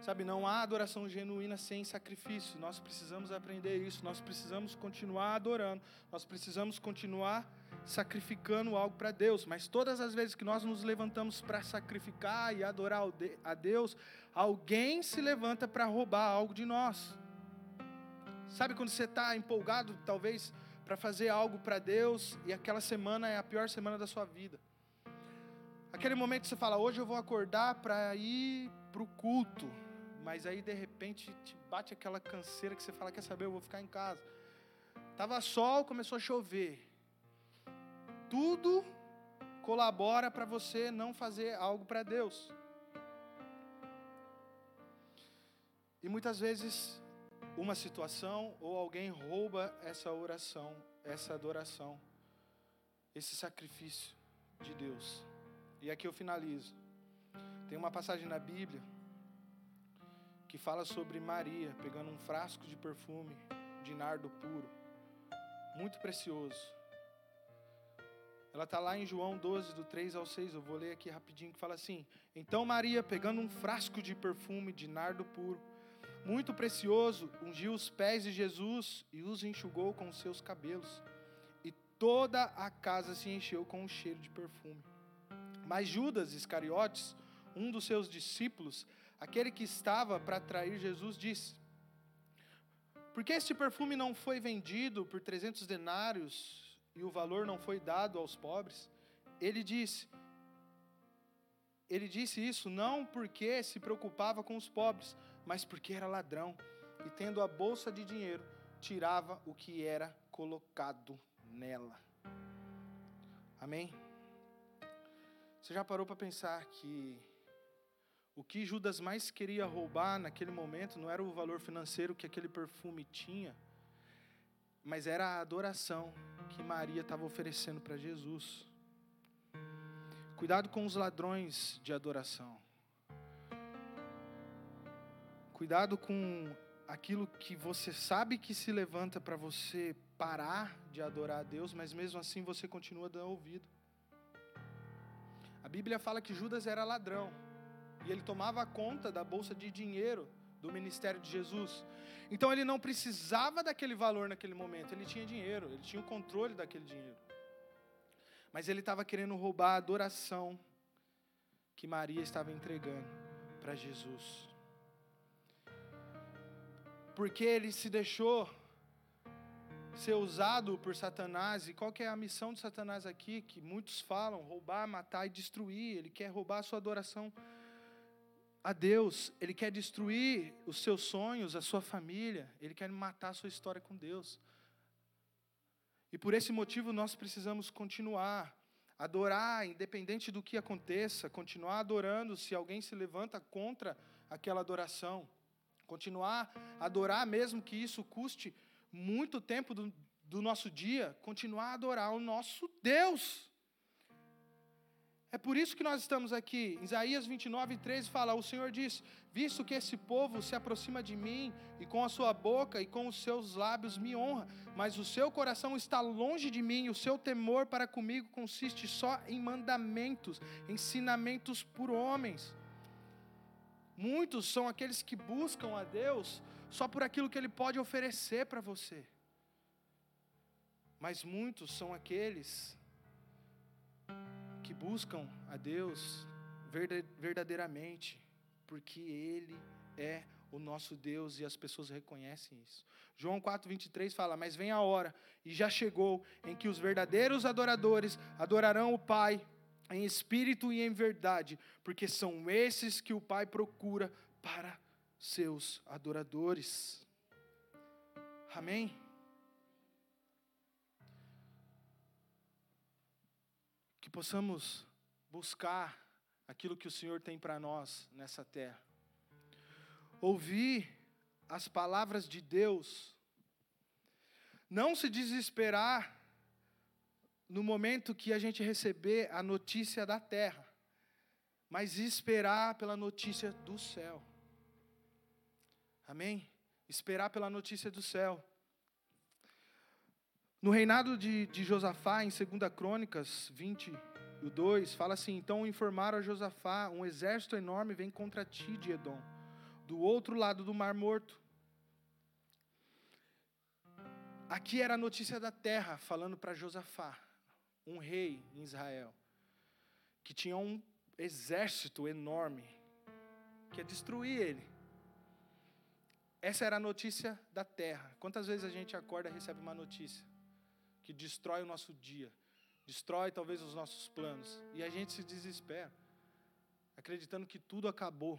Sabe, 0.00 0.24
não 0.24 0.46
há 0.46 0.62
adoração 0.62 1.08
genuína 1.08 1.56
sem 1.56 1.82
sacrifício. 1.82 2.58
Nós 2.60 2.78
precisamos 2.78 3.32
aprender 3.32 3.76
isso. 3.78 4.04
Nós 4.04 4.20
precisamos 4.20 4.74
continuar 4.74 5.34
adorando. 5.34 5.82
Nós 6.10 6.24
precisamos 6.24 6.78
continuar 6.78 7.44
sacrificando 7.84 8.76
algo 8.76 8.96
para 8.96 9.10
Deus. 9.10 9.44
Mas 9.44 9.66
todas 9.66 10.00
as 10.00 10.14
vezes 10.14 10.34
que 10.34 10.44
nós 10.44 10.62
nos 10.62 10.84
levantamos 10.84 11.40
para 11.40 11.62
sacrificar 11.62 12.56
e 12.56 12.62
adorar 12.62 13.02
a 13.42 13.54
Deus, 13.54 13.96
alguém 14.32 15.02
se 15.02 15.20
levanta 15.20 15.66
para 15.66 15.84
roubar 15.84 16.28
algo 16.28 16.54
de 16.54 16.64
nós. 16.64 17.14
Sabe 18.48 18.74
quando 18.74 18.88
você 18.88 19.04
está 19.04 19.36
empolgado, 19.36 19.98
talvez, 20.06 20.54
para 20.84 20.96
fazer 20.96 21.28
algo 21.28 21.58
para 21.58 21.78
Deus 21.78 22.38
e 22.46 22.52
aquela 22.52 22.80
semana 22.80 23.28
é 23.28 23.36
a 23.36 23.42
pior 23.42 23.68
semana 23.68 23.98
da 23.98 24.06
sua 24.06 24.24
vida? 24.24 24.58
Aquele 25.92 26.14
momento 26.14 26.42
que 26.42 26.48
você 26.48 26.56
fala, 26.56 26.78
hoje 26.78 27.00
eu 27.00 27.04
vou 27.04 27.16
acordar 27.16 27.74
para 27.76 28.14
ir 28.14 28.70
para 28.92 29.02
o 29.02 29.06
culto 29.06 29.68
mas 30.28 30.44
aí 30.44 30.60
de 30.60 30.74
repente 30.74 31.34
te 31.42 31.56
bate 31.70 31.94
aquela 31.94 32.20
canseira 32.20 32.76
que 32.76 32.82
você 32.82 32.92
fala: 32.92 33.10
quer 33.10 33.22
saber, 33.22 33.46
eu 33.46 33.50
vou 33.50 33.62
ficar 33.62 33.80
em 33.80 33.86
casa. 33.86 34.22
Tava 35.16 35.40
sol, 35.40 35.86
começou 35.86 36.16
a 36.16 36.18
chover. 36.18 36.86
Tudo 38.28 38.84
colabora 39.62 40.30
para 40.30 40.44
você 40.44 40.90
não 40.90 41.14
fazer 41.14 41.54
algo 41.54 41.86
para 41.86 42.02
Deus. 42.02 42.52
E 46.02 46.10
muitas 46.10 46.38
vezes 46.38 47.00
uma 47.56 47.74
situação 47.74 48.54
ou 48.60 48.76
alguém 48.76 49.08
rouba 49.08 49.74
essa 49.82 50.12
oração, 50.12 50.76
essa 51.04 51.32
adoração, 51.32 51.98
esse 53.14 53.34
sacrifício 53.34 54.14
de 54.60 54.74
Deus. 54.74 55.24
E 55.80 55.90
aqui 55.90 56.06
eu 56.06 56.12
finalizo. 56.12 56.74
Tem 57.66 57.78
uma 57.78 57.90
passagem 57.90 58.28
na 58.28 58.38
Bíblia 58.38 58.82
que 60.48 60.56
fala 60.56 60.84
sobre 60.84 61.20
Maria 61.20 61.76
pegando 61.82 62.10
um 62.10 62.16
frasco 62.16 62.66
de 62.66 62.74
perfume 62.74 63.36
de 63.84 63.94
nardo 63.94 64.30
puro, 64.30 64.68
muito 65.76 65.98
precioso. 65.98 66.58
Ela 68.52 68.64
está 68.64 68.78
lá 68.80 68.98
em 68.98 69.04
João 69.04 69.36
12, 69.36 69.74
do 69.74 69.84
3 69.84 70.16
ao 70.16 70.24
6, 70.24 70.54
eu 70.54 70.62
vou 70.62 70.78
ler 70.78 70.92
aqui 70.92 71.10
rapidinho, 71.10 71.52
que 71.52 71.58
fala 71.58 71.74
assim: 71.74 72.04
Então 72.34 72.64
Maria, 72.64 73.02
pegando 73.02 73.40
um 73.42 73.48
frasco 73.48 74.00
de 74.00 74.14
perfume 74.14 74.72
de 74.72 74.88
nardo 74.88 75.22
puro, 75.22 75.60
muito 76.24 76.54
precioso, 76.54 77.30
ungiu 77.42 77.74
os 77.74 77.90
pés 77.90 78.24
de 78.24 78.32
Jesus 78.32 79.04
e 79.12 79.22
os 79.22 79.44
enxugou 79.44 79.92
com 79.92 80.08
os 80.08 80.18
seus 80.18 80.40
cabelos. 80.40 81.02
E 81.62 81.70
toda 81.98 82.44
a 82.44 82.70
casa 82.70 83.14
se 83.14 83.28
encheu 83.28 83.64
com 83.66 83.84
o 83.84 83.88
cheiro 83.88 84.18
de 84.18 84.30
perfume. 84.30 84.82
Mas 85.66 85.86
Judas 85.86 86.32
Iscariotes, 86.32 87.14
um 87.54 87.70
dos 87.70 87.84
seus 87.84 88.08
discípulos, 88.08 88.86
Aquele 89.20 89.50
que 89.50 89.64
estava 89.64 90.20
para 90.20 90.40
trair 90.40 90.78
Jesus 90.78 91.16
disse: 91.16 91.56
Por 93.12 93.24
que 93.24 93.32
este 93.32 93.54
perfume 93.54 93.96
não 93.96 94.14
foi 94.14 94.38
vendido 94.38 95.04
por 95.04 95.20
300 95.20 95.66
denários 95.66 96.78
e 96.94 97.02
o 97.02 97.10
valor 97.10 97.44
não 97.44 97.58
foi 97.58 97.80
dado 97.80 98.18
aos 98.18 98.36
pobres? 98.36 98.88
Ele 99.40 99.64
disse: 99.64 100.08
Ele 101.90 102.08
disse 102.08 102.40
isso 102.46 102.70
não 102.70 103.04
porque 103.04 103.62
se 103.62 103.80
preocupava 103.80 104.42
com 104.42 104.56
os 104.56 104.68
pobres, 104.68 105.16
mas 105.44 105.64
porque 105.64 105.92
era 105.94 106.06
ladrão 106.06 106.56
e 107.04 107.10
tendo 107.10 107.40
a 107.40 107.48
bolsa 107.48 107.90
de 107.90 108.04
dinheiro 108.04 108.44
tirava 108.80 109.40
o 109.44 109.54
que 109.54 109.84
era 109.84 110.16
colocado 110.30 111.18
nela. 111.42 112.00
Amém? 113.60 113.92
Você 115.60 115.74
já 115.74 115.84
parou 115.84 116.06
para 116.06 116.16
pensar 116.16 116.64
que 116.66 117.20
o 118.38 118.44
que 118.44 118.64
Judas 118.64 119.00
mais 119.00 119.32
queria 119.32 119.66
roubar 119.66 120.16
naquele 120.16 120.52
momento 120.52 120.96
não 120.96 121.10
era 121.10 121.20
o 121.20 121.32
valor 121.32 121.58
financeiro 121.58 122.14
que 122.14 122.24
aquele 122.24 122.46
perfume 122.46 123.02
tinha, 123.02 123.52
mas 124.84 125.08
era 125.08 125.26
a 125.26 125.40
adoração 125.40 126.14
que 126.50 126.62
Maria 126.62 127.00
estava 127.00 127.24
oferecendo 127.24 127.80
para 127.80 127.96
Jesus. 127.96 128.64
Cuidado 130.36 130.68
com 130.68 130.86
os 130.86 130.94
ladrões 130.94 131.80
de 131.82 131.92
adoração. 131.92 132.56
Cuidado 135.52 135.98
com 135.98 136.48
aquilo 136.86 137.26
que 137.26 137.56
você 137.56 137.92
sabe 137.92 138.38
que 138.38 138.54
se 138.54 138.70
levanta 138.70 139.20
para 139.20 139.34
você 139.34 139.96
parar 140.16 140.78
de 140.92 141.02
adorar 141.02 141.40
a 141.40 141.42
Deus, 141.42 141.74
mas 141.74 141.92
mesmo 141.92 142.20
assim 142.20 142.44
você 142.44 142.68
continua 142.68 143.08
dando 143.08 143.30
ouvido. 143.30 143.66
A 145.64 145.68
Bíblia 145.68 145.98
fala 145.98 146.20
que 146.20 146.32
Judas 146.32 146.68
era 146.68 146.84
ladrão 146.84 147.47
e 148.08 148.12
ele 148.12 148.22
tomava 148.22 148.64
conta 148.64 149.12
da 149.12 149.22
bolsa 149.22 149.54
de 149.54 149.70
dinheiro 149.70 150.26
do 150.62 150.72
ministério 150.72 151.20
de 151.20 151.30
Jesus. 151.30 151.84
Então 152.30 152.50
ele 152.52 152.64
não 152.64 152.80
precisava 152.80 153.62
daquele 153.62 153.94
valor 153.94 154.28
naquele 154.28 154.54
momento, 154.54 154.92
ele 154.92 155.04
tinha 155.04 155.26
dinheiro, 155.26 155.66
ele 155.66 155.78
tinha 155.78 156.00
o 156.00 156.04
controle 156.04 156.54
daquele 156.54 156.84
dinheiro. 156.84 157.16
Mas 158.50 158.68
ele 158.68 158.80
estava 158.80 159.04
querendo 159.04 159.36
roubar 159.36 159.74
a 159.74 159.76
adoração 159.76 160.58
que 161.76 161.86
Maria 161.86 162.22
estava 162.22 162.50
entregando 162.50 163.06
para 163.60 163.74
Jesus. 163.74 164.48
Porque 167.14 167.44
ele 167.44 167.70
se 167.72 167.90
deixou 167.90 168.48
ser 169.94 170.14
usado 170.14 170.78
por 170.78 170.94
Satanás. 170.96 171.68
E 171.68 171.74
qual 171.74 171.92
que 171.92 172.02
é 172.02 172.08
a 172.08 172.16
missão 172.16 172.54
de 172.54 172.60
Satanás 172.60 173.04
aqui? 173.04 173.42
Que 173.42 173.60
muitos 173.60 174.00
falam: 174.00 174.40
roubar, 174.42 174.86
matar 174.86 175.26
e 175.26 175.28
destruir. 175.28 175.98
Ele 175.98 176.10
quer 176.10 176.28
roubar 176.28 176.60
a 176.60 176.62
sua 176.62 176.78
adoração 176.78 177.32
a 178.68 178.72
Deus, 178.74 179.32
Ele 179.40 179.54
quer 179.54 179.70
destruir 179.70 180.52
os 180.66 180.82
seus 180.82 181.04
sonhos, 181.04 181.56
a 181.56 181.62
sua 181.62 181.80
família, 181.80 182.54
Ele 182.60 182.74
quer 182.74 182.90
matar 182.90 183.30
a 183.30 183.32
sua 183.32 183.48
história 183.48 183.80
com 183.80 183.96
Deus. 183.96 184.38
E 186.12 186.18
por 186.18 186.34
esse 186.34 186.52
motivo 186.52 186.92
nós 186.92 187.14
precisamos 187.14 187.70
continuar, 187.70 188.54
adorar, 188.98 189.66
independente 189.66 190.30
do 190.30 190.42
que 190.42 190.58
aconteça, 190.58 191.30
continuar 191.30 191.78
adorando 191.78 192.36
se 192.36 192.54
alguém 192.54 192.82
se 192.82 192.94
levanta 192.94 193.40
contra 193.40 193.96
aquela 194.28 194.60
adoração, 194.60 195.26
continuar 195.86 196.52
adorar, 196.78 197.26
mesmo 197.26 197.62
que 197.62 197.74
isso 197.74 198.04
custe 198.04 198.54
muito 198.92 199.40
tempo 199.40 199.74
do, 199.74 199.90
do 200.24 200.42
nosso 200.42 200.70
dia, 200.70 201.16
continuar 201.22 201.72
adorar 201.72 202.12
o 202.12 202.20
nosso 202.20 202.70
Deus. 202.82 203.47
É 205.30 205.36
por 205.36 205.58
isso 205.58 205.76
que 205.76 205.84
nós 205.84 206.00
estamos 206.00 206.32
aqui. 206.32 206.78
Isaías 206.80 207.26
29, 207.26 207.76
13 207.76 208.08
fala: 208.08 208.34
O 208.34 208.42
Senhor 208.42 208.70
diz: 208.70 209.02
Visto 209.30 209.64
que 209.64 209.74
esse 209.74 209.96
povo 209.96 210.40
se 210.40 210.54
aproxima 210.56 211.02
de 211.02 211.14
mim, 211.14 211.52
e 211.78 211.84
com 211.84 212.02
a 212.02 212.08
sua 212.08 212.32
boca 212.32 212.80
e 212.80 212.86
com 212.86 213.06
os 213.06 213.22
seus 213.22 213.54
lábios 213.54 213.98
me 213.98 214.16
honra, 214.16 214.48
mas 214.74 214.98
o 214.98 215.04
seu 215.04 215.30
coração 215.30 215.76
está 215.76 216.00
longe 216.00 216.50
de 216.50 216.62
mim, 216.62 216.84
e 216.84 216.90
o 216.90 216.94
seu 216.94 217.18
temor 217.18 217.66
para 217.66 217.86
comigo 217.86 218.28
consiste 218.30 218.88
só 218.88 219.20
em 219.28 219.38
mandamentos, 219.38 220.40
ensinamentos 220.66 221.62
por 221.62 221.90
homens. 221.90 222.54
Muitos 223.96 224.46
são 224.46 224.66
aqueles 224.66 225.02
que 225.02 225.16
buscam 225.16 225.76
a 225.76 225.84
Deus 225.84 226.40
só 226.70 226.88
por 226.88 227.02
aquilo 227.02 227.28
que 227.28 227.36
Ele 227.36 227.48
pode 227.48 227.78
oferecer 227.78 228.46
para 228.46 228.62
você. 228.62 229.04
Mas 230.98 231.22
muitos 231.22 231.70
são 231.70 231.92
aqueles 231.92 232.78
que 234.68 234.74
buscam 234.74 235.26
a 235.48 235.56
Deus 235.56 236.26
verdadeiramente, 237.18 238.22
porque 238.66 239.00
Ele 239.00 239.58
é 239.96 240.24
o 240.52 240.58
nosso 240.58 240.94
Deus 240.94 241.38
e 241.38 241.44
as 241.46 241.56
pessoas 241.56 241.88
reconhecem 241.88 242.60
isso. 242.66 242.84
João 243.16 243.40
4,23 243.40 244.12
fala: 244.12 244.36
Mas 244.36 244.54
vem 244.54 244.70
a 244.70 244.78
hora, 244.82 245.14
e 245.42 245.54
já 245.54 245.70
chegou, 245.70 246.22
em 246.44 246.54
que 246.54 246.68
os 246.68 246.78
verdadeiros 246.78 247.46
adoradores 247.46 248.18
adorarão 248.38 248.92
o 248.92 248.98
Pai 248.98 249.40
em 249.90 250.04
espírito 250.04 250.70
e 250.70 250.82
em 250.82 250.92
verdade, 250.92 251.58
porque 251.82 252.06
são 252.06 252.50
esses 252.50 253.00
que 253.00 253.14
o 253.14 253.22
Pai 253.22 253.46
procura 253.46 254.12
para 254.42 254.78
seus 255.18 255.80
adoradores. 255.86 257.02
Amém? 258.54 258.94
Que 264.08 264.12
possamos 264.12 264.86
buscar 265.30 266.02
aquilo 266.46 266.74
que 266.74 266.88
o 266.88 266.90
Senhor 266.90 267.20
tem 267.20 267.38
para 267.38 267.60
nós 267.60 268.08
nessa 268.12 268.42
terra. 268.42 268.80
Ouvir 270.18 270.98
as 271.46 271.68
palavras 271.68 272.26
de 272.26 272.40
Deus. 272.40 273.14
Não 274.70 274.96
se 274.96 275.10
desesperar 275.10 276.18
no 277.50 277.62
momento 277.62 278.14
que 278.14 278.32
a 278.32 278.38
gente 278.38 278.62
receber 278.62 279.30
a 279.30 279.42
notícia 279.42 280.06
da 280.06 280.18
terra, 280.18 280.66
mas 281.68 281.98
esperar 281.98 282.76
pela 282.76 282.96
notícia 282.96 283.52
do 283.52 283.78
céu. 283.78 284.22
Amém? 286.06 286.50
Esperar 286.88 287.28
pela 287.28 287.50
notícia 287.50 287.90
do 287.90 288.00
céu. 288.00 288.42
No 290.60 290.72
reinado 290.72 291.16
de, 291.16 291.46
de 291.46 291.62
Josafá, 291.62 292.24
em 292.24 292.30
2 292.30 292.72
Crônicas 292.74 293.48
20, 293.54 293.96
o 294.42 294.50
2, 294.50 294.92
fala 294.94 295.14
assim: 295.14 295.36
Então 295.36 295.64
informaram 295.64 296.18
a 296.18 296.22
Josafá: 296.22 296.88
um 296.88 297.06
exército 297.06 297.54
enorme 297.54 297.94
vem 297.94 298.10
contra 298.10 298.44
ti 298.44 298.76
de 298.76 298.90
Edom, 298.90 299.20
do 299.86 299.98
outro 299.98 300.34
lado 300.34 300.64
do 300.64 300.74
Mar 300.74 300.94
Morto. 300.94 301.38
Aqui 304.48 304.82
era 304.82 304.94
a 304.94 304.98
notícia 304.98 305.38
da 305.38 305.52
terra, 305.52 305.96
falando 305.98 306.36
para 306.36 306.54
Josafá, 306.54 307.16
um 307.86 307.98
rei 307.98 308.44
em 308.54 308.62
Israel, 308.62 309.14
que 310.24 310.34
tinha 310.34 310.56
um 310.56 310.82
exército 311.16 312.08
enorme, 312.08 312.64
que 313.70 313.78
ia 313.78 313.84
destruir 313.84 314.40
ele. 314.40 314.66
Essa 316.40 316.64
era 316.64 316.76
a 316.76 316.80
notícia 316.80 317.38
da 317.52 317.64
terra. 317.64 318.16
Quantas 318.18 318.46
vezes 318.46 318.64
a 318.64 318.70
gente 318.70 318.96
acorda 318.96 319.28
e 319.28 319.32
recebe 319.32 319.60
uma 319.60 319.74
notícia? 319.74 320.24
Que 321.08 321.12
destrói 321.14 321.62
o 321.62 321.64
nosso 321.64 321.94
dia, 321.94 322.30
destrói 322.86 323.32
talvez 323.32 323.62
os 323.62 323.74
nossos 323.74 324.10
planos, 324.10 324.60
e 324.74 324.82
a 324.82 324.90
gente 324.90 325.10
se 325.10 325.24
desespera, 325.24 325.90
acreditando 326.98 327.46
que 327.46 327.58
tudo 327.58 327.88
acabou. 327.88 328.38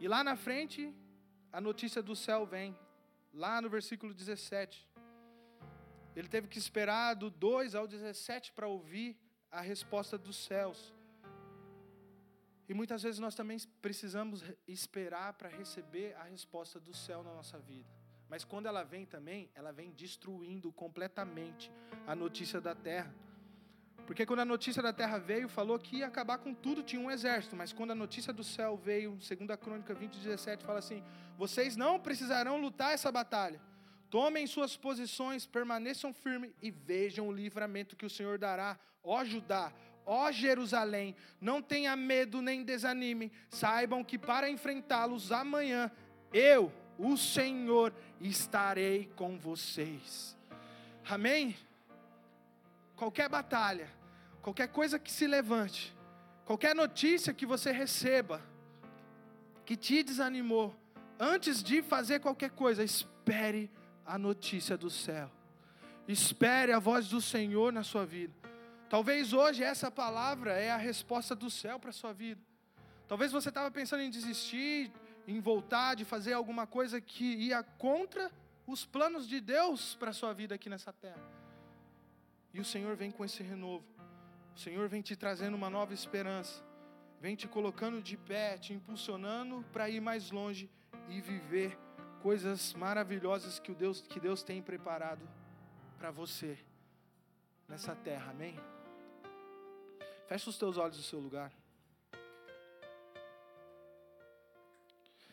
E 0.00 0.08
lá 0.08 0.24
na 0.24 0.34
frente, 0.34 0.92
a 1.52 1.60
notícia 1.60 2.02
do 2.02 2.16
céu 2.16 2.44
vem, 2.44 2.76
lá 3.32 3.62
no 3.62 3.70
versículo 3.70 4.12
17. 4.12 4.88
Ele 6.16 6.26
teve 6.26 6.48
que 6.48 6.58
esperar 6.58 7.14
do 7.14 7.30
2 7.30 7.76
ao 7.76 7.86
17 7.86 8.50
para 8.50 8.66
ouvir 8.66 9.16
a 9.48 9.60
resposta 9.60 10.18
dos 10.18 10.36
céus. 10.38 10.92
E 12.68 12.74
muitas 12.74 13.04
vezes 13.04 13.20
nós 13.20 13.36
também 13.36 13.58
precisamos 13.80 14.42
esperar 14.66 15.34
para 15.34 15.48
receber 15.48 16.16
a 16.16 16.24
resposta 16.24 16.80
do 16.80 16.92
céu 16.92 17.22
na 17.22 17.32
nossa 17.32 17.60
vida. 17.60 17.99
Mas 18.30 18.44
quando 18.44 18.66
ela 18.66 18.84
vem 18.84 19.04
também, 19.04 19.50
ela 19.56 19.72
vem 19.72 19.90
destruindo 19.90 20.70
completamente 20.70 21.70
a 22.06 22.14
notícia 22.14 22.60
da 22.60 22.76
terra. 22.76 23.12
Porque 24.06 24.24
quando 24.24 24.40
a 24.40 24.44
notícia 24.44 24.82
da 24.82 24.92
terra 24.92 25.18
veio, 25.18 25.48
falou 25.48 25.78
que 25.78 25.96
ia 25.96 26.06
acabar 26.06 26.38
com 26.38 26.54
tudo, 26.54 26.82
tinha 26.82 27.02
um 27.02 27.10
exército. 27.10 27.56
Mas 27.56 27.72
quando 27.72 27.90
a 27.90 27.94
notícia 27.94 28.32
do 28.32 28.44
céu 28.44 28.76
veio, 28.76 29.20
segundo 29.20 29.50
a 29.50 29.56
crônica 29.56 29.92
20, 29.92 30.16
17, 30.16 30.64
fala 30.64 30.78
assim: 30.78 31.02
vocês 31.36 31.76
não 31.76 31.98
precisarão 31.98 32.60
lutar 32.60 32.94
essa 32.94 33.10
batalha. 33.10 33.60
Tomem 34.08 34.46
suas 34.46 34.76
posições, 34.76 35.46
permaneçam 35.46 36.12
firmes 36.12 36.52
e 36.62 36.70
vejam 36.70 37.28
o 37.28 37.32
livramento 37.32 37.96
que 37.96 38.06
o 38.06 38.10
Senhor 38.10 38.38
dará. 38.38 38.78
Ó 39.02 39.24
Judá, 39.24 39.72
ó 40.06 40.30
Jerusalém, 40.30 41.16
não 41.40 41.60
tenha 41.62 41.96
medo 41.96 42.42
nem 42.42 42.64
desanime. 42.64 43.32
Saibam 43.48 44.04
que 44.04 44.18
para 44.18 44.50
enfrentá-los 44.50 45.30
amanhã, 45.30 45.90
eu, 46.32 46.72
o 46.98 47.16
Senhor, 47.16 47.94
estarei 48.20 49.10
com 49.16 49.38
vocês. 49.38 50.36
Amém? 51.08 51.56
Qualquer 52.96 53.28
batalha, 53.28 53.88
qualquer 54.42 54.68
coisa 54.68 54.98
que 54.98 55.10
se 55.10 55.26
levante, 55.26 55.96
qualquer 56.44 56.74
notícia 56.74 57.32
que 57.32 57.46
você 57.46 57.72
receba, 57.72 58.42
que 59.64 59.76
te 59.76 60.02
desanimou, 60.02 60.76
antes 61.18 61.62
de 61.62 61.80
fazer 61.82 62.20
qualquer 62.20 62.50
coisa, 62.50 62.84
espere 62.84 63.70
a 64.04 64.18
notícia 64.18 64.76
do 64.76 64.90
céu. 64.90 65.30
Espere 66.06 66.72
a 66.72 66.78
voz 66.78 67.08
do 67.08 67.20
Senhor 67.20 67.72
na 67.72 67.84
sua 67.84 68.04
vida. 68.04 68.34
Talvez 68.88 69.32
hoje 69.32 69.62
essa 69.62 69.88
palavra 69.90 70.52
é 70.52 70.70
a 70.70 70.76
resposta 70.76 71.34
do 71.36 71.48
céu 71.48 71.78
para 71.78 71.90
a 71.90 71.92
sua 71.92 72.12
vida. 72.12 72.40
Talvez 73.06 73.30
você 73.30 73.48
estava 73.48 73.70
pensando 73.70 74.02
em 74.02 74.10
desistir, 74.10 74.92
em 75.30 75.40
voltar 75.40 75.94
de 75.94 76.04
fazer 76.04 76.32
alguma 76.32 76.66
coisa 76.66 77.00
que 77.00 77.24
ia 77.24 77.62
contra 77.62 78.30
os 78.66 78.84
planos 78.84 79.28
de 79.28 79.40
Deus 79.40 79.94
para 79.94 80.10
a 80.10 80.12
sua 80.12 80.32
vida 80.32 80.54
aqui 80.54 80.68
nessa 80.68 80.92
terra. 80.92 81.22
E 82.52 82.60
o 82.60 82.64
Senhor 82.64 82.96
vem 82.96 83.10
com 83.10 83.24
esse 83.24 83.42
renovo. 83.42 83.84
O 84.54 84.58
Senhor 84.58 84.88
vem 84.88 85.00
te 85.00 85.14
trazendo 85.14 85.54
uma 85.56 85.70
nova 85.70 85.94
esperança. 85.94 86.64
Vem 87.20 87.36
te 87.36 87.46
colocando 87.46 88.02
de 88.02 88.16
pé, 88.16 88.58
te 88.58 88.72
impulsionando 88.72 89.64
para 89.72 89.88
ir 89.88 90.00
mais 90.00 90.30
longe 90.30 90.68
e 91.08 91.20
viver 91.20 91.78
coisas 92.22 92.74
maravilhosas 92.74 93.58
que, 93.58 93.70
o 93.70 93.74
Deus, 93.74 94.00
que 94.00 94.18
Deus 94.18 94.42
tem 94.42 94.60
preparado 94.60 95.28
para 95.96 96.10
você 96.10 96.58
nessa 97.68 97.94
terra. 97.94 98.30
Amém? 98.30 98.58
Fecha 100.26 100.50
os 100.50 100.58
teus 100.58 100.76
olhos 100.76 100.96
no 100.96 101.02
seu 101.02 101.20
lugar. 101.20 101.52